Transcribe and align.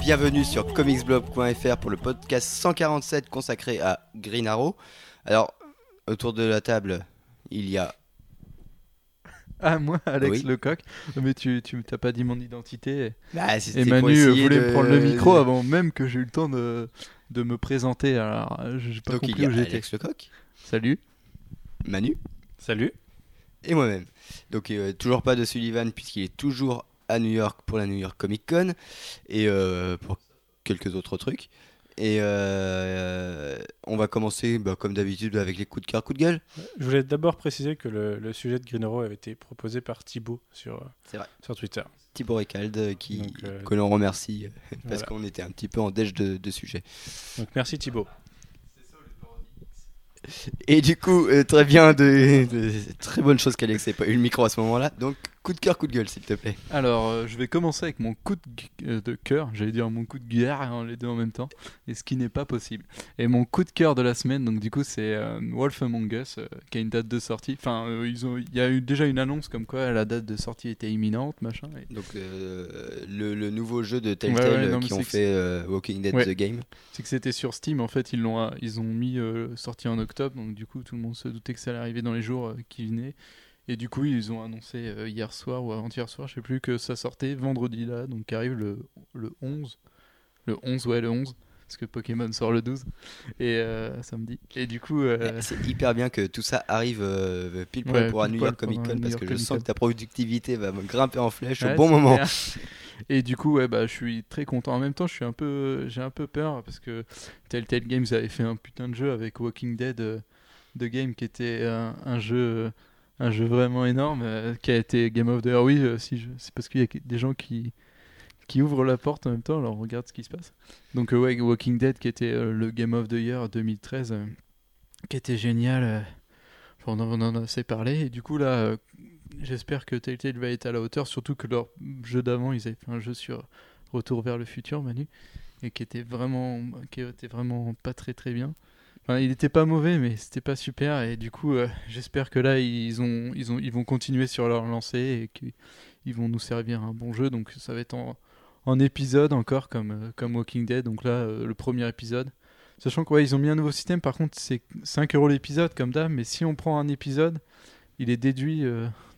bienvenue 0.00 0.44
sur 0.44 0.72
comicsblog.fr 0.72 1.76
pour 1.78 1.90
le 1.90 1.96
podcast 1.96 2.48
147 2.48 3.28
consacré 3.28 3.80
à 3.80 4.00
Green 4.14 4.46
Arrow. 4.46 4.76
Alors, 5.24 5.54
autour 6.06 6.32
de 6.32 6.42
la 6.44 6.60
table, 6.60 7.04
il 7.50 7.68
y 7.68 7.78
a 7.78 7.94
Ah, 9.60 9.78
moi, 9.78 10.00
Alex 10.06 10.38
Oui. 10.38 10.42
Lecoq. 10.44 10.80
Mais 11.20 11.34
tu, 11.34 11.60
tu 11.62 11.82
t'as 11.82 11.98
pas 11.98 12.12
dit 12.12 12.24
mon 12.24 12.38
identité. 12.40 13.12
Bah, 13.34 13.46
Et 13.74 13.84
Manu 13.84 14.28
voulait 14.28 14.48
de- 14.60 14.66
me 14.66 14.72
prendre 14.72 14.88
le 14.90 15.00
micro 15.00 15.36
avant 15.36 15.62
même 15.62 15.92
que 15.92 16.06
j'ai 16.06 16.20
eu 16.20 16.24
le 16.24 16.30
temps 16.30 16.48
de, 16.48 16.88
de 17.30 17.42
me 17.42 17.58
présenter. 17.58 18.16
Alors, 18.16 18.58
euh, 18.60 18.78
j'ai 18.78 19.00
pas 19.00 19.12
Donc 19.14 19.22
il 19.24 19.28
compris 19.30 19.42
y 19.42 19.46
a 19.46 19.48
où 19.48 19.52
j'étais. 19.52 19.72
Alex 19.72 19.92
Lecoq, 19.92 20.30
Salut. 20.64 20.98
Manu 21.86 22.16
Salut. 22.58 22.92
et 23.64 23.74
moi-même. 23.74 24.04
Donc 24.50 24.70
euh, 24.70 24.92
toujours 24.92 25.22
pas 25.22 25.36
de 25.36 25.44
Sullivan 25.44 25.90
puisqu'il 25.92 26.24
est 26.24 26.36
toujours 26.36 26.84
à 27.08 27.18
New 27.18 27.30
York 27.30 27.60
pour 27.66 27.78
la 27.78 27.86
New 27.86 27.96
York 27.98 28.14
Comic 28.18 28.44
Con 28.46 28.74
et 29.28 29.48
euh, 29.48 29.96
pour 29.96 30.18
quelques 30.64 30.94
autres 30.94 31.16
trucs. 31.16 31.48
Et 32.00 32.18
euh, 32.20 33.58
on 33.84 33.96
va 33.96 34.06
commencer 34.06 34.58
bah, 34.60 34.76
comme 34.76 34.94
d'habitude 34.94 35.36
avec 35.36 35.58
les 35.58 35.66
coups 35.66 35.84
de 35.84 35.90
cœur, 35.90 36.04
coups 36.04 36.16
de 36.18 36.24
gueule. 36.24 36.40
Je 36.78 36.84
voulais 36.84 37.02
d'abord 37.02 37.36
préciser 37.36 37.74
que 37.74 37.88
le, 37.88 38.18
le 38.18 38.32
sujet 38.32 38.60
de 38.60 38.64
Green 38.64 38.84
Arrow 38.84 39.00
avait 39.00 39.14
été 39.14 39.34
proposé 39.34 39.80
par 39.80 40.04
Thibaut 40.04 40.40
sur, 40.52 40.88
euh, 41.14 41.18
sur 41.44 41.56
Twitter. 41.56 41.82
Thibaut 42.14 42.36
Recalde 42.36 42.96
qui, 42.98 43.18
Donc, 43.18 43.32
euh, 43.44 43.62
que 43.62 43.74
l'on 43.74 43.88
remercie 43.88 44.46
parce 44.70 44.82
Voilà. 45.02 45.06
qu'on 45.06 45.24
était 45.24 45.42
un 45.42 45.50
petit 45.50 45.66
peu 45.66 45.80
en 45.80 45.90
déj 45.90 46.14
de, 46.14 46.36
de 46.36 46.50
sujet. 46.52 46.84
Donc 47.36 47.48
merci 47.56 47.78
Thibaut. 47.78 48.06
Et 50.66 50.80
du 50.82 50.96
coup, 50.96 51.26
euh, 51.28 51.44
très 51.44 51.64
bien, 51.64 51.94
de, 51.94 52.46
de- 52.50 52.72
très 52.98 53.22
bonne 53.22 53.38
chose 53.38 53.56
qu'Alex 53.56 53.86
n'ait 53.86 53.92
pas 53.92 54.06
eu 54.06 54.12
le 54.12 54.18
micro 54.20 54.44
à 54.44 54.48
ce 54.48 54.60
moment-là. 54.60 54.90
Donc, 54.98 55.16
coup 55.48 55.54
de 55.54 55.60
cœur, 55.60 55.78
coup 55.78 55.86
de 55.86 55.92
gueule, 55.92 56.10
s'il 56.10 56.24
te 56.24 56.34
plaît. 56.34 56.58
Alors, 56.70 57.08
euh, 57.08 57.26
je 57.26 57.38
vais 57.38 57.48
commencer 57.48 57.84
avec 57.84 58.00
mon 58.00 58.12
coup 58.12 58.34
de, 58.34 58.86
euh, 58.86 59.00
de 59.00 59.14
cœur. 59.14 59.48
J'allais 59.54 59.72
dire 59.72 59.88
mon 59.88 60.04
coup 60.04 60.18
de 60.18 60.28
guerre, 60.28 60.60
hein, 60.60 60.84
les 60.84 60.98
deux 60.98 61.06
en 61.06 61.14
même 61.14 61.32
temps. 61.32 61.48
Et 61.86 61.94
ce 61.94 62.04
qui 62.04 62.16
n'est 62.16 62.28
pas 62.28 62.44
possible. 62.44 62.84
Et 63.16 63.28
mon 63.28 63.46
coup 63.46 63.64
de 63.64 63.70
cœur 63.70 63.94
de 63.94 64.02
la 64.02 64.12
semaine, 64.12 64.44
donc 64.44 64.60
du 64.60 64.70
coup, 64.70 64.84
c'est 64.84 65.14
euh, 65.14 65.40
Wolf 65.52 65.80
Among 65.80 66.12
Us, 66.12 66.36
euh, 66.36 66.46
qui 66.68 66.76
a 66.76 66.80
une 66.82 66.90
date 66.90 67.08
de 67.08 67.18
sortie. 67.18 67.56
Enfin, 67.58 67.86
ils 68.04 68.26
ont, 68.26 68.36
il 68.36 68.54
y 68.54 68.60
a 68.60 68.68
eu 68.68 68.82
déjà 68.82 69.06
une 69.06 69.18
annonce 69.18 69.48
comme 69.48 69.64
quoi 69.64 69.90
la 69.90 70.04
date 70.04 70.26
de 70.26 70.36
sortie 70.36 70.68
était 70.68 70.92
imminente, 70.92 71.40
machin. 71.40 71.70
Et 71.80 71.94
Donc, 71.94 72.04
le, 72.12 73.34
le 73.34 73.48
nouveau 73.48 73.82
jeu 73.82 74.02
de 74.02 74.10
Ouais, 74.10 74.16
Telltale 74.16 74.50
ouais, 74.50 74.66
non, 74.66 74.74
euh, 74.74 74.78
mais 74.80 74.86
qui 74.86 74.92
ont 74.92 75.02
fait 75.02 75.64
Walking 75.66 76.02
Dead 76.02 76.14
Ouais. 76.14 76.26
The 76.26 76.36
Game. 76.36 76.60
C'est 76.92 77.02
que 77.02 77.08
c'était 77.08 77.32
sur 77.32 77.54
Steam, 77.54 77.80
en 77.80 77.88
fait, 77.88 78.12
ils 78.12 78.20
l'ont, 78.20 78.50
ils 78.60 78.80
ont 78.80 78.84
mis 78.84 79.16
sorti 79.56 79.88
en 79.88 79.98
octobre, 79.98 80.36
donc 80.36 80.54
du 80.54 80.66
coup, 80.66 80.82
tout 80.82 80.94
le 80.94 81.00
monde 81.00 81.16
se 81.16 81.28
doutait 81.28 81.54
que 81.54 81.60
ça 81.60 81.70
allait 81.70 81.80
arriver 81.80 82.02
dans 82.02 82.12
les 82.12 82.20
jours 82.20 82.52
qui 82.68 82.84
venaient. 82.86 83.14
Et 83.68 83.76
du 83.76 83.88
coup, 83.88 84.04
ils 84.04 84.32
ont 84.32 84.42
annoncé 84.42 84.78
euh, 84.78 85.08
hier 85.08 85.32
soir 85.32 85.62
ou 85.62 85.72
avant-hier 85.72 86.08
soir, 86.08 86.26
je 86.26 86.34
sais 86.36 86.40
plus, 86.40 86.60
que 86.60 86.78
ça 86.78 86.96
sortait 86.96 87.34
vendredi 87.34 87.84
là, 87.84 88.06
donc 88.06 88.24
qui 88.26 88.34
arrive 88.34 88.54
le, 88.54 88.78
le 89.14 89.32
11. 89.42 89.78
Le 90.46 90.56
11, 90.62 90.86
ouais, 90.86 91.00
le 91.02 91.10
11. 91.10 91.34
Parce 91.66 91.76
que 91.76 91.84
Pokémon 91.84 92.32
sort 92.32 92.50
le 92.50 92.62
12. 92.62 92.84
Et 93.40 93.56
euh, 93.58 94.02
samedi. 94.02 94.38
Et 94.56 94.66
du 94.66 94.80
coup. 94.80 95.02
euh, 95.02 95.38
C'est 95.42 95.66
hyper 95.66 95.94
bien 95.94 96.08
que 96.08 96.26
tout 96.26 96.40
ça 96.40 96.64
arrive 96.66 97.00
euh, 97.02 97.66
pile 97.70 97.84
poil 97.84 98.04
Ouais, 98.04 98.10
pour 98.10 98.22
un 98.22 98.28
New 98.28 98.40
York 98.40 98.56
Comic 98.58 98.82
Con 98.82 98.98
parce 98.98 99.16
que 99.16 99.26
je 99.26 99.36
sens 99.36 99.58
que 99.58 99.64
ta 99.64 99.74
productivité 99.74 100.56
va 100.56 100.72
me 100.72 100.80
grimper 100.80 101.18
en 101.18 101.28
flèche 101.28 101.60
ouais, 101.62 101.74
au 101.74 101.76
bon 101.76 101.90
moment. 101.90 102.14
clair. 102.14 102.28
Et 103.10 103.22
du 103.22 103.36
coup, 103.36 103.52
ouais, 103.56 103.68
bah, 103.68 103.86
je 103.86 103.92
suis 103.92 104.24
très 104.30 104.46
content. 104.46 104.72
En 104.74 104.78
même 104.78 104.94
temps, 104.94 105.06
je 105.06 105.12
suis 105.14 105.24
un 105.26 105.32
peu, 105.32 105.86
j'ai 105.88 106.00
un 106.00 106.08
peu 106.10 106.26
peur 106.26 106.62
parce 106.62 106.80
que 106.80 107.04
Telltale 107.50 107.86
Games 107.86 108.06
avait 108.12 108.28
fait 108.28 108.44
un 108.44 108.56
putain 108.56 108.88
de 108.88 108.94
jeu 108.94 109.12
avec 109.12 109.38
Walking 109.38 109.76
Dead 109.76 109.96
de 110.74 110.86
Game 110.86 111.14
qui 111.14 111.24
était 111.24 111.64
un, 111.66 111.94
un 112.06 112.18
jeu, 112.18 112.72
un 113.20 113.30
jeu 113.30 113.44
vraiment 113.46 113.84
énorme 113.86 114.22
euh, 114.22 114.54
qui 114.56 114.70
a 114.70 114.76
été 114.76 115.10
Game 115.10 115.28
of 115.28 115.42
the 115.42 115.46
Year. 115.46 115.62
Oui, 115.62 115.78
euh, 115.78 115.98
si 115.98 116.18
je- 116.18 116.28
c'est 116.38 116.52
parce 116.54 116.68
qu'il 116.68 116.80
y 116.80 116.84
a 116.84 116.86
des 117.04 117.18
gens 117.18 117.34
qui 117.34 117.72
qui 118.46 118.62
ouvrent 118.62 118.84
la 118.84 118.96
porte 118.96 119.26
en 119.26 119.30
même 119.32 119.42
temps. 119.42 119.58
Alors 119.58 119.76
on 119.76 119.80
regarde 119.80 120.06
ce 120.08 120.12
qui 120.12 120.24
se 120.24 120.30
passe. 120.30 120.54
Donc 120.94 121.12
euh, 121.12 121.40
Walking 121.40 121.76
Dead 121.78 121.98
qui 121.98 122.08
était 122.08 122.32
le 122.32 122.70
Game 122.70 122.94
of 122.94 123.08
the 123.08 123.12
Year 123.14 123.48
2013, 123.48 124.12
euh, 124.12 124.24
qui 125.10 125.16
était 125.18 125.36
génial. 125.36 126.06
on 126.86 126.98
en, 127.00 127.34
a 127.36 127.40
assez 127.42 127.64
parlé. 127.64 128.00
Et 128.06 128.10
du 128.10 128.22
coup 128.22 128.38
là. 128.38 128.76
J'espère 129.42 129.84
que 129.84 129.94
Telltale 129.94 130.38
va 130.38 130.48
être 130.48 130.66
à 130.66 130.72
la 130.72 130.80
hauteur, 130.80 131.06
surtout 131.06 131.34
que 131.34 131.46
leur 131.46 131.68
jeu 132.02 132.22
d'avant, 132.22 132.52
ils 132.52 132.66
avaient 132.66 132.76
fait 132.76 132.90
un 132.90 132.98
jeu 132.98 133.14
sur 133.14 133.46
Retour 133.92 134.22
vers 134.22 134.36
le 134.38 134.44
futur, 134.44 134.82
Manu, 134.82 135.06
et 135.62 135.70
qui 135.70 135.82
était 135.82 136.02
vraiment, 136.02 136.60
qui 136.90 137.02
était 137.02 137.28
vraiment 137.28 137.74
pas 137.82 137.94
très 137.94 138.14
très 138.14 138.32
bien. 138.32 138.54
Il 139.16 139.30
était 139.30 139.48
pas 139.48 139.64
mauvais, 139.64 139.98
mais 139.98 140.16
c'était 140.16 140.42
pas 140.42 140.54
super. 140.54 141.02
Et 141.02 141.16
du 141.16 141.30
coup, 141.30 141.54
euh, 141.54 141.66
j'espère 141.88 142.28
que 142.28 142.38
là, 142.38 142.58
ils 142.58 143.00
ont, 143.00 143.32
ils 143.34 143.50
ont, 143.50 143.58
ils 143.58 143.72
vont 143.72 143.84
continuer 143.84 144.26
sur 144.26 144.48
leur 144.48 144.66
lancée 144.66 145.22
et 145.22 145.28
qu'ils 145.28 146.14
vont 146.14 146.28
nous 146.28 146.38
servir 146.38 146.82
un 146.82 146.92
bon 146.92 147.14
jeu. 147.14 147.30
Donc 147.30 147.50
ça 147.56 147.72
va 147.72 147.80
être 147.80 147.94
en, 147.94 148.16
épisode 148.80 149.32
encore, 149.32 149.70
comme, 149.70 149.92
euh, 149.92 150.12
comme 150.14 150.36
Walking 150.36 150.66
Dead. 150.66 150.84
Donc 150.84 151.04
là, 151.04 151.10
euh, 151.10 151.46
le 151.46 151.54
premier 151.54 151.88
épisode. 151.88 152.30
Sachant 152.76 153.04
ouais, 153.08 153.24
ils 153.24 153.34
ont 153.34 153.38
mis 153.38 153.48
un 153.48 153.54
nouveau 153.54 153.72
système. 153.72 154.02
Par 154.02 154.14
contre, 154.14 154.38
c'est 154.38 154.60
5 154.82 155.14
euros 155.14 155.28
l'épisode 155.28 155.74
comme 155.74 155.90
d'hab. 155.90 156.12
Mais 156.12 156.24
si 156.24 156.44
on 156.44 156.54
prend 156.54 156.78
un 156.78 156.88
épisode, 156.88 157.38
il 157.98 158.10
est 158.10 158.18
déduit 158.18 158.62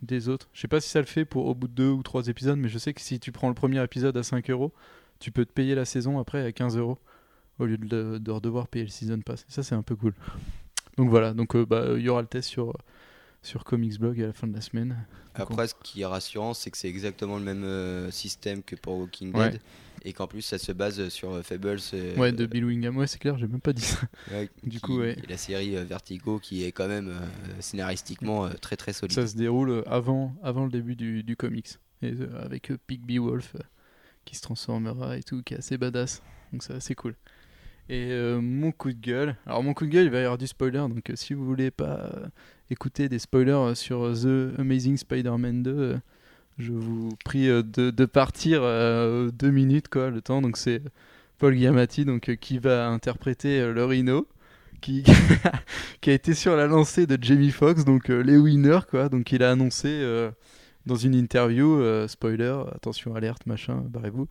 des 0.03 0.29
autres. 0.29 0.49
Je 0.55 0.61
sais 0.61 0.69
pas 0.69 0.81
si 0.81 0.89
ça 0.89 1.01
le 1.01 1.07
fait 1.07 1.25
pour 1.25 1.47
au 1.47 1.55
bout 1.55 1.69
de 1.69 1.75
deux 1.75 1.91
ou 1.91 2.03
trois 2.03 2.29
épisodes, 2.29 2.59
mais 2.59 2.69
je 2.69 2.79
sais 2.79 2.95
que 2.95 3.03
si 3.03 3.21
tu 3.21 3.33
prends 3.33 3.49
le 3.49 3.55
premier 3.55 3.83
épisode 3.83 4.17
à 4.17 4.23
5 4.23 4.49
euros, 4.51 4.73
tu 5.19 5.31
peux 5.31 5.45
te 5.45 5.53
payer 5.53 5.75
la 5.75 5.85
saison 5.85 6.19
après 6.19 6.43
à 6.43 6.53
15 6.53 6.79
euros 6.79 6.99
au 7.61 7.67
lieu 7.67 7.79
de, 7.79 8.19
de 8.19 8.39
devoir 8.41 8.67
payer 8.69 8.85
le 8.85 8.91
season 8.91 9.21
pass. 9.21 9.45
Ça, 9.49 9.63
c'est 9.63 9.75
un 9.75 9.83
peu 9.83 9.95
cool. 9.97 10.15
Donc 10.97 11.09
voilà, 11.11 11.33
donc 11.35 11.55
euh, 11.55 11.65
bah, 11.65 11.85
il 11.97 12.03
y 12.03 12.09
aura 12.09 12.21
le 12.23 12.27
test 12.29 12.49
sur, 12.49 12.73
sur 13.43 13.65
Comics 13.65 13.99
Blog 13.99 14.21
à 14.21 14.27
la 14.27 14.33
fin 14.33 14.47
de 14.47 14.55
la 14.55 14.61
semaine. 14.61 14.97
Après, 15.35 15.69
ce 15.69 15.75
qui 15.83 16.03
est 16.03 16.07
rassurant, 16.07 16.53
c'est 16.55 16.71
que 16.71 16.77
c'est 16.77 16.89
exactement 16.89 17.39
le 17.39 17.45
même 17.45 17.63
euh, 17.65 18.11
système 18.11 18.63
que 18.63 18.75
pour 18.77 18.99
Walking 18.99 19.33
Ouais. 19.35 19.51
Dead 19.51 19.61
et 20.03 20.15
qu'en 20.15 20.27
plus 20.27 20.41
ça 20.41 20.57
se 20.57 20.73
base 20.73 21.09
sur 21.11 21.31
euh, 21.33 21.43
Fables. 21.43 21.79
euh, 21.95 22.17
Ouais, 22.17 22.33
de 22.33 22.47
Bill 22.47 22.65
Wingham, 22.65 22.97
ouais, 22.97 23.07
c'est 23.07 23.19
clair, 23.19 23.37
j'ai 23.39 23.47
même 23.47 23.61
pas 23.61 23.73
dit 23.75 23.83
ça. 23.83 23.99
ouais, 24.33 24.49
Du 24.63 24.71
qui- 24.71 24.81
coup, 24.81 24.99
ouais. 24.99 25.17
et 25.23 25.27
la 25.27 25.37
série 25.37 25.77
Vertigo 25.85 26.39
qui 26.39 26.65
est 26.65 26.73
quand 26.73 26.89
même 26.89 27.13
scénaristiquement 27.61 28.49
très 28.61 28.77
très 28.77 28.93
solide. 28.93 29.15
Ça 29.15 29.27
se 29.27 29.37
déroule 29.37 29.85
avant, 29.87 30.35
avant 30.43 30.65
le 30.65 30.71
début 30.71 30.97
du, 30.97 31.23
du 31.23 31.37
comics. 31.37 31.69
Et, 32.03 32.15
avec 32.43 32.73
Pigby 32.87 33.19
Wolf 33.19 33.57
qui 34.25 34.35
se 34.37 34.43
transformera 34.43 35.17
et 35.19 35.23
tout, 35.23 35.43
qui 35.43 35.55
est 35.55 35.59
assez 35.59 35.77
badass. 35.79 36.23
Donc 36.53 36.63
c'est 36.63 36.75
assez 36.75 36.95
cool. 36.95 37.15
Et 37.91 38.13
euh, 38.13 38.41
mon 38.41 38.71
coup 38.71 38.93
de 38.93 39.01
gueule. 39.01 39.35
Alors 39.47 39.65
mon 39.65 39.75
coup 39.75 39.85
de 39.85 39.91
gueule, 39.91 40.05
il 40.05 40.11
va 40.11 40.19
y 40.19 40.23
avoir 40.23 40.39
du 40.39 40.47
spoiler. 40.47 40.79
Donc 40.79 41.11
euh, 41.11 41.17
si 41.17 41.35
vous 41.35 41.45
voulez 41.45 41.73
pas 41.73 42.09
euh, 42.15 42.27
écouter 42.71 43.09
des 43.09 43.19
spoilers 43.19 43.75
sur 43.75 44.13
The 44.13 44.57
Amazing 44.61 44.97
Spider-Man 44.97 45.65
2, 45.65 45.71
euh, 45.73 45.97
je 46.59 46.73
vous 46.73 47.09
prie 47.25 47.49
de, 47.49 48.05
partir 48.05 48.61
deux 49.33 49.51
minutes 49.51 49.89
quoi, 49.89 50.11
le 50.11 50.21
temps. 50.21 50.41
Donc 50.41 50.57
c'est 50.57 50.83
Paul 51.39 51.57
Giamatti 51.57 52.05
donc, 52.05 52.37
qui 52.37 52.61
va 52.61 52.87
interpréter 52.87 53.73
le 53.73 53.85
Rhino. 53.85 54.29
Qui, 54.81 55.03
qui 56.01 56.11
a 56.11 56.13
été 56.13 56.33
sur 56.33 56.57
la 56.57 56.67
lancée 56.67 57.07
de 57.07 57.19
Jamie 57.21 57.51
Foxx, 57.51 57.85
donc 57.85 58.09
les 58.09 58.39
winners 58.39 58.87
quoi. 58.89 59.09
Donc 59.09 59.33
il 59.33 59.43
a 59.43 59.51
annoncé 59.51 60.31
dans 60.87 60.97
une 60.97 61.15
interview, 61.15 61.83
spoiler, 62.07 62.63
attention 62.75 63.15
alerte, 63.15 63.47
machin, 63.47 63.83
barrez-vous, 63.89 64.29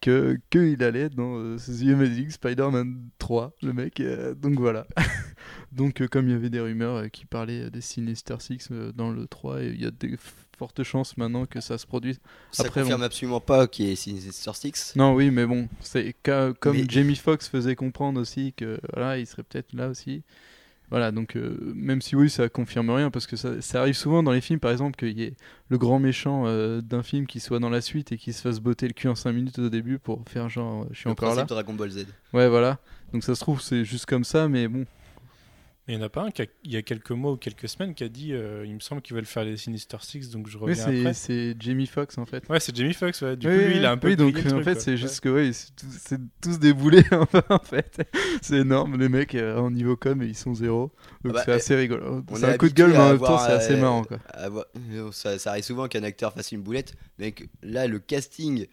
que 0.00 0.38
qu'il 0.50 0.82
allait 0.82 1.08
dans 1.08 1.38
euh, 1.38 1.56
The 1.56 1.88
Amazing 1.92 2.30
Spider-Man 2.30 3.08
3, 3.18 3.52
le 3.62 3.72
mec. 3.72 4.00
euh, 4.00 4.34
donc 4.34 4.58
voilà. 4.58 4.86
donc 5.72 6.00
euh, 6.00 6.08
comme 6.08 6.28
il 6.28 6.32
y 6.32 6.34
avait 6.34 6.50
des 6.50 6.60
rumeurs 6.60 6.96
euh, 6.96 7.08
qui 7.08 7.26
parlaient 7.26 7.70
des 7.70 7.80
Sinister 7.80 8.36
Six 8.40 8.68
dans 8.94 9.10
le 9.10 9.26
3, 9.26 9.62
et 9.62 9.66
il 9.68 9.82
y 9.82 9.86
a 9.86 9.90
des 9.90 10.16
fortes 10.58 10.82
chances 10.82 11.16
maintenant 11.16 11.44
que 11.46 11.60
ça 11.60 11.76
se 11.78 11.86
produise. 11.86 12.18
Ça 12.50 12.64
Après, 12.64 12.80
confirme 12.82 13.02
absolument 13.02 13.40
pas 13.40 13.66
qu'il 13.66 13.86
y 13.86 13.92
ait 13.92 13.96
Sinister 13.96 14.52
Six. 14.54 14.94
Non, 14.96 15.14
oui, 15.14 15.30
mais 15.30 15.46
bon, 15.46 15.68
c'est 15.80 16.14
comme 16.22 16.54
Mais- 16.72 16.86
Jamie 16.88 17.16
Foxx 17.16 17.48
faisait 17.48 17.76
comprendre 17.76 18.20
aussi 18.20 18.52
que 18.54 18.78
voilà, 18.92 19.18
il 19.18 19.26
serait 19.26 19.42
peut-être 19.42 19.72
là 19.74 19.88
aussi. 19.88 20.22
Voilà, 20.90 21.10
donc 21.10 21.36
euh, 21.36 21.56
même 21.74 22.00
si 22.00 22.14
oui, 22.14 22.30
ça 22.30 22.48
confirme 22.48 22.90
rien 22.90 23.10
parce 23.10 23.26
que 23.26 23.34
ça, 23.36 23.60
ça 23.60 23.80
arrive 23.80 23.96
souvent 23.96 24.22
dans 24.22 24.30
les 24.30 24.40
films, 24.40 24.60
par 24.60 24.70
exemple, 24.70 24.96
qu'il 24.96 25.18
y 25.18 25.24
ait 25.24 25.34
le 25.68 25.78
grand 25.78 25.98
méchant 25.98 26.44
euh, 26.46 26.80
d'un 26.80 27.02
film 27.02 27.26
qui 27.26 27.40
soit 27.40 27.58
dans 27.58 27.70
la 27.70 27.80
suite 27.80 28.12
et 28.12 28.16
qui 28.16 28.32
se 28.32 28.40
fasse 28.40 28.60
botter 28.60 28.86
le 28.86 28.92
cul 28.92 29.08
en 29.08 29.16
5 29.16 29.32
minutes 29.32 29.58
au 29.58 29.68
début 29.68 29.98
pour 29.98 30.22
faire 30.28 30.48
genre 30.48 30.84
euh, 30.84 30.86
je 30.92 30.98
suis 30.98 31.06
Le 31.06 31.12
encore 31.12 31.34
là. 31.34 31.44
Dragon 31.44 31.74
Ball 31.74 31.90
Z. 31.90 32.06
Ouais, 32.32 32.48
voilà. 32.48 32.78
Donc 33.12 33.24
ça 33.24 33.34
se 33.34 33.40
trouve, 33.40 33.60
c'est 33.60 33.84
juste 33.84 34.06
comme 34.06 34.24
ça, 34.24 34.48
mais 34.48 34.68
bon. 34.68 34.84
Mais 35.88 35.94
il 35.94 35.98
n'y 35.98 36.02
en 36.02 36.06
a 36.06 36.10
pas 36.10 36.22
un 36.24 36.30
qui 36.32 36.42
a- 36.42 36.46
il 36.64 36.72
y 36.72 36.76
a 36.76 36.82
quelques 36.82 37.12
mois 37.12 37.30
ou 37.32 37.36
quelques 37.36 37.68
semaines 37.68 37.94
qui 37.94 38.02
a 38.02 38.08
dit 38.08 38.32
euh, 38.32 38.64
il 38.66 38.74
me 38.74 38.80
semble 38.80 39.02
qu'ils 39.02 39.14
veulent 39.14 39.24
faire 39.24 39.44
les 39.44 39.56
Sinister 39.56 39.98
Six 40.00 40.30
donc 40.30 40.48
je 40.48 40.56
Oui, 40.58 40.70
reviens 40.72 40.84
c'est 40.84 40.98
après. 41.00 41.14
c'est 41.14 41.56
Jamie 41.60 41.86
Foxx 41.86 42.18
en 42.18 42.26
fait. 42.26 42.42
Ouais, 42.48 42.58
c'est 42.58 42.74
Jamie 42.74 42.92
Foxx, 42.92 43.22
ouais. 43.22 43.36
Du 43.36 43.46
Oui, 43.48 43.54
coup, 43.54 43.60
lui, 43.60 43.68
oui, 43.68 43.76
il 43.76 43.86
a 43.86 43.92
un 43.92 43.96
peu. 43.96 44.08
oui, 44.08 44.16
donc 44.16 44.36
en 44.36 44.48
truc, 44.48 44.64
fait, 44.64 44.80
c'est 44.80 44.90
Ouais. 44.92 44.96
juste 44.96 45.20
que 45.20 45.28
ouais, 45.28 45.52
c'est 45.52 46.18
tous 46.42 46.58
déboulés 46.58 47.04
en 47.50 47.58
fait. 47.60 48.02
C'est 48.42 48.56
énorme, 48.56 48.98
les 48.98 49.08
mecs 49.08 49.34
euh, 49.36 49.56
en 49.58 49.70
niveau 49.70 49.96
com 49.96 50.20
ils 50.22 50.34
sont 50.36 50.54
zéro. 50.54 50.90
Donc 51.24 51.30
Ah 51.30 51.32
bah, 51.34 51.42
c'est 51.44 51.52
assez 51.52 51.76
rigolo. 51.76 52.24
on 52.28 52.34
C'est 52.34 52.42
est 52.42 52.54
un 52.54 52.56
coup 52.58 52.68
de 52.68 52.74
gueule, 52.74 52.90
mais 52.90 52.98
en 52.98 53.08
même 53.10 53.18
temps, 53.18 53.38
c'est 53.38 53.52
assez 53.52 53.74
euh, 53.74 53.80
marrant 53.80 54.02
quoi. 54.02 54.18
avoir- 54.34 54.64
euh, 54.92 55.12
Ça, 55.12 55.38
ça 55.38 55.50
arrive 55.50 55.62
souvent 55.64 55.86
qu'un 55.86 56.02
acteur 56.02 56.32
fasse 56.32 56.50
une 56.50 56.62
boulette, 56.62 56.94
mais 57.20 57.30
que 57.30 57.44
là, 57.62 57.86
le 57.86 58.00
casting 58.00 58.66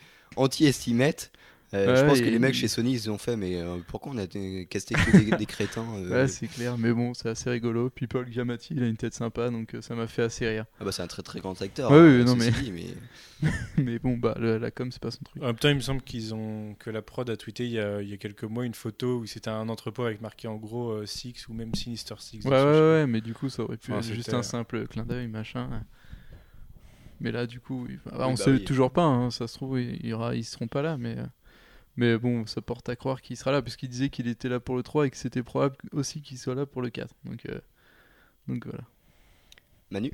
mette. 0.95 1.31
Euh, 1.73 1.87
Ouais, 1.87 1.95
je 1.99 2.05
pense 2.05 2.19
et 2.19 2.21
que 2.25 2.29
les 2.29 2.37
mecs 2.39 2.53
chez 2.53 2.67
Sony 2.67 2.91
ils 2.93 3.09
ont 3.09 3.17
fait, 3.17 3.35
mais 3.35 3.55
euh, 3.59 3.77
pourquoi 3.87 4.11
on 4.13 4.17
a 4.17 4.27
casté 4.27 4.93
que 4.93 5.17
des, 5.17 5.35
des 5.35 5.45
crétins 5.47 5.85
euh, 5.97 6.09
Ouais, 6.09 6.27
c'est 6.27 6.47
clair, 6.47 6.77
mais 6.77 6.93
bon, 6.93 7.13
c'est 7.15 7.29
assez 7.29 7.49
rigolo. 7.49 7.89
Puis 7.89 8.05
Paul 8.05 8.31
Giamatti, 8.31 8.75
il 8.75 8.83
a 8.83 8.87
une 8.87 8.97
tête 8.97 9.15
sympa, 9.15 9.49
donc 9.49 9.73
euh, 9.73 9.81
ça 9.81 9.95
m'a 9.95 10.05
fait 10.05 10.21
assez 10.21 10.47
rire. 10.47 10.65
Ah 10.79 10.85
bah 10.85 10.91
c'est 10.91 11.01
un 11.01 11.07
très 11.07 11.23
très 11.23 11.39
grand 11.39 11.59
acteur. 11.61 11.89
Ouais, 11.89 11.97
hein, 11.97 12.17
oui, 12.19 12.25
non, 12.25 12.35
mais- 12.35 12.51
dit, 12.51 12.71
mais... 12.71 13.49
mais 13.83 13.99
bon, 13.99 14.17
bah, 14.17 14.35
le- 14.39 14.57
la 14.59 14.69
com, 14.71 14.91
c'est 14.91 15.01
pas 15.01 15.09
son 15.11 15.23
truc. 15.23 15.41
En 15.41 15.47
même 15.47 15.55
temps, 15.57 15.69
il 15.69 15.75
me 15.75 15.79
semble 15.81 16.01
qu'ils 16.03 16.33
ont 16.35 16.75
que 16.77 16.89
la 16.91 17.01
prod 17.01 17.27
a 17.29 17.35
tweeté 17.37 17.65
il 17.65 17.71
y 17.71 17.79
a, 17.79 18.01
il 18.03 18.07
y 18.09 18.13
a 18.13 18.17
quelques 18.17 18.43
mois 18.43 18.65
une 18.65 18.75
photo 18.75 19.17
où 19.19 19.25
c'était 19.25 19.49
un 19.49 19.67
entrepôt 19.67 20.03
avec 20.03 20.21
marqué 20.21 20.47
en 20.47 20.57
gros 20.57 20.91
euh, 20.91 21.05
Six 21.07 21.47
ou 21.47 21.53
même 21.53 21.73
Sinister 21.73 22.15
Six. 22.19 22.45
Ouais, 22.45 22.51
ouais, 22.51 22.61
ouais, 22.61 23.07
mais 23.07 23.21
du 23.21 23.33
coup, 23.33 23.49
ça 23.49 23.63
aurait 23.63 23.77
pu 23.77 23.91
Enfin, 23.91 24.01
être 24.07 24.13
juste 24.13 24.33
un 24.33 24.43
simple 24.43 24.87
clin 24.87 25.05
d'œil, 25.05 25.27
machin. 25.27 25.69
Mais 27.19 27.31
là, 27.31 27.47
du 27.47 27.59
coup, 27.59 27.87
il- 27.89 27.97
bah, 28.05 28.11
Oui, 28.19 28.23
on 28.25 28.29
bah 28.31 28.35
sait 28.37 28.51
oui. 28.51 28.63
toujours 28.63 28.91
pas, 28.91 29.03
hein, 29.03 29.31
ça 29.31 29.47
se 29.47 29.55
trouve, 29.55 29.79
il 29.79 30.05
y 30.05 30.13
aura, 30.13 30.35
ils 30.35 30.43
seront 30.43 30.67
pas 30.67 30.81
là, 30.81 30.97
mais, 30.97 31.17
euh, 31.17 31.25
mais 31.95 32.17
bon, 32.17 32.45
ça 32.45 32.61
porte 32.61 32.89
à 32.89 32.95
croire 32.95 33.21
qu'il 33.21 33.37
sera 33.37 33.51
là, 33.51 33.61
puisqu'il 33.61 33.89
disait 33.89 34.09
qu'il 34.09 34.27
était 34.27 34.49
là 34.49 34.59
pour 34.59 34.75
le 34.75 34.83
3 34.83 35.07
et 35.07 35.09
que 35.09 35.17
c'était 35.17 35.43
probable 35.43 35.75
aussi 35.91 36.21
qu'il 36.21 36.37
soit 36.37 36.55
là 36.55 36.65
pour 36.65 36.81
le 36.81 36.89
4. 36.89 37.13
Donc, 37.25 37.45
euh, 37.45 37.59
donc 38.47 38.65
voilà. 38.65 38.83
Manu? 39.91 40.11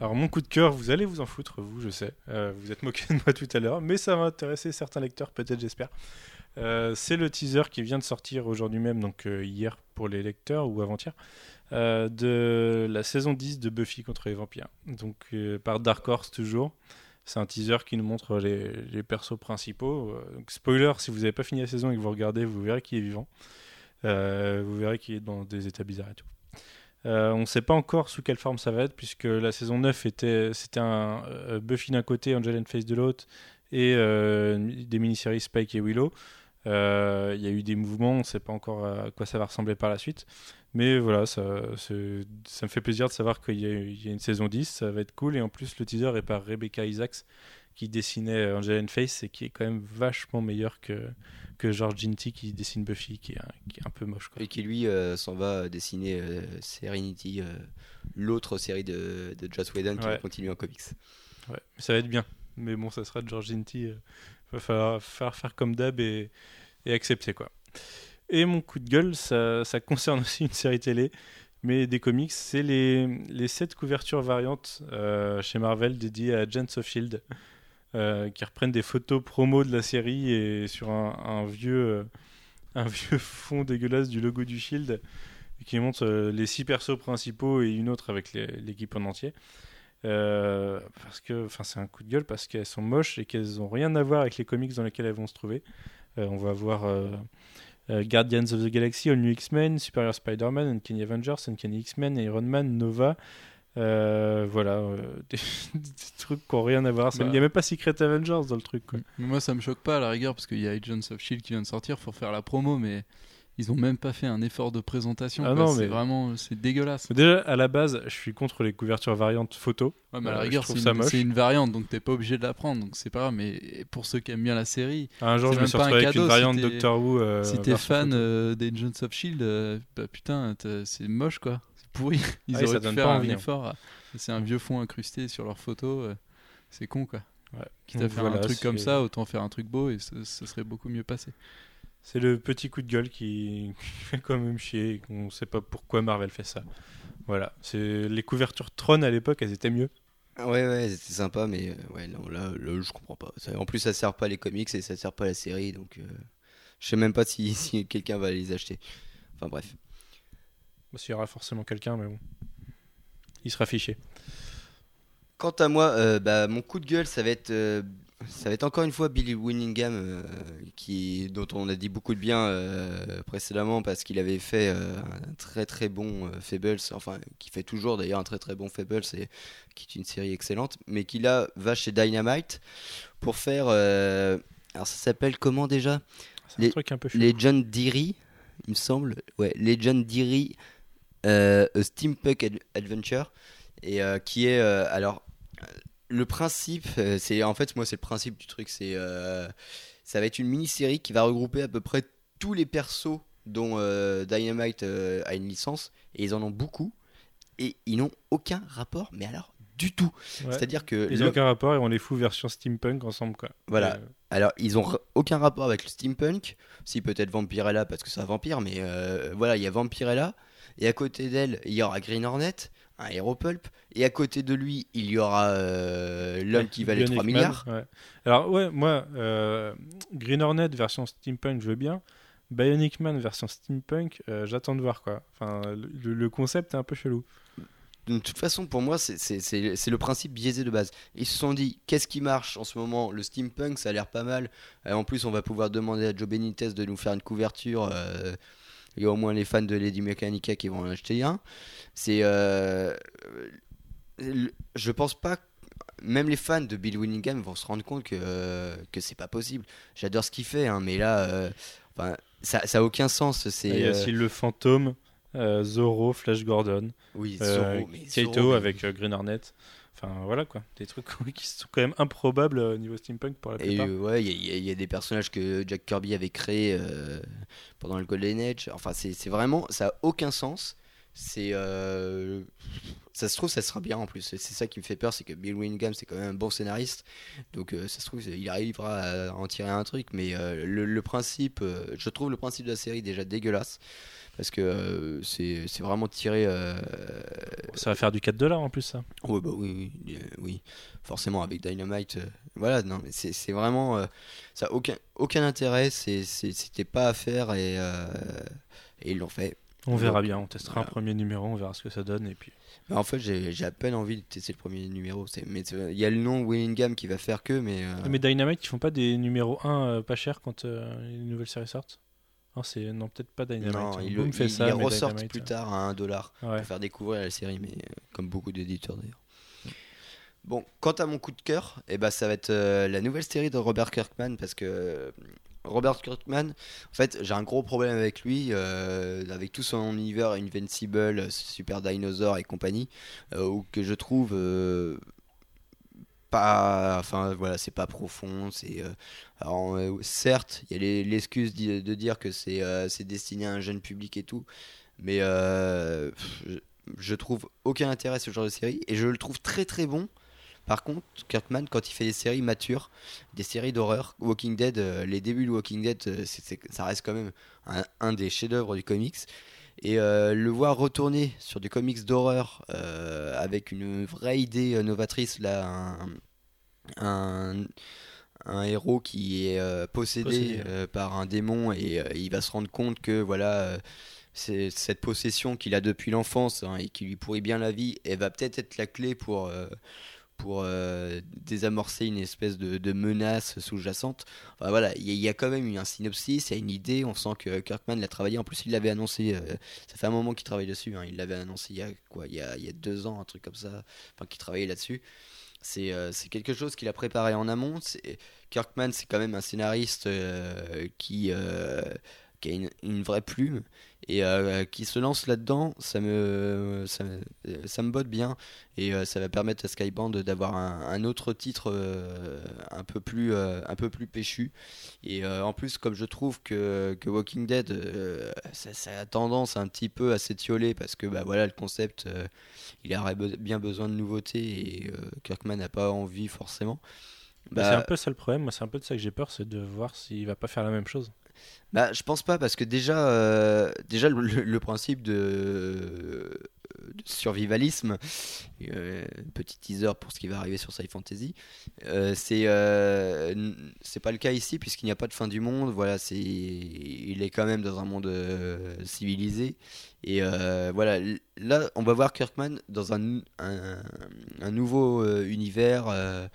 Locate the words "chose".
406.54-406.74, 440.86-441.12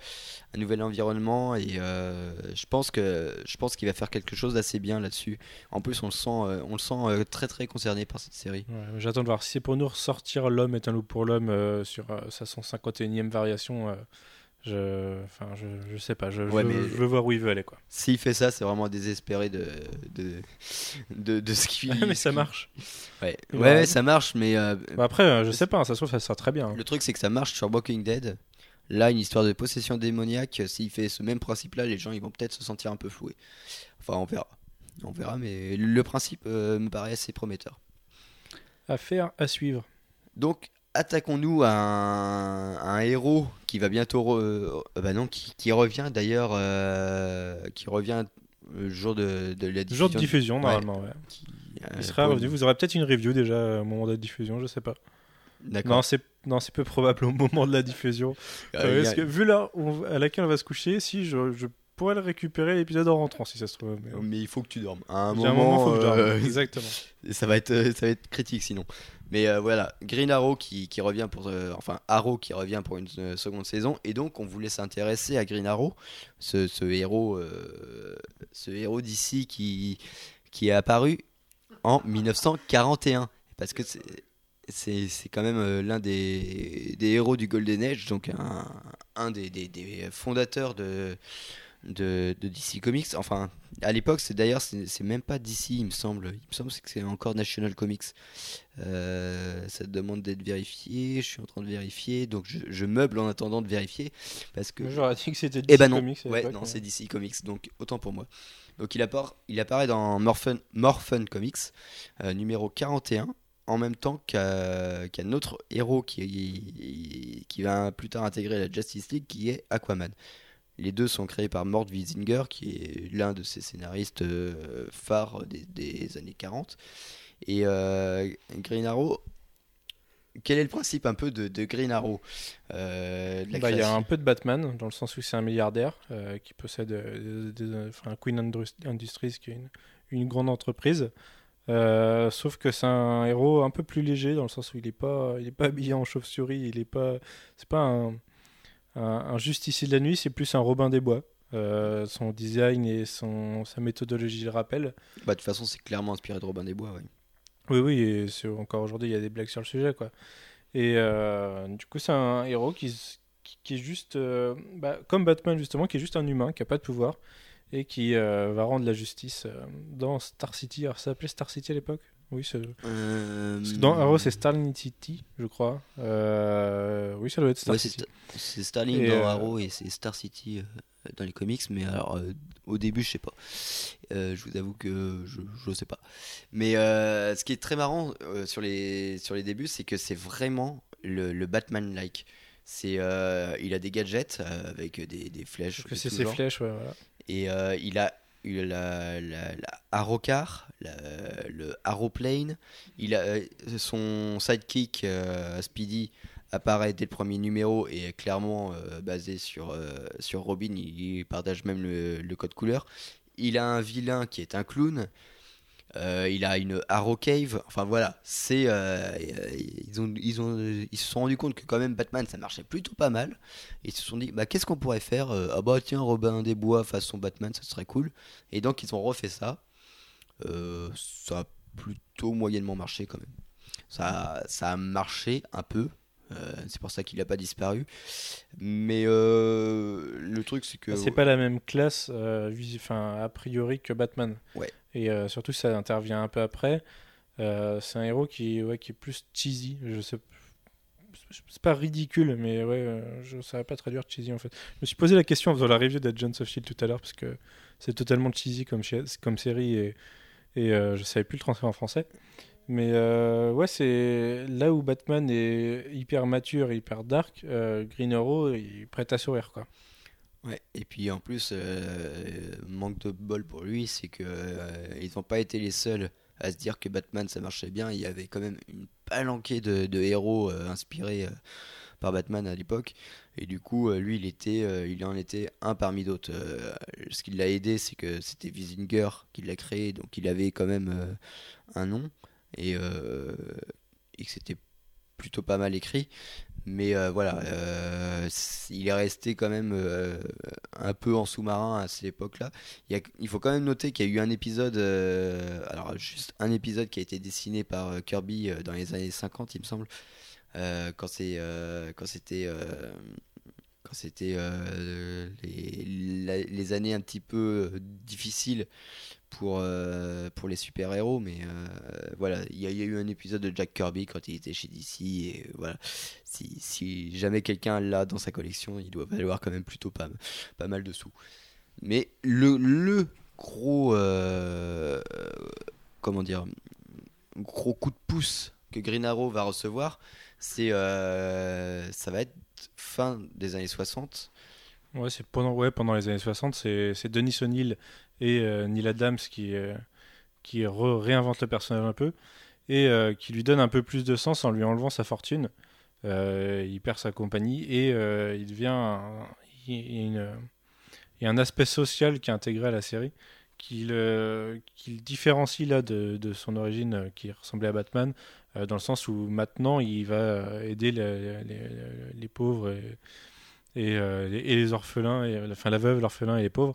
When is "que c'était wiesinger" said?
287.96-289.08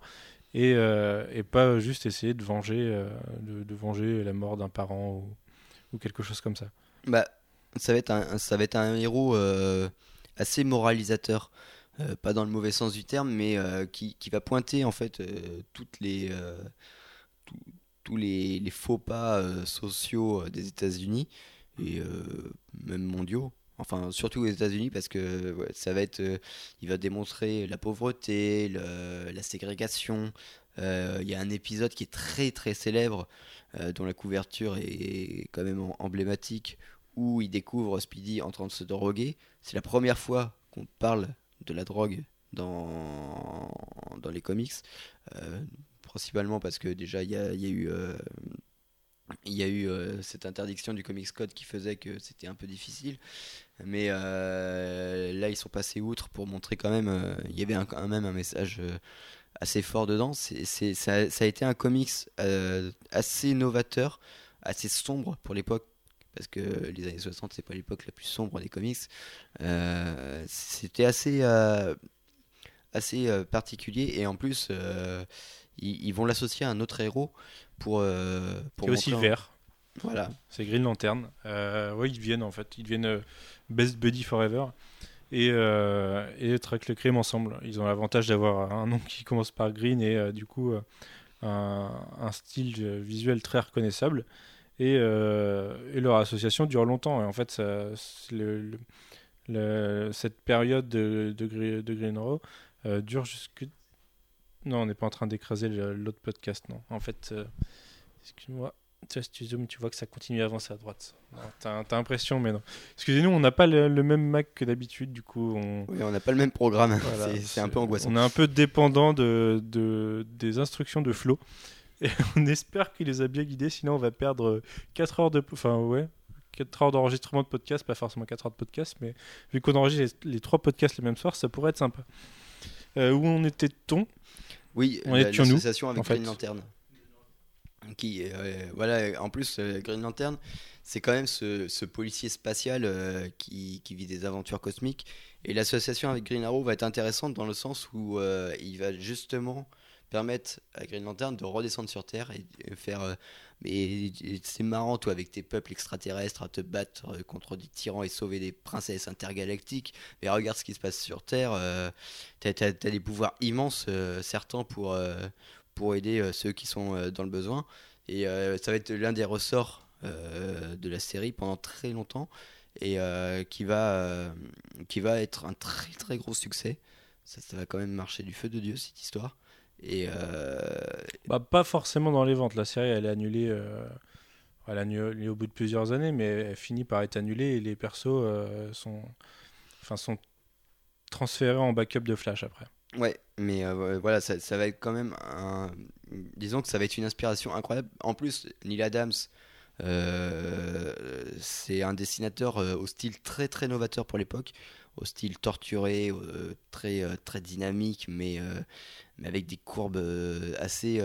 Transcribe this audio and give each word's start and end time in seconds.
et, 0.53 0.73
euh, 0.75 1.25
et 1.31 1.43
pas 1.43 1.79
juste 1.79 2.05
essayer 2.05 2.33
de 2.33 2.43
venger, 2.43 2.79
euh, 2.79 3.09
de, 3.41 3.75
venger 3.75 4.23
la 4.23 4.33
mort 4.33 4.57
d'un 4.57 4.69
parent 4.69 5.23
ou, 5.93 5.97
quelque 5.97 6.23
chose 6.23 6.41
comme 6.41 6.55
ça. 6.55 6.67
Bah, 7.05 7.25
ça 7.75 7.93
va 7.93 7.99
être 7.99 8.11
un, 8.11 8.37
ça 8.37 8.57
va 8.57 8.63
être 8.63 8.75
un 8.75 8.95
héros 8.95 9.35
euh, 9.35 9.89
assez 10.37 10.63
moralisateur. 10.63 11.51
pas 12.21 12.33
dans 12.33 12.45
le 12.45 12.49
mauvais 12.49 12.71
sens 12.71 12.93
du 12.93 13.03
terme, 13.03 13.29
mais 13.29 13.57
qui, 13.91 14.15
qui 14.15 14.29
va 14.29 14.41
pointer 14.41 14.85
en 14.85 14.91
fait 14.91 15.19
euh, 15.19 15.25
les, 15.99 16.31
tous- 18.03 18.17
les, 18.17 18.71
faux 18.71 18.97
pas 18.97 19.43
sociaux 19.65 20.49
des 20.49 20.67
États-Unis 20.67 21.27
et 21.79 22.01
même 22.85 23.03
mondiaux. 23.03 23.51
Enfin, 23.81 24.11
surtout 24.11 24.41
aux 24.41 24.45
États-Unis 24.45 24.91
parce 24.91 25.07
que 25.07 25.57
ça 25.73 25.91
va 25.91 26.01
être, 26.01 26.19
euh, 26.19 26.37
il 26.81 26.89
va 26.89 26.97
démontrer 26.97 27.65
la 27.65 27.79
pauvreté, 27.79 28.69
la 28.69 29.41
ségrégation. 29.41 30.31
Euh, 30.77 31.17
Il 31.21 31.27
y 31.29 31.33
a 31.33 31.39
un 31.39 31.49
épisode 31.49 31.91
qui 31.91 32.03
est 32.03 32.11
très 32.11 32.51
très 32.51 32.75
célèbre 32.75 33.27
euh, 33.79 33.91
dont 33.91 34.05
la 34.05 34.13
couverture 34.13 34.77
est 34.77 35.47
quand 35.51 35.63
même 35.63 35.79
em- 35.79 35.93
emblématique 35.97 36.77
où 37.15 37.41
il 37.41 37.49
découvre 37.49 37.99
Speedy 37.99 38.41
en 38.43 38.51
train 38.51 38.67
de 38.67 38.71
se 38.71 38.83
droguer. 38.83 39.35
C'est 39.63 39.75
la 39.75 39.81
première 39.81 40.19
fois 40.19 40.55
qu'on 40.69 40.85
parle 40.99 41.27
de 41.65 41.73
la 41.73 41.83
drogue 41.83 42.23
dans, 42.53 43.67
les 44.31 44.41
comics. 44.41 44.73
Principalement 46.03 46.59
parce 46.59 46.77
que 46.77 46.89
déjà 46.89 47.23
il 47.23 47.31
y 47.31 47.35
a, 49.63 49.67
eu, 49.67 49.89
cette 50.21 50.45
interdiction 50.45 50.93
du 50.93 51.03
Comics 51.03 51.31
Code 51.31 51.53
qui 51.53 51.63
faisait 51.65 51.95
que 51.95 52.19
c'était 52.19 52.47
un 52.47 52.55
peu 52.55 52.67
difficile. 52.67 53.17
Mais 53.85 54.07
euh, 54.09 55.33
là 55.33 55.49
ils 55.49 55.55
sont 55.55 55.69
passés 55.69 56.01
outre 56.01 56.29
pour 56.29 56.47
montrer 56.47 56.77
quand 56.77 56.89
même, 56.89 57.07
euh, 57.09 57.35
il 57.49 57.59
y 57.59 57.63
avait 57.63 57.73
un- 57.75 57.85
quand 57.85 58.07
même 58.07 58.25
un 58.25 58.33
message 58.33 58.79
euh, 58.81 58.97
assez 59.61 59.81
fort 59.81 60.07
dedans. 60.07 60.33
C'est, 60.33 60.65
c'est- 60.65 60.93
ça, 60.95 61.29
ça 61.29 61.45
a 61.45 61.47
été 61.47 61.65
un 61.65 61.73
comics 61.75 62.11
euh, 62.39 62.91
assez 63.11 63.53
novateur, 63.53 64.19
assez 64.63 64.89
sombre 64.89 65.37
pour 65.43 65.55
l'époque. 65.55 65.85
Parce 66.35 66.47
que 66.47 66.61
les 66.61 67.07
années 67.07 67.19
60, 67.19 67.53
c'est 67.53 67.61
pas 67.63 67.73
l'époque 67.73 68.05
la 68.05 68.13
plus 68.13 68.25
sombre 68.25 68.59
des 68.61 68.69
comics. 68.69 68.97
C'était 70.47 71.05
assez, 71.05 71.41
assez 72.93 73.43
particulier 73.51 74.13
et 74.17 74.25
en 74.27 74.35
plus 74.35 74.69
ils, 75.77 76.05
ils 76.05 76.13
vont 76.13 76.25
l'associer 76.25 76.65
à 76.65 76.69
un 76.69 76.79
autre 76.79 76.99
héros 77.01 77.31
pour 77.79 78.03
pour 78.75 78.87
Qui 78.87 78.89
est 78.89 78.91
aussi 78.91 79.11
vert. 79.13 79.50
Voilà 80.01 80.29
C'est 80.49 80.65
Green 80.65 80.83
Lantern. 80.83 81.29
Euh, 81.45 82.01
ils 82.05 82.13
deviennent 82.13 82.43
en 82.43 82.51
fait, 82.51 82.77
ils 82.77 82.83
deviennent 82.83 83.05
euh, 83.05 83.19
Best 83.69 83.97
Buddy 83.97 84.23
Forever 84.23 84.67
et, 85.31 85.49
euh, 85.51 86.29
et 86.39 86.57
Track 86.59 86.87
le 86.87 86.95
Crime 86.95 87.17
ensemble. 87.17 87.59
Ils 87.63 87.79
ont 87.79 87.85
l'avantage 87.85 88.27
d'avoir 88.27 88.71
un 88.73 88.87
nom 88.87 88.99
qui 88.99 89.23
commence 89.23 89.51
par 89.51 89.71
Green 89.71 90.01
et 90.01 90.15
euh, 90.15 90.31
du 90.31 90.45
coup 90.45 90.73
euh, 90.73 90.81
un, 91.41 92.31
style 92.31 92.99
visuel 92.99 93.41
très 93.41 93.59
reconnaissable. 93.59 94.25
Et, 94.79 94.97
leur 94.97 96.15
association 96.15 96.65
dure 96.65 96.85
longtemps. 96.85 97.21
Et 97.21 97.25
en 97.25 97.33
fait, 97.33 97.61
cette 100.11 100.41
période 100.41 100.89
de, 100.89 101.35
de, 101.37 101.47
Gre- 101.47 101.81
de 101.83 101.93
Green 101.93 102.17
Arrow 102.17 102.41
dure 103.01 103.25
jusque. 103.25 103.65
Non, 104.65 104.81
on 104.81 104.85
n'est 104.85 104.95
pas 104.95 105.07
en 105.07 105.11
train 105.11 105.27
d'écraser 105.27 105.69
l'autre 105.69 106.19
podcast, 106.21 106.67
non. 106.69 106.81
En 106.89 106.99
fait, 106.99 107.33
excuse-moi. 108.21 108.73
Tu 109.09 109.19
vois, 109.19 109.23
si 109.23 109.31
tu 109.31 109.45
zoomes, 109.45 109.67
tu 109.67 109.79
vois 109.79 109.89
que 109.89 109.95
ça 109.95 110.05
continue 110.05 110.41
à 110.41 110.45
avancer 110.45 110.73
à 110.73 110.77
droite. 110.77 111.13
T'as 111.59 111.83
l'impression, 111.91 112.39
mais 112.39 112.51
non. 112.51 112.61
Excusez-nous, 112.95 113.29
on 113.29 113.39
n'a 113.39 113.51
pas 113.51 113.67
le, 113.67 113.87
le 113.87 114.03
même 114.03 114.21
Mac 114.29 114.53
que 114.53 114.63
d'habitude, 114.63 115.11
du 115.11 115.21
coup, 115.21 115.55
on, 115.57 115.85
oui, 115.89 115.97
on 116.01 116.11
n'a 116.11 116.19
pas 116.19 116.31
le 116.31 116.37
même 116.37 116.51
programme 116.51 116.97
voilà, 116.97 117.37
c'est, 117.41 117.59
un 117.61 117.69
peu 117.69 117.79
angoissant 117.79 118.09
On 118.11 118.15
est 118.15 118.19
un 118.21 118.29
peu 118.29 118.47
dépendant 118.47 119.13
de, 119.13 119.59
de- 119.63 120.25
des 120.29 120.59
instructions 120.59 121.01
de 121.01 121.11
Flo. 121.11 121.39
Et 122.01 122.09
on 122.35 122.45
espère 122.45 122.93
qu'il 122.93 123.07
les 123.07 123.21
a 123.21 123.27
bien 123.27 123.43
guidés, 123.43 123.69
sinon 123.69 123.95
on 123.95 123.97
va 123.97 124.11
perdre 124.11 124.61
4 124.93 125.19
heures 125.19 125.31
de. 125.31 125.43
Enfin, 125.51 125.77
ouais. 125.77 126.07
4 126.53 126.81
heures 126.81 126.91
d'enregistrement 126.91 127.43
de 127.43 127.47
podcast, 127.47 127.83
pas 127.85 127.95
forcément 127.95 128.25
4 128.25 128.45
heures 128.45 128.51
de 128.51 128.57
podcast, 128.57 128.95
mais 129.01 129.13
vu 129.53 129.61
qu'on 129.61 129.73
enregistre 129.75 130.17
les, 130.25 130.31
les 130.33 130.39
trois 130.41 130.61
podcasts 130.61 130.97
le 130.97 131.03
même 131.03 131.15
soir, 131.17 131.35
ça 131.35 131.47
pourrait 131.49 131.69
être 131.69 131.77
sympa. 131.77 132.03
Euh, 132.97 133.11
où 133.11 133.25
on 133.25 133.43
était-on? 133.45 134.05
Oui, 134.75 135.01
On 135.05 135.15
est 135.15 135.31
l'association 135.37 135.89
avec 135.89 135.99
en 136.01 136.03
fait? 136.03 136.15
Green 136.15 136.25
Lantern. 136.25 136.61
Qui, 137.97 138.23
euh, 138.23 138.69
voilà, 138.75 139.21
en 139.21 139.29
plus, 139.29 139.57
euh, 139.57 139.79
Green 139.79 140.01
Lantern, 140.01 140.37
c'est 140.83 141.01
quand 141.01 141.13
même 141.13 141.25
ce, 141.25 141.85
policier 141.85 142.29
spatial 142.29 142.83
euh, 142.85 143.27
qui, 143.39 143.81
vit 143.89 144.05
des 144.05 144.23
aventures 144.25 144.61
cosmiques. 144.61 145.05
Et 145.45 145.53
l'association 145.53 146.09
avec 146.09 146.23
Green 146.25 146.43
Arrow 146.43 146.63
va 146.63 146.73
être 146.73 146.83
intéressante 146.83 147.33
dans 147.33 147.45
le 147.45 147.55
sens 147.55 147.89
où 147.93 148.19
il 148.59 148.77
va 148.77 148.93
justement 148.93 149.67
permettre 150.11 150.59
à 150.75 150.85
Green 150.85 151.03
Lantern 151.03 151.35
de 151.35 151.45
redescendre 151.45 151.89
sur 151.89 152.03
Terre 152.03 152.31
et 152.31 152.75
faire. 152.75 153.17
mais 153.61 154.11
c'est 154.43 154.61
marrant, 154.61 154.99
toi, 154.99 155.13
avec 155.13 155.31
tes 155.31 155.41
peuples 155.41 155.71
extraterrestres, 155.71 156.43
à 156.43 156.49
te 156.49 156.61
battre 156.61 157.23
contre 157.23 157.55
des 157.55 157.67
tyrans 157.67 158.03
et 158.03 158.09
sauver 158.09 158.39
des 158.39 158.51
princesses 158.51 159.07
intergalactiques. 159.07 159.95
Mais 160.21 160.29
regarde 160.29 160.57
ce 160.57 160.63
qui 160.63 160.75
se 160.75 160.79
passe 160.79 160.99
sur 160.99 161.23
Terre. 161.23 161.53
t'as, 162.39 162.53
t'as 162.53 162.71
des 162.73 162.99
pouvoirs 162.99 163.33
immenses, 163.41 163.87
certains 164.21 164.63
pour, 164.63 164.95
pour 165.75 165.95
aider 165.95 166.19
euh, 166.19 166.31
ceux 166.31 166.51
qui 166.51 166.67
sont 166.67 166.95
euh, 166.95 167.11
dans 167.11 167.23
le 167.23 167.29
besoin. 167.29 167.65
Et 168.07 168.27
euh, 168.27 168.57
ça 168.57 168.71
va 168.71 168.77
être 168.77 168.91
l'un 168.91 169.13
des 169.13 169.25
ressorts 169.25 169.87
de 170.03 170.89
la 170.89 170.97
série 170.97 171.31
pendant 171.31 171.57
très 171.57 171.91
longtemps 171.91 172.27
et 172.79 172.97
qui, 173.51 173.63
va, 173.63 174.33
qui 174.87 174.99
va 174.99 175.21
être 175.21 175.45
un 175.45 175.53
très 175.53 175.93
très 175.93 176.17
gros 176.17 176.33
succès. 176.33 176.79
Ça, 177.23 177.39
va 177.55 177.67
quand 177.67 177.77
même 177.77 177.91
marcher 177.91 178.23
du 178.23 178.33
feu 178.33 178.49
de 178.49 178.59
Dieu 178.59 178.77
cette 178.77 178.99
histoire. 178.99 179.37
Et 179.83 180.07
Bah, 181.27 181.39
pas 181.39 181.63
forcément 181.63 182.11
dans 182.11 182.25
les 182.25 182.33
ventes. 182.33 182.55
La 182.55 182.65
série, 182.65 182.89
elle 182.89 183.05
est 183.05 183.09
annulée, 183.09 183.55
elle 184.65 184.77
est 184.79 184.81
annulée 184.81 185.27
au 185.27 185.35
bout 185.35 185.45
de 185.45 185.51
plusieurs 185.51 185.91
années, 185.91 186.11
mais 186.11 186.25
elle 186.25 186.55
finit 186.55 186.83
par 186.83 187.03
être 187.03 187.15
annulée 187.15 187.57
et 187.57 187.59
les 187.59 187.75
persos 187.75 188.25
sont, 188.73 189.03
sont 189.95 190.17
transférés 191.11 191.57
en 191.57 191.73
backup 191.73 191.99
de 191.99 192.15
Flash 192.15 192.41
après. 192.41 192.65
Ouais, 192.97 193.19
mais 193.37 193.63
euh, 193.63 193.99
voilà, 193.99 194.19
ça, 194.21 194.57
va 194.57 194.67
être 194.67 194.79
quand 194.79 194.91
même 194.91 195.15
un... 195.21 195.71
Disons 196.35 196.61
que 196.61 196.67
ça 196.67 196.77
va 196.77 196.85
être 196.85 196.97
une 196.97 197.05
inspiration 197.05 197.55
incroyable. 197.55 197.89
En 198.01 198.13
plus, 198.13 198.47
Neil 198.65 198.81
Adams, 198.81 199.13
euh, 199.81 200.93
c'est 201.39 201.83
un 201.83 201.93
dessinateur 201.93 202.57
euh, 202.57 202.75
au 202.75 202.87
style 202.87 203.19
très 203.21 203.47
très 203.47 203.67
novateur 203.67 204.05
pour 204.05 204.17
l'époque, 204.17 204.51
au 204.97 205.05
style 205.05 205.37
torturé, 205.37 206.11
très 206.71 207.05
très 207.23 207.39
dynamique, 207.39 208.05
mais, 208.09 208.39
mais 209.17 209.27
avec 209.29 209.45
des 209.45 209.57
courbes 209.57 210.03
assez 210.59 211.01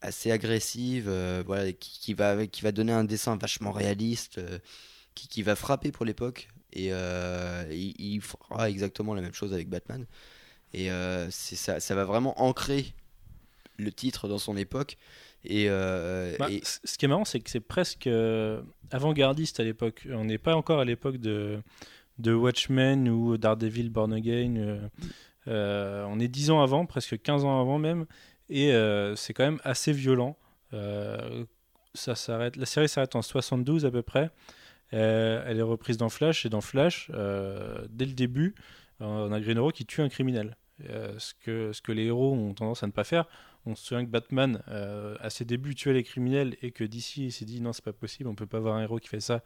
assez 0.00 0.30
agressives, 0.30 1.08
euh, 1.08 1.42
voilà, 1.46 1.72
qui, 1.72 2.14
va 2.14 2.46
qui 2.46 2.62
va 2.62 2.72
donner 2.72 2.92
un 2.92 3.04
dessin 3.04 3.36
vachement 3.36 3.72
réaliste, 3.72 4.40
qui, 5.14 5.28
qui 5.28 5.42
va 5.42 5.56
frapper 5.56 5.92
pour 5.92 6.04
l'époque. 6.04 6.48
Et 6.72 6.90
il 7.70 8.20
fera 8.20 8.68
exactement 8.70 9.14
la 9.14 9.22
même 9.22 9.34
chose 9.34 9.52
avec 9.52 9.68
Batman. 9.68 10.06
Et 10.74 10.90
euh, 10.90 11.30
ça, 11.30 11.80
ça 11.80 11.94
va 11.94 12.04
vraiment 12.04 12.40
ancrer 12.42 12.92
le 13.78 13.90
titre 13.92 14.28
dans 14.28 14.38
son 14.38 14.56
époque. 14.56 14.96
Et, 15.44 15.66
euh, 15.68 16.34
Bah, 16.38 16.48
et- 16.50 16.62
Ce 16.64 16.98
qui 16.98 17.04
est 17.04 17.08
marrant, 17.08 17.24
c'est 17.24 17.40
que 17.40 17.50
c'est 17.50 17.60
presque 17.60 18.06
euh, 18.06 18.60
avant-gardiste 18.90 19.60
à 19.60 19.64
l'époque. 19.64 20.06
On 20.10 20.24
n'est 20.24 20.38
pas 20.38 20.54
encore 20.56 20.80
à 20.80 20.84
l'époque 20.84 21.18
de, 21.18 21.60
de 22.18 22.32
Watchmen 22.32 23.08
ou 23.08 23.36
Daredevil 23.36 23.90
Born 23.90 24.12
Again. 24.12 24.88
euh, 25.48 26.04
on 26.08 26.18
est 26.18 26.28
10 26.28 26.50
ans 26.50 26.62
avant, 26.62 26.86
presque 26.86 27.20
15 27.22 27.44
ans 27.44 27.60
avant 27.60 27.78
même. 27.78 28.06
Et 28.48 28.72
c'est 29.16 29.34
quand 29.34 29.44
même 29.44 29.60
assez 29.64 29.92
violent. 29.92 30.36
Ça 31.94 32.14
s'arrête, 32.14 32.56
la 32.56 32.66
série 32.66 32.88
s'arrête 32.88 33.16
en 33.16 33.22
72 33.22 33.86
à 33.86 33.90
peu 33.90 34.02
près. 34.02 34.30
Elle 34.90 35.58
est 35.58 35.62
reprise 35.62 35.96
dans 35.96 36.08
Flash. 36.08 36.46
Et 36.46 36.48
dans 36.48 36.60
Flash, 36.60 37.10
dès 37.10 38.04
le 38.06 38.12
début, 38.12 38.54
on 39.00 39.32
a 39.32 39.40
Green 39.40 39.58
Arrow 39.58 39.70
qui 39.70 39.86
tue 39.86 40.00
un 40.00 40.08
criminel. 40.08 40.56
Euh, 40.90 41.18
ce, 41.18 41.32
que, 41.32 41.72
ce 41.72 41.80
que 41.80 41.90
les 41.90 42.04
héros 42.04 42.34
ont 42.34 42.52
tendance 42.52 42.82
à 42.82 42.86
ne 42.86 42.92
pas 42.92 43.04
faire. 43.04 43.26
On 43.64 43.74
se 43.74 43.84
souvient 43.86 44.04
que 44.04 44.10
Batman, 44.10 44.62
euh, 44.68 45.16
à 45.20 45.30
ses 45.30 45.44
débuts, 45.46 45.74
tuait 45.74 45.94
les 45.94 46.02
criminels 46.02 46.56
et 46.60 46.70
que 46.70 46.84
d'ici, 46.84 47.30
s'est 47.32 47.46
dit 47.46 47.60
non, 47.60 47.72
c'est 47.72 47.84
pas 47.84 47.94
possible, 47.94 48.28
on 48.28 48.34
peut 48.34 48.46
pas 48.46 48.58
avoir 48.58 48.76
un 48.76 48.82
héros 48.82 48.98
qui 48.98 49.08
fait 49.08 49.20
ça. 49.20 49.42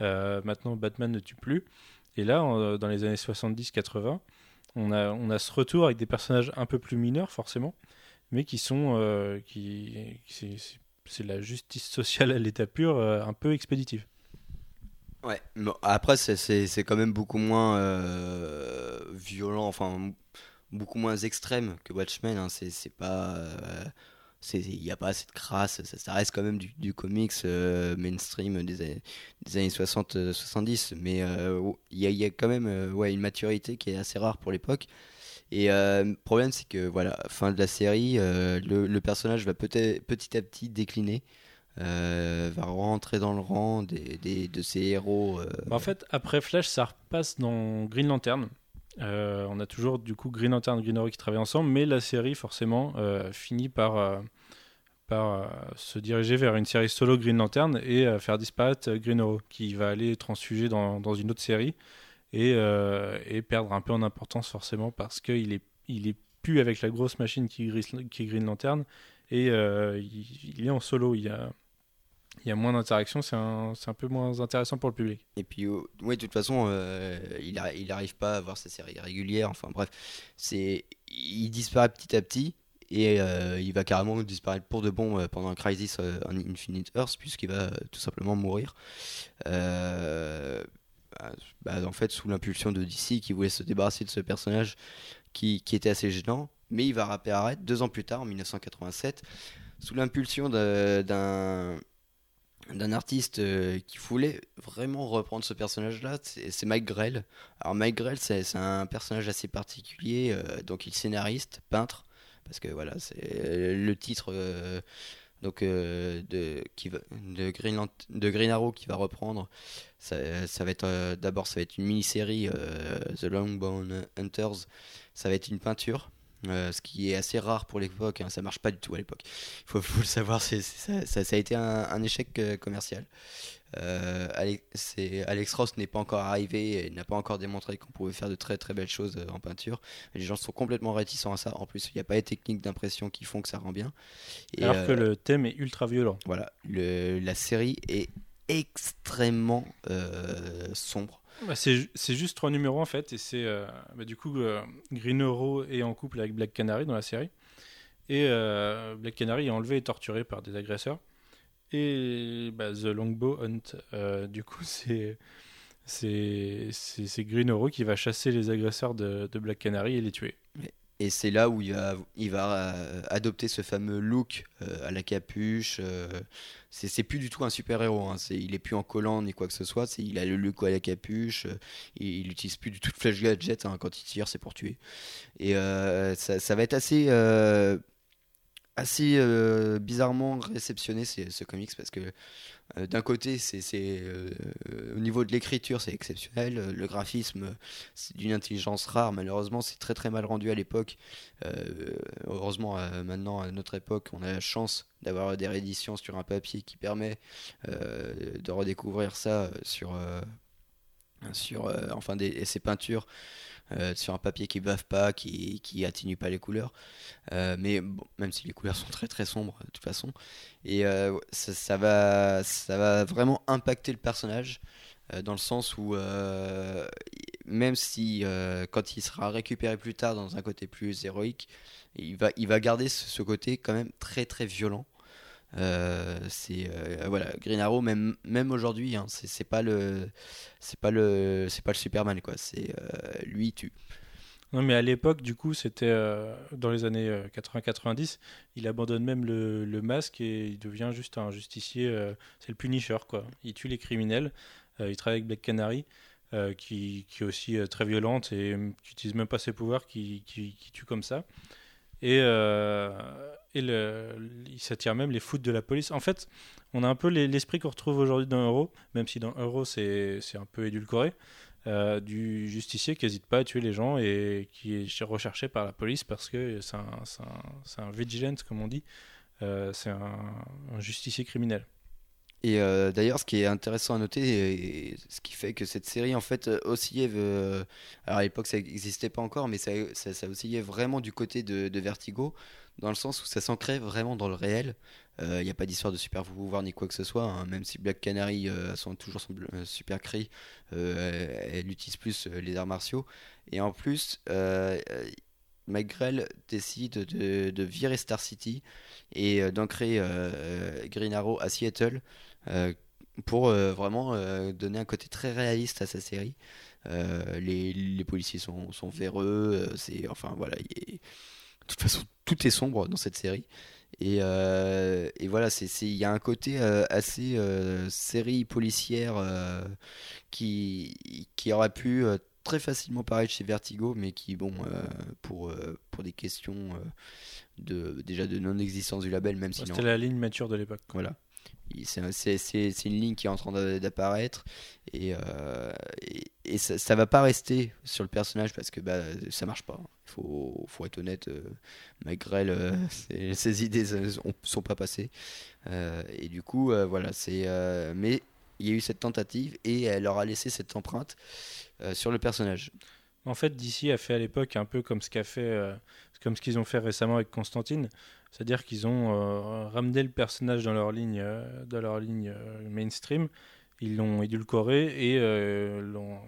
Euh, 0.00 0.40
maintenant, 0.44 0.76
Batman 0.76 1.10
ne 1.12 1.20
tue 1.20 1.34
plus. 1.36 1.64
Et 2.16 2.24
là, 2.24 2.38
dans 2.78 2.88
les 2.88 3.04
années 3.04 3.14
70-80, 3.16 4.20
on 4.74 4.92
a, 4.92 5.10
on 5.10 5.30
a 5.30 5.38
ce 5.38 5.52
retour 5.52 5.84
avec 5.84 5.96
des 5.98 6.06
personnages 6.06 6.50
un 6.56 6.66
peu 6.66 6.78
plus 6.78 6.96
mineurs, 6.96 7.30
forcément, 7.30 7.74
mais 8.32 8.44
qui 8.44 8.58
sont. 8.58 9.40
qui, 9.46 10.20
c'est- 10.26 10.78
la 11.24 11.40
justice 11.40 11.88
sociale 11.90 12.30
à 12.30 12.38
l'état 12.38 12.66
pur, 12.66 12.98
un 12.98 13.32
peu 13.32 13.52
expéditive. 13.52 14.06
Ouais, 15.22 15.40
mais 15.54 15.70
après, 15.82 16.16
c'est- 16.16 16.66
quand 16.84 16.96
même 16.96 17.12
beaucoup 17.12 17.36
moins 17.38 17.76
euh, 17.78 19.00
violent, 19.12 19.66
enfin, 19.66 20.12
beaucoup 20.72 20.98
moins 20.98 21.16
extrême 21.16 21.76
que 21.84 21.92
Watchmen. 21.92 22.38
hein. 22.38 22.48
C'est 22.48 22.94
pas. 22.96 23.36
euh, 23.36 23.84
Il 24.54 24.80
n'y 24.82 24.90
a 24.90 24.96
pas 24.96 25.12
de 25.12 25.32
crasse, 25.34 25.82
ça, 25.84 26.12
reste 26.14 26.30
quand 26.34 26.42
même 26.42 26.58
du, 26.58 26.94
comics 26.94 27.32
euh, 27.44 27.94
mainstream 27.98 28.62
des, 28.64 28.80
années- 28.82 29.02
des 29.44 29.56
années 29.58 29.70
60-70. 29.70 30.94
Mais 30.96 31.22
euh, 31.22 31.60
il 31.90 31.98
y, 31.98 32.06
a, 32.06 32.10
y 32.10 32.24
a 32.24 32.30
quand 32.30 32.48
même 32.48 32.66
euh, 32.66 32.90
ouais, 32.92 33.12
une 33.12 33.20
maturité 33.20 33.76
qui 33.76 33.90
est 33.90 33.96
assez 33.98 34.18
rare 34.18 34.38
pour 34.38 34.52
l'époque. 34.52 34.86
Et 35.50 35.70
euh, 35.70 36.04
le 36.04 36.16
problème, 36.16 36.52
c'est 36.52 36.68
que, 36.68 36.86
voilà, 36.86 37.18
fin 37.28 37.52
de 37.52 37.58
la 37.58 37.66
série, 37.66 38.18
euh, 38.18 38.60
le, 38.60 38.86
personnage 39.00 39.44
va 39.46 39.54
petit 39.54 40.36
à 40.36 40.42
petit 40.42 40.68
décliner. 40.68 41.22
Euh, 41.78 42.50
va 42.54 42.64
rentrer 42.64 43.18
dans 43.18 43.32
le 43.32 43.40
rang 43.40 43.82
des, 43.82 44.18
des- 44.18 44.48
de 44.48 44.62
ces 44.62 44.80
héros. 44.80 45.40
euh, 45.40 45.46
Bah, 45.66 45.76
en 45.76 45.78
fait, 45.78 46.04
après 46.10 46.40
Flash, 46.40 46.66
ça 46.66 46.86
repasse 46.86 47.38
dans 47.38 47.84
Green 47.84 48.08
Lantern. 48.08 48.48
Euh, 49.00 49.46
on 49.48 49.60
a 49.60 49.66
toujours 49.66 49.98
du 49.98 50.14
coup 50.14 50.30
Green 50.30 50.50
Lantern 50.50 50.78
et 50.78 50.82
Green 50.82 50.98
Arrow 50.98 51.08
qui 51.08 51.16
travaillent 51.16 51.40
ensemble, 51.40 51.70
mais 51.70 51.86
la 51.86 52.00
série 52.00 52.34
forcément 52.34 52.92
finit 53.32 53.68
par, 53.68 54.20
par 55.06 55.48
se 55.76 55.98
diriger 55.98 56.36
vers 56.36 56.56
une 56.56 56.64
série 56.66 56.88
solo 56.88 57.16
Green 57.16 57.36
Lantern 57.36 57.80
et 57.84 58.06
faire 58.18 58.36
disparaître 58.36 58.92
Green 58.96 59.20
Arrow 59.20 59.40
qui 59.48 59.74
va 59.74 59.90
aller 59.90 60.16
transfuger 60.16 60.68
dans, 60.68 61.00
dans 61.00 61.14
une 61.14 61.30
autre 61.30 61.40
série 61.40 61.74
et, 62.32 62.50
et, 63.26 63.42
perdre 63.42 63.72
un 63.72 63.80
peu 63.80 63.92
en 63.92 64.02
importance 64.02 64.48
forcément 64.48 64.90
parce 64.90 65.20
qu'il 65.20 65.52
est, 65.52 65.62
il 65.88 66.06
est 66.08 66.16
plus 66.42 66.60
avec 66.60 66.82
la 66.82 66.90
grosse 66.90 67.18
machine 67.18 67.48
qui 67.48 67.68
est 67.70 68.26
Green 68.26 68.44
Lantern 68.44 68.84
et 69.30 69.46
il, 69.46 70.58
il, 70.58 70.66
est 70.66 70.70
en 70.70 70.80
solo. 70.80 71.14
Il 71.14 71.22
y 71.22 71.28
a, 71.28 71.52
il 72.44 72.54
moins 72.54 72.72
d'interaction, 72.72 73.22
c'est 73.22 73.36
un, 73.36 73.74
peu 73.96 74.08
moins 74.08 74.40
intéressant 74.40 74.78
pour 74.78 74.88
le 74.88 74.94
public. 74.94 75.26
Et 75.36 75.44
puis, 75.44 75.64
de 75.64 76.14
toute 76.14 76.32
façon, 76.32 76.64
euh, 76.68 77.18
il 77.40 77.54
n'arrive 77.54 78.16
pas 78.16 78.34
à 78.34 78.36
avoir 78.36 78.56
sa 78.56 78.68
série 78.70 78.98
régulière. 78.98 79.50
Enfin 79.50 79.68
bref, 79.72 79.90
il 80.52 81.50
disparaît 81.50 81.90
petit 81.90 82.16
à 82.16 82.22
petit 82.22 82.54
et 82.90 83.20
euh, 83.20 83.60
il 83.60 83.72
va 83.72 83.84
carrément 83.84 84.20
disparaître 84.22 84.66
pour 84.66 84.82
de 84.82 84.90
bon 84.90 85.20
euh, 85.20 85.28
pendant 85.28 85.54
Crisis 85.54 85.98
on 86.00 86.36
Infinite 86.36 86.90
Earth 86.96 87.16
puisqu'il 87.18 87.50
va 87.50 87.70
tout 87.90 88.00
simplement 88.00 88.36
mourir. 88.36 88.74
Bah, 91.62 91.86
en 91.86 91.92
fait, 91.92 92.10
sous 92.10 92.28
l'impulsion 92.28 92.72
de 92.72 92.82
DC 92.82 93.20
qui 93.20 93.34
voulait 93.34 93.50
se 93.50 93.62
débarrasser 93.62 94.04
de 94.04 94.10
ce 94.10 94.20
personnage 94.20 94.76
qui 95.34 95.62
était 95.70 95.90
assez 95.90 96.10
gênant, 96.10 96.48
mais 96.70 96.86
il 96.86 96.92
va 96.92 97.06
réapparaître 97.06 97.62
deux 97.62 97.82
ans 97.82 97.88
plus 97.88 98.04
tard, 98.04 98.22
en 98.22 98.24
1987, 98.24 99.22
sous 99.78 99.94
l'impulsion 99.94 100.48
d'un 100.48 101.78
d'un 102.74 102.92
artiste 102.92 103.38
euh, 103.38 103.78
qui 103.86 103.98
voulait 103.98 104.40
vraiment 104.56 105.08
reprendre 105.08 105.44
ce 105.44 105.54
personnage-là, 105.54 106.18
c'est 106.22 106.66
Mike 106.66 106.84
Grell. 106.84 107.24
Alors 107.60 107.74
Mike 107.74 107.96
Grell, 107.96 108.18
c'est 108.18 108.44
un 108.54 108.86
personnage 108.86 109.28
assez 109.28 109.48
particulier, 109.48 110.32
euh, 110.32 110.62
donc 110.62 110.86
il 110.86 110.90
est 110.90 110.96
scénariste, 110.96 111.62
peintre, 111.70 112.04
parce 112.44 112.60
que 112.60 112.68
voilà, 112.68 112.94
c'est 112.98 113.74
le 113.74 113.96
titre 113.96 114.26
euh, 114.32 114.80
donc 115.42 115.62
de 115.62 116.62
qui 116.76 116.90
de 116.90 117.50
Green 117.50 117.86
de 118.10 118.30
Green 118.30 118.50
Arrow 118.50 118.72
qui 118.72 118.86
va 118.86 118.96
reprendre. 118.96 119.48
Ça, 119.98 120.16
va 120.16 121.16
d'abord 121.16 121.46
ça 121.46 121.56
va 121.56 121.62
être 121.62 121.78
une 121.78 121.86
mini-série 121.86 122.50
The 123.18 123.24
Longbone 123.24 124.06
Hunters. 124.18 124.66
Ça 125.14 125.30
va 125.30 125.34
être 125.34 125.48
une 125.48 125.58
peinture 125.58 126.10
euh, 126.48 126.72
ce 126.72 126.80
qui 126.80 127.10
est 127.10 127.16
assez 127.16 127.38
rare 127.38 127.66
pour 127.66 127.80
l'époque, 127.80 128.20
hein, 128.20 128.30
ça 128.30 128.40
marche 128.40 128.58
pas 128.58 128.70
du 128.70 128.78
tout 128.78 128.94
à 128.94 128.98
l'époque. 128.98 129.20
Il 129.24 129.80
faut, 129.80 129.98
le 129.98 130.04
savoir, 130.04 130.40
ça, 130.40 130.52
a 130.52 131.36
été 131.36 131.54
un, 131.54 132.02
échec 132.02 132.38
euh, 132.38 132.56
commercial. 132.56 133.04
Euh, 133.76 134.28
Alex, 134.34 134.96
Alex, 135.26 135.54
Ross 135.54 135.76
n'est 135.76 135.86
pas 135.86 135.98
encore 135.98 136.20
arrivé 136.20 136.86
et 136.86 136.90
n'a 136.90 137.04
pas 137.04 137.14
encore 137.14 137.38
démontré 137.38 137.76
qu'on 137.76 137.92
pouvait 137.92 138.12
faire 138.12 138.28
de 138.28 138.34
très 138.34 138.56
très 138.56 138.74
belles 138.74 138.88
choses 138.88 139.18
en 139.32 139.38
peinture. 139.38 139.80
Les 140.14 140.22
gens 140.22 140.34
sont 140.34 140.50
complètement 140.50 140.92
réticents 140.92 141.32
à 141.32 141.36
ça. 141.36 141.56
En 141.56 141.66
plus, 141.66 141.86
il 141.88 141.92
n'y 141.94 142.00
a 142.00 142.04
pas 142.04 142.14
les 142.14 142.22
techniques 142.22 142.60
d'impression 142.60 143.10
qui 143.10 143.24
font 143.24 143.42
que 143.42 143.48
ça 143.48 143.58
rend 143.58 143.72
bien. 143.72 143.92
Alors 144.60 144.86
que 144.86 144.92
le 144.92 145.14
thème 145.14 145.46
est 145.46 145.54
ultra 145.56 145.86
violent. 145.86 146.18
Voilà, 146.26 146.52
la 146.64 147.34
série 147.34 147.76
est 147.88 148.08
extrêmement 148.48 149.64
sombre. 150.72 151.19
Bah, 151.46 151.54
c'est 151.56 152.14
juste 152.14 152.36
trois 152.36 152.50
numéros 152.50 152.80
en 152.80 152.86
fait, 152.86 153.12
et 153.12 153.18
c'est 153.18 153.44
euh, 153.44 153.66
bah, 153.94 154.04
du 154.04 154.16
coup 154.16 154.38
euh, 154.38 154.60
Green 154.92 155.22
Arrow 155.22 155.64
est 155.64 155.82
en 155.82 155.94
couple 155.94 156.20
avec 156.20 156.34
Black 156.34 156.52
Canary 156.52 156.84
dans 156.84 156.94
la 156.94 157.02
série, 157.02 157.30
et 158.08 158.26
euh, 158.28 158.94
Black 158.96 159.14
Canary 159.14 159.46
est 159.46 159.50
enlevé 159.50 159.78
et 159.78 159.82
torturé 159.82 160.24
par 160.24 160.42
des 160.42 160.56
agresseurs, 160.56 160.98
et 161.72 162.50
bah, 162.52 162.72
The 162.72 162.86
Longbow 162.86 163.38
Hunt, 163.42 164.26
du 164.28 164.44
coup 164.44 164.64
c'est 164.64 165.18
c'est 165.86 167.24
Green 167.24 167.50
Arrow 167.50 167.68
qui 167.68 167.84
va 167.84 167.96
chasser 167.96 168.30
les 168.30 168.50
agresseurs 168.50 168.94
de, 168.94 169.28
de 169.30 169.38
Black 169.38 169.58
Canary 169.58 169.96
et 169.96 170.00
les 170.00 170.12
tuer. 170.12 170.36
Et 171.00 171.08
c'est 171.08 171.30
là 171.30 171.48
où 171.48 171.62
il 171.62 171.72
va, 171.72 171.96
il 172.14 172.30
va 172.30 172.74
euh, 172.74 173.02
adopter 173.08 173.48
ce 173.48 173.62
fameux 173.62 174.00
look 174.00 174.44
euh, 174.60 174.86
à 174.86 174.90
la 174.90 175.02
capuche. 175.02 175.80
Euh, 176.84 176.88
c'est 176.88 177.02
plus 177.02 177.18
du 177.18 177.30
tout 177.30 177.44
un 177.44 177.50
super-héros. 177.50 178.08
Hein. 178.08 178.16
Il 178.30 178.54
est 178.54 178.58
plus 178.58 178.76
en 178.76 178.82
collant 178.82 179.22
ni 179.22 179.32
quoi 179.32 179.46
que 179.46 179.52
ce 179.52 179.64
soit. 179.64 179.98
Il 179.98 180.18
a 180.18 180.24
le 180.24 180.36
look 180.36 180.62
à 180.62 180.70
la 180.70 180.80
capuche. 180.80 181.46
il 181.96 182.28
n'utilise 182.28 182.56
plus 182.56 182.70
du 182.70 182.80
tout 182.80 182.90
de 182.90 182.96
flash 182.96 183.20
gadget. 183.20 183.66
Hein. 183.66 183.76
Quand 183.78 183.98
il 183.98 184.04
tire, 184.04 184.28
c'est 184.28 184.38
pour 184.38 184.54
tuer. 184.54 184.78
Et 185.38 185.54
ça, 185.54 186.40
ça, 186.40 186.54
va 186.54 186.62
être 186.62 186.74
assez 186.74 187.08
assez 188.80 189.16
euh, 189.18 189.78
bizarrement 189.78 190.38
réceptionné 190.38 191.04
ce 191.04 191.44
comics 191.44 191.76
parce 191.76 191.90
que 191.90 192.00
euh, 192.00 192.10
d'un 192.76 193.02
côté 193.02 193.38
c'est 193.38 193.62
euh, 193.74 194.30
au 194.96 195.00
niveau 195.00 195.24
de 195.24 195.32
l'écriture 195.32 195.80
c'est 195.80 195.92
exceptionnel. 195.92 196.72
Le 196.74 196.86
graphisme 196.86 197.56
c'est 197.94 198.16
d'une 198.16 198.32
intelligence 198.32 198.86
rare. 198.86 199.12
Malheureusement 199.12 199.60
c'est 199.60 199.78
très 199.78 199.94
très 199.94 200.10
mal 200.10 200.24
rendu 200.24 200.50
à 200.50 200.54
l'époque. 200.54 200.96
Heureusement 202.26 202.76
maintenant 203.04 203.40
à 203.40 203.50
notre 203.50 203.74
époque 203.74 204.08
on 204.12 204.22
a 204.22 204.32
la 204.32 204.40
chance 204.40 204.86
d'avoir 205.02 205.36
des 205.36 205.48
rééditions 205.48 205.96
sur 205.96 206.16
un 206.16 206.22
papier 206.22 206.62
qui 206.62 206.76
permet 206.76 207.18
de 207.66 208.52
redécouvrir 208.52 209.16
ça 209.16 209.50
sur 209.62 209.98
sur 211.32 211.72
enfin 211.92 212.16
des, 212.16 212.44
ces 212.44 212.60
peintures 212.60 213.06
euh, 213.72 213.94
sur 213.94 214.14
un 214.14 214.18
papier 214.18 214.46
qui 214.46 214.60
bave 214.60 214.84
pas, 214.84 215.12
qui, 215.12 215.60
qui 215.60 215.84
atténue 215.84 216.16
pas 216.16 216.28
les 216.28 216.38
couleurs. 216.38 216.72
Euh, 217.32 217.56
mais 217.58 217.80
bon, 217.80 218.04
même 218.18 218.32
si 218.32 218.46
les 218.46 218.52
couleurs 218.52 218.76
sont 218.76 218.88
très 218.90 219.06
très 219.06 219.24
sombres 219.24 219.58
de 219.64 219.70
toute 219.70 219.84
façon. 219.84 220.12
Et 220.64 220.84
euh, 220.84 221.16
ça, 221.32 221.76
va, 221.76 222.42
ça 222.42 222.76
va 222.76 223.04
vraiment 223.04 223.42
impacter 223.46 223.92
le 223.92 223.98
personnage 223.98 224.60
dans 225.24 225.32
le 225.32 225.38
sens 225.38 225.76
où 225.76 225.96
même 227.44 227.74
si 227.74 228.24
quand 228.70 228.96
il 228.96 229.00
sera 229.00 229.30
récupéré 229.30 229.76
plus 229.76 229.94
tard 229.94 230.14
dans 230.14 230.36
un 230.36 230.42
côté 230.42 230.68
plus 230.68 231.04
héroïque, 231.04 231.48
il 231.96 232.16
va, 232.16 232.30
il 232.36 232.46
va 232.46 232.60
garder 232.60 232.88
ce 232.88 233.20
côté 233.22 233.56
quand 233.56 233.72
même 233.72 233.90
très 233.98 234.24
très 234.24 234.46
violent. 234.46 234.86
Euh, 235.56 236.18
c'est 236.28 236.70
euh, 236.70 237.06
voilà 237.08 237.32
Green 237.40 237.58
Arrow 237.58 237.80
même 237.80 238.14
même 238.22 238.52
aujourd'hui 238.52 238.94
hein, 238.94 239.06
c'est 239.08 239.42
pas 239.42 239.62
le 239.62 240.08
c'est 240.60 240.78
pas 240.78 240.92
le 240.92 241.48
c'est 241.48 241.64
pas 241.64 241.72
le 241.72 241.76
Superman 241.76 242.20
quoi. 242.20 242.34
C'est 242.36 242.72
euh, 242.80 243.12
lui 243.24 243.52
tue. 243.52 243.72
Non 244.52 244.62
mais 244.62 244.74
à 244.74 244.82
l'époque 244.82 245.22
du 245.22 245.34
coup 245.34 245.54
c'était 245.54 245.92
dans 246.52 246.70
les 246.70 246.84
années 246.84 247.08
80-90 247.34 248.18
il 248.56 248.66
abandonne 248.66 249.04
même 249.04 249.24
le, 249.24 249.64
le, 249.64 249.82
masque 249.82 250.20
et 250.20 250.48
il 250.48 250.58
devient 250.58 250.90
juste 250.92 251.18
un 251.18 251.30
justicier 251.30 251.88
c'est 252.40 252.48
le 252.48 252.56
Punisher 252.56 252.98
quoi. 253.08 253.26
Il 253.44 253.54
tue 253.54 253.68
les 253.68 253.78
criminels 253.78 254.32
il 254.80 254.96
travaille 254.96 255.18
avec 255.18 255.26
Black 255.26 255.42
Canary 255.42 255.84
qui, 256.58 257.06
qui, 257.08 257.22
est 257.22 257.26
aussi 257.26 257.58
très 257.68 257.84
violente 257.84 258.32
et 258.32 258.56
qui 258.82 258.92
utilise 258.92 259.14
même 259.14 259.28
pas 259.28 259.38
ses 259.38 259.52
pouvoirs 259.52 259.86
qui, 259.86 260.24
qui, 260.26 260.56
qui 260.56 260.72
tue 260.72 260.84
comme 260.84 261.04
ça. 261.04 261.24
Et 262.02 262.18
et 263.54 263.62
le, 263.62 264.14
il 264.46 264.60
s'attire 264.60 264.94
même 264.94 265.10
les 265.10 265.20
foot 265.20 265.42
de 265.42 265.50
la 265.50 265.62
police. 265.62 265.90
En 265.90 266.00
fait, 266.00 266.28
on 266.72 266.82
a 266.82 266.88
un 266.88 266.94
peu 266.94 267.08
l'esprit 267.08 267.58
qu'on 267.58 267.70
retrouve 267.70 267.98
aujourd'hui 267.98 268.26
dans 268.26 268.44
Euro, 268.44 268.72
même 268.94 269.08
si 269.08 269.18
dans 269.18 269.34
Euro 269.36 269.64
c'est 269.64 270.20
un 270.34 270.46
peu 270.46 270.66
édulcoré, 270.66 271.12
euh, 271.66 272.00
du 272.00 272.48
justicier 272.48 272.96
qui 272.96 273.04
n'hésite 273.04 273.26
pas 273.26 273.38
à 273.38 273.44
tuer 273.44 273.60
les 273.60 273.72
gens 273.72 273.98
et 273.98 274.48
qui 274.52 274.76
est 274.76 275.04
recherché 275.04 275.48
par 275.48 275.66
la 275.66 275.72
police 275.72 276.04
parce 276.04 276.30
que 276.30 276.60
c'est 276.60 276.76
un, 276.76 276.86
un, 276.88 277.82
un, 277.82 277.90
vigilant, 277.90 278.34
comme 278.48 278.62
on 278.62 278.68
dit, 278.68 278.82
euh, 279.42 279.72
c'est 279.72 279.90
un, 279.90 280.32
justicier 280.78 281.24
criminel. 281.24 281.66
Et 282.42 282.58
euh, 282.58 282.90
d'ailleurs, 282.90 283.20
ce 283.20 283.26
qui 283.26 283.42
est 283.42 283.46
intéressant 283.46 283.96
à 283.96 283.98
noter, 283.98 284.96
ce 285.10 285.20
qui 285.20 285.34
fait 285.34 285.52
que 285.52 285.66
cette 285.66 285.84
série 285.84 286.14
en 286.14 286.22
fait 286.22 286.48
oscillait, 286.64 287.10
alors 288.06 288.18
à 288.20 288.22
l'époque 288.22 288.46
ça 288.46 288.56
n'existait 288.56 289.10
pas 289.10 289.20
encore, 289.20 289.46
mais 289.46 289.58
ça, 289.58 289.72
ça, 289.92 290.26
oscillait 290.26 290.62
vraiment 290.62 291.02
du 291.02 291.12
côté 291.12 291.42
de 291.42 291.80
Vertigo, 291.80 292.34
dans 292.78 292.88
le 292.88 292.94
sens 292.94 293.22
où 293.22 293.26
ça 293.26 293.40
s'ancrait 293.40 293.78
vraiment 293.78 294.16
dans 294.16 294.28
le 294.28 294.34
réel. 294.34 294.74
Il 295.20 295.26
euh, 295.26 295.44
n'y 295.44 295.50
a 295.50 295.54
pas 295.54 295.66
d'histoire 295.66 295.92
de 295.92 295.98
super 295.98 296.22
pouvoir 296.22 296.62
ni 296.62 296.72
quoi 296.72 296.88
que 296.88 296.94
ce 296.94 297.04
soit, 297.04 297.24
hein. 297.24 297.44
même 297.44 297.64
si 297.64 297.78
Black 297.78 298.00
Canary 298.00 298.48
euh, 298.48 298.72
a 298.72 298.94
toujours 298.96 299.20
son 299.20 299.34
euh, 299.52 299.64
super 299.66 300.00
cri, 300.00 300.30
elle 300.72 301.68
utilise 301.68 301.96
plus 301.96 302.26
les 302.26 302.56
arts 302.56 302.66
martiaux. 302.66 303.04
Et 303.52 303.60
en 303.60 303.72
plus, 303.72 304.22
McGrell 305.66 306.28
décide 306.48 307.04
de, 307.04 307.62
virer 307.62 307.96
Star 307.96 308.20
City 308.20 308.62
et 309.12 309.50
d'ancrer 309.52 310.00
Green 310.86 311.12
Arrow 311.12 311.38
à 311.40 311.48
Seattle 311.48 312.00
pour 313.26 313.50
vraiment 313.50 314.14
donner 314.52 314.78
un 314.78 314.84
côté 314.84 315.08
très 315.08 315.32
réaliste 315.32 315.82
à 315.82 315.86
sa 315.86 316.00
série. 316.00 316.34
Les, 316.86 318.04
policiers 318.06 318.38
sont, 318.38 318.72
sont 318.72 318.88
véreux, 318.88 319.68
enfin 320.08 320.32
voilà, 320.36 320.56
toute 321.70 321.82
façon, 321.82 322.02
tout 322.24 322.46
est 322.46 322.50
sombre 322.50 322.88
dans 322.88 322.96
cette 322.96 323.16
série. 323.16 323.44
Et, 324.00 324.18
euh, 324.22 325.10
et 325.18 325.28
voilà, 325.28 325.48
il 325.82 325.88
y 325.94 326.04
a 326.04 326.12
un 326.12 326.18
côté 326.18 326.58
euh, 326.60 326.84
assez 326.90 327.36
euh, 327.36 327.90
série 327.90 328.44
policière 328.44 329.16
qui, 330.30 331.26
qui 331.36 331.52
aurait 331.52 331.70
pu 331.72 332.04
très 332.44 332.58
facilement 332.58 333.04
paraître 333.04 333.32
chez 333.32 333.44
Vertigo, 333.44 333.94
mais 333.96 334.12
qui, 334.12 334.36
bon, 334.36 334.52
pour, 335.22 335.52
pour 335.90 336.02
des 336.04 336.12
questions 336.12 336.70
de, 337.58 338.02
déjà 338.06 338.26
de 338.26 338.38
non-existence 338.38 339.02
du 339.04 339.10
label, 339.10 339.36
même 339.36 339.52
si. 339.52 339.60
C'était 339.66 339.82
la 339.82 339.98
ligne 339.98 340.16
mature 340.16 340.48
de 340.48 340.56
l'époque. 340.56 340.80
Voilà. 340.92 341.16
Il- 341.72 341.86
C'est 341.86 342.00
un- 342.00 342.12
c'est- 342.12 342.38
c'est- 342.38 342.70
c'est 342.72 342.88
une 342.88 343.00
ligne 343.00 343.14
qui 343.14 343.26
est 343.26 343.30
en 343.30 343.36
train 343.36 343.52
d'a- 343.52 343.78
d'apparaître 343.78 344.44
et, 344.92 345.10
et, 346.02 346.24
et 346.44 346.58
ça, 346.58 346.78
ça 346.78 346.94
va 346.96 347.06
pas 347.06 347.22
rester 347.22 347.72
sur 347.84 348.02
le 348.04 348.08
personnage 348.08 348.52
parce 348.54 348.70
que 348.70 348.80
bah, 348.80 349.00
ça 349.30 349.46
marche 349.46 349.62
pas. 349.62 349.80
Faut, 350.10 350.64
faut 350.68 350.86
être 350.86 350.98
honnête, 350.98 351.28
euh, 351.28 351.42
Magrel, 352.04 352.50
euh, 352.50 352.72
ses, 352.90 353.64
idées 353.64 353.84
ne 353.92 354.10
sont, 354.42 354.62
pas 354.62 354.74
passées. 354.74 355.10
Euh, 355.66 356.02
et 356.08 356.28
du 356.28 356.42
coup, 356.42 356.72
euh, 356.72 356.86
voilà, 356.86 357.12
c'est. 357.12 357.44
euh, 357.46 357.92
mais 357.94 358.22
il 358.58 358.68
y 358.68 358.72
a 358.72 358.74
eu 358.74 358.80
cette 358.80 359.00
tentative 359.00 359.56
et 359.64 359.84
elle 359.84 360.02
leur 360.02 360.18
a 360.18 360.24
laissé 360.26 360.50
cette 360.50 360.76
empreinte 360.76 361.16
sur 361.94 362.10
le 362.10 362.18
personnage. 362.18 362.72
En 363.24 363.34
fait, 363.34 363.56
DC 363.56 363.90
a 363.90 363.96
fait 363.96 364.12
à 364.12 364.18
l'époque 364.18 364.54
un 364.56 364.66
peu 364.66 364.82
comme 364.82 365.00
ce 365.00 365.08
qu'a 365.08 365.24
fait, 365.24 365.58
comme 366.22 366.36
ce 366.36 366.42
qu'ils 366.42 366.58
ont 366.58 366.66
fait 366.66 366.78
récemment 366.78 367.14
avec 367.14 367.30
Constantine, 367.30 367.88
c'est-à-dire 368.30 368.62
qu'ils 368.66 368.86
ont 368.86 369.66
ramené 369.70 370.02
le 370.02 370.10
personnage 370.10 370.62
dans 370.62 370.74
leur 370.74 370.92
ligne, 370.92 371.24
dans 371.64 371.80
leur 371.80 372.00
ligne 372.00 372.34
mainstream, 372.68 373.28
ils 373.80 373.96
l'ont 373.96 374.22
édulcoré 374.22 375.14
et 375.14 375.18
l'ont, 375.80 376.20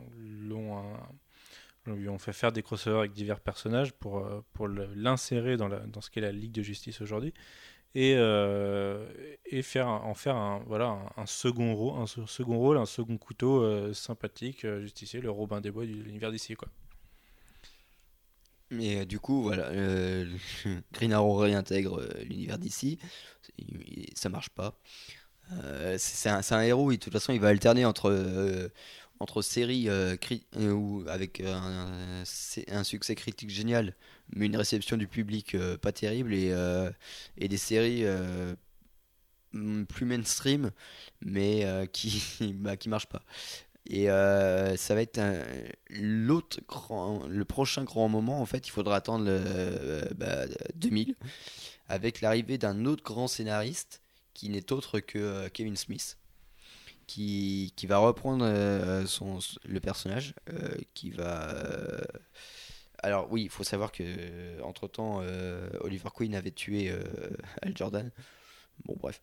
euh, 1.88 1.96
lui 1.96 2.08
ont 2.08 2.18
fait 2.18 2.32
faire 2.32 2.52
des 2.52 2.62
crossovers 2.62 3.00
avec 3.00 3.12
divers 3.12 3.40
personnages 3.40 3.92
pour, 3.92 4.18
euh, 4.18 4.40
pour 4.52 4.68
l'insérer 4.68 5.56
dans, 5.56 5.68
dans 5.68 6.00
ce 6.00 6.10
qu'est 6.10 6.20
la 6.20 6.32
Ligue 6.32 6.52
de 6.52 6.62
Justice 6.62 7.00
aujourd'hui 7.00 7.34
et, 7.94 8.14
euh, 8.16 9.06
et 9.46 9.62
faire 9.62 9.88
en 9.88 10.14
faire 10.14 10.36
un, 10.36 10.60
voilà, 10.66 10.98
un, 11.16 11.26
second 11.26 11.74
rôle, 11.74 12.00
un 12.00 12.06
se- 12.06 12.26
second 12.26 12.58
rôle, 12.58 12.78
un 12.78 12.86
second 12.86 13.18
couteau 13.18 13.62
euh, 13.62 13.92
sympathique, 13.94 14.64
euh, 14.64 14.80
justicier, 14.82 15.20
le 15.20 15.30
Robin 15.30 15.60
des 15.60 15.70
Bois 15.70 15.86
de 15.86 15.92
l'univers 15.92 16.32
d'ici 16.32 16.54
quoi. 16.54 16.68
Euh, 18.72 19.04
du 19.04 19.18
coup, 19.20 19.42
voilà, 19.42 19.70
Green 20.92 21.12
Arrow 21.12 21.36
réintègre 21.36 22.02
l'univers 22.24 22.58
d'ici. 22.58 22.98
Ça 24.14 24.28
marche 24.28 24.48
pas. 24.50 24.78
C'est 25.98 26.28
un, 26.30 26.40
un 26.50 26.62
héros, 26.62 26.92
il- 26.92 26.98
de 26.98 27.02
toute 27.04 27.12
façon, 27.12 27.32
il 27.32 27.40
va 27.40 27.48
alterner 27.48 27.84
entre, 27.84 28.10
entre 29.22 29.40
séries 29.40 29.88
euh, 29.88 30.16
euh, 30.56 31.04
avec 31.06 31.40
euh, 31.40 32.24
un, 32.68 32.84
succès 32.84 33.14
critique 33.14 33.50
génial, 33.50 33.94
mais 34.34 34.46
une 34.46 34.56
réception 34.56 34.96
du 34.96 35.06
public 35.06 35.56
pas 35.80 35.92
terrible, 35.92 36.34
et, 36.34 36.52
et 37.38 37.48
des 37.48 37.56
séries 37.56 38.04
plus 39.88 40.06
mainstream, 40.06 40.72
mais 41.20 41.88
qui, 41.92 42.22
bah, 42.54 42.76
qui 42.76 42.88
marchent 42.88 43.08
pas. 43.08 43.22
Et 43.88 44.06
ça 44.06 44.94
va 44.94 45.02
être 45.02 45.20
l'autre 45.90 46.60
le 47.28 47.44
prochain 47.44 47.84
grand 47.84 48.08
moment. 48.08 48.40
En 48.40 48.46
fait, 48.46 48.66
il 48.66 48.70
faudra 48.70 48.96
attendre 48.96 49.24
le, 49.24 49.40
euh, 49.44 50.04
bah, 50.16 50.46
2000 50.74 51.14
avec 51.88 52.20
l'arrivée 52.20 52.58
d'un 52.58 52.86
autre 52.86 53.04
grand 53.04 53.28
scénariste 53.28 54.00
qui 54.34 54.48
n'est 54.48 54.72
autre 54.72 54.98
que 54.98 55.48
Kevin 55.48 55.76
Smith, 55.76 56.16
qui, 57.12 57.72
qui 57.76 57.86
va 57.86 57.98
reprendre 57.98 58.44
euh, 58.46 59.04
son, 59.06 59.38
le 59.64 59.80
personnage, 59.80 60.34
euh, 60.50 60.68
qui 60.94 61.10
va. 61.10 61.50
euh, 61.50 62.00
alors 63.02 63.30
oui, 63.30 63.42
il 63.42 63.50
faut 63.50 63.64
savoir 63.64 63.92
que 63.92 64.02
entre 64.62 64.88
temps, 64.88 65.20
Oliver 65.80 66.08
Queen 66.14 66.34
avait 66.34 66.52
tué 66.52 66.92
Al 67.62 67.76
Jordan. 67.76 68.10
Bon, 68.84 68.96
bref. 68.98 69.20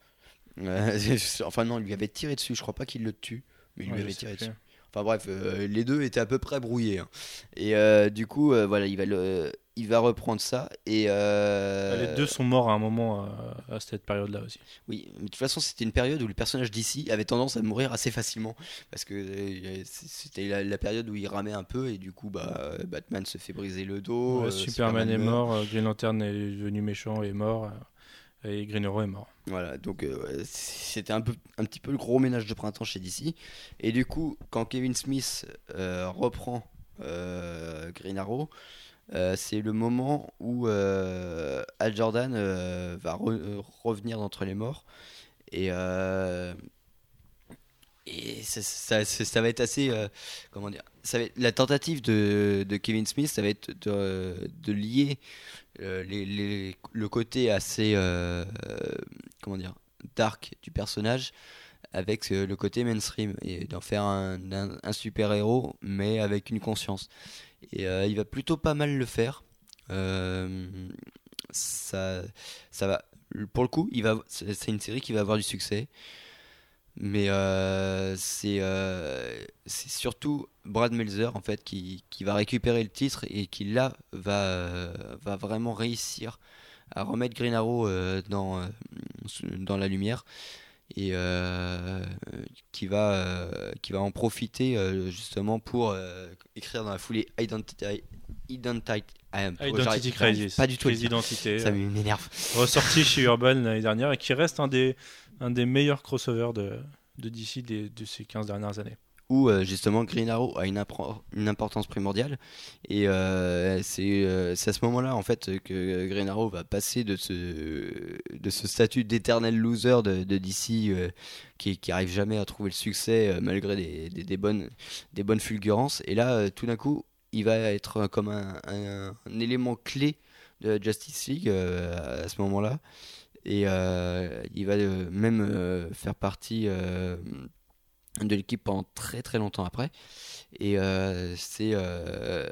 Enfin 1.45 1.63
non, 1.65 1.80
il 1.80 1.86
lui 1.86 1.93
avait 1.93 2.08
tiré 2.10 2.36
dessus. 2.36 2.54
Je 2.56 2.62
crois 2.62 2.75
pas 2.75 2.86
qu'il 2.86 3.04
le 3.04 3.13
tue, 3.13 3.43
mais 3.78 3.86
il 3.86 3.91
Ouais, 3.91 3.95
lui 3.95 4.04
avait 4.04 4.13
tiré 4.13 4.36
dessus. 4.36 4.52
Enfin 4.89 5.04
bref, 5.04 5.28
les 5.28 5.84
deux 5.86 6.02
étaient 6.02 6.19
à 6.19 6.25
peu 6.25 6.39
près 6.39 6.60
brouillés. 6.60 6.99
hein. 6.99 7.10
Et 7.56 7.73
du 8.12 8.28
coup, 8.28 8.49
voilà, 8.49 8.86
il 8.86 8.97
va, 8.97 9.06
le, 9.06 9.52
il 9.80 9.88
va 9.88 10.00
reprendre 10.00 10.42
ça. 10.42 10.70
Et 10.86 11.06
euh, 11.08 11.96
Bah, 11.96 12.12
Les 12.12 12.15
deux 12.15 12.26
sont 12.28 12.44
morts 12.44 12.70
à 12.70 12.74
un 12.74 12.80
moment 12.80 13.26
euh, 13.26 13.76
à 13.76 13.80
cette 13.80 14.06
période-là 14.06 14.42
aussi. 14.42 14.60
Oui, 14.88 15.08
mais 15.15 15.22
de 15.24 15.26
toute 15.26 15.36
façon, 15.38 15.60
c'était 15.60 15.86
une 15.86 15.92
période 15.92 16.22
où 16.22 16.28
le 16.28 16.34
personnage 16.34 16.70
d'ici 16.72 17.10
avait 17.12 17.26
tendance 17.26 17.58
à 17.58 17.62
mourir 17.62 17.94
assez 17.94 18.12
facilement. 18.12 18.56
Parce 18.92 19.06
que 19.06 19.13
euh, 19.13 19.84
c'était 19.86 20.48
la, 20.48 20.63
la 20.63 20.78
période 20.78 21.10
où 21.10 21.15
il 21.15 21.28
ramait 21.28 21.54
un 21.54 21.63
peu 21.63 21.88
et 21.89 21.98
du 21.98 22.12
coup, 22.12 22.30
bah, 22.30 22.72
Batman 22.88 23.26
se 23.26 23.38
fait 23.38 23.54
briser 23.54 23.86
le 23.86 24.02
dos. 24.02 24.42
Ouais, 24.42 24.48
euh, 24.48 24.52
Superman, 24.52 25.10
est 25.10 25.18
meurt. 25.18 25.30
mort, 25.30 25.54
euh, 25.54 25.63
Green 25.63 25.84
Lantern 25.86 26.22
est 26.22 26.34
devenu 26.34 26.82
méchant 26.82 27.24
et 27.24 27.30
est 27.30 27.34
mort, 27.34 27.72
et 28.44 28.65
Green 28.65 28.86
Arrow 28.86 29.02
est 29.02 29.08
mort. 29.08 29.30
Voilà, 29.48 29.78
donc 29.78 30.06
c'était 30.44 31.13
un, 31.13 31.22
peu, 31.22 31.34
un 31.58 31.65
petit 31.65 31.80
peu 31.80 31.92
le 31.92 31.98
gros 31.98 32.20
ménage 32.20 32.46
de 32.46 32.54
printemps 32.54 32.84
chez 32.84 33.00
DC. 33.00 33.34
Et 33.80 33.92
du 33.92 34.06
coup, 34.06 34.38
quand 34.50 34.65
Kevin 34.65 34.94
Smith 34.94 35.46
reprend 35.76 36.63
Green 37.00 38.18
Arrow, 38.18 38.50
euh, 39.13 39.36
c'est 39.36 39.62
le 39.62 39.74
moment 39.74 40.32
où 40.39 40.67
euh, 40.67 41.63
Al 41.80 41.95
Jordan 41.95 42.34
euh, 42.36 42.95
va 43.02 43.17
euh, 43.22 43.62
revenir 43.84 44.19
d'entre 44.19 44.45
les 44.45 44.54
morts. 44.54 44.86
Et, 45.52 45.69
ça, 48.43 49.41
va 49.41 49.50
être 49.50 49.60
assez. 49.62 49.91
comment 50.52 50.69
dire 50.69 50.84
La 51.38 51.52
tentative 51.52 52.02
de, 52.02 52.80
Kevin 52.82 53.06
Smith, 53.08 53.28
ça 53.28 53.41
va 53.41 53.48
être 53.48 53.72
de, 53.82 54.72
lier 54.72 55.17
le 55.80 57.08
côté 57.08 57.50
assez. 57.50 57.93
comment 59.41 59.58
dire 59.58 59.74
dark 60.15 60.54
du 60.62 60.72
personnage 60.72 61.34
avec 61.93 62.30
le 62.30 62.56
côté 62.56 62.84
mainstream 62.84 63.36
et 63.41 63.65
d'en 63.65 63.82
faire 63.82 64.04
un 64.04 64.91
super-héros 64.91 65.76
mais 65.82 66.19
avec 66.19 66.52
une 66.52 66.60
conscience. 66.60 67.10
Et 67.72 67.88
euh, 67.88 68.06
il 68.06 68.15
va 68.15 68.26
plutôt 68.26 68.58
pas 68.58 68.74
mal 68.74 68.98
le 68.98 69.06
faire. 69.06 69.43
Euh, 69.89 70.89
ça, 71.52 72.22
ça 72.72 72.88
va. 72.88 73.04
Pour 73.54 73.63
le 73.63 73.69
coup. 73.69 73.89
C'est 74.28 74.67
une 74.67 74.80
série 74.80 75.02
qui 75.02 75.13
va 75.13 75.22
avoir 75.22 75.38
du 75.38 75.43
succès. 75.43 75.88
Mais 76.95 77.30
euh, 77.30 78.15
c'est 78.17 78.60
surtout 79.65 80.48
Brad 80.65 80.91
Meltzer 80.91 81.34
en 81.36 81.41
fait 81.41 81.63
qui, 81.63 82.04
va 82.22 82.34
récupérer 82.34 82.84
le 82.84 82.89
titre 82.89 83.26
et 83.30 83.48
qui 83.48 83.63
là 83.63 83.95
va, 84.12 84.91
va 85.22 85.38
vraiment 85.38 85.74
réussir 85.74 86.39
à 86.91 87.04
remettre 87.04 87.36
Green 87.36 87.54
Arrow 87.54 87.88
dans, 88.28 88.67
dans 89.60 89.78
la 89.78 89.88
lumière 89.88 90.26
et 90.95 91.12
euh, 91.13 92.04
qui, 92.71 92.88
va, 92.88 93.13
euh, 93.13 93.71
qui 93.82 93.91
va 93.91 93.99
en 94.02 94.12
profiter 94.12 94.78
euh, 94.78 95.10
justement 95.10 95.60
pour 95.60 95.95
écrire 96.56 96.84
dans 96.84 96.89
la 96.91 96.97
foulée 96.97 97.28
Identity, 97.39 97.86
Identity, 98.49 99.04
ah, 99.32 99.49
Identity 99.67 100.12
Crisis. 100.12 100.56
Pas 100.56 100.67
du 100.67 100.78
tout. 100.78 100.89
d'identité. 100.89 101.60
Ça 101.60 101.71
m'énerve. 101.71 102.28
ressorti 102.56 103.04
chez 103.04 103.21
Urban 103.23 103.54
l'année 103.54 103.82
dernière 103.82 104.12
et 104.12 104.17
qui 104.17 104.34
reste 104.34 104.60
un 104.60 104.67
des, 104.67 104.95
un 105.39 105.52
des 105.52 105.65
meilleurs 105.65 106.02
crossovers 106.02 106.54
de, 106.54 106.80
de 107.19 107.30
DC 107.30 107.60
des- 107.63 107.89
de 107.89 108.06
ces 108.06 108.25
15 108.25 108.47
dernières 108.47 108.80
années. 108.80 108.97
Où 109.30 109.48
euh, 109.48 109.63
justement 109.63 110.04
Green 110.04 110.30
Arrow 110.30 110.58
a 110.58 110.65
une, 110.65 110.78
importance 111.48 111.88
primordiale. 111.88 112.39
Et 112.88 113.08
euh, 113.08 113.82
c'est 113.84 114.24
euh, 114.26 114.56
c'est 114.56 114.72
à 114.72 114.74
ce 114.74 114.84
moment-là 114.86 115.15
en 115.15 115.22
fait 115.22 115.60
que 115.63 116.08
Green 116.08 116.28
Arrow 116.28 116.50
va 116.50 116.63
passer 116.63 117.04
de 117.04 117.15
ce 117.15 118.68
statut 118.68 119.04
d'éternel 119.04 119.58
loser 119.58 120.02
de, 120.04 120.24
DC 120.24 121.12
qui 121.58 121.78
qui 121.78 121.92
arrive 121.92 122.10
jamais 122.10 122.38
à 122.38 122.46
trouver 122.46 122.70
le 122.72 122.76
succès 122.76 123.38
malgré 123.42 124.10
des, 124.10 124.38
bonnes 124.38 125.39
fulgurances. 125.39 126.02
Et 126.06 126.15
là 126.15 126.50
tout 126.50 126.65
d'un 126.65 126.76
coup 126.76 127.06
il 127.32 127.46
va 127.46 127.58
être 127.58 128.08
comme 128.08 128.30
un, 128.30 128.60
un- 128.68 129.39
élément 129.39 129.76
clé 129.76 130.18
de 130.62 130.82
Justice 130.82 131.28
League 131.28 131.50
à 131.50 132.28
ce 132.28 132.42
moment-là. 132.42 132.80
Et 133.46 133.62
il 133.62 134.65
va 134.65 134.76
même 135.12 135.89
faire 135.94 136.15
partie 136.15 136.68
de 138.28 138.36
l'équipe 138.36 138.64
pendant 138.64 138.86
très 138.96 139.22
très 139.22 139.38
longtemps 139.40 139.66
après. 139.66 139.92
Et 140.60 140.80
euh, 140.80 141.36
c'est 141.38 141.72
euh, 141.74 142.50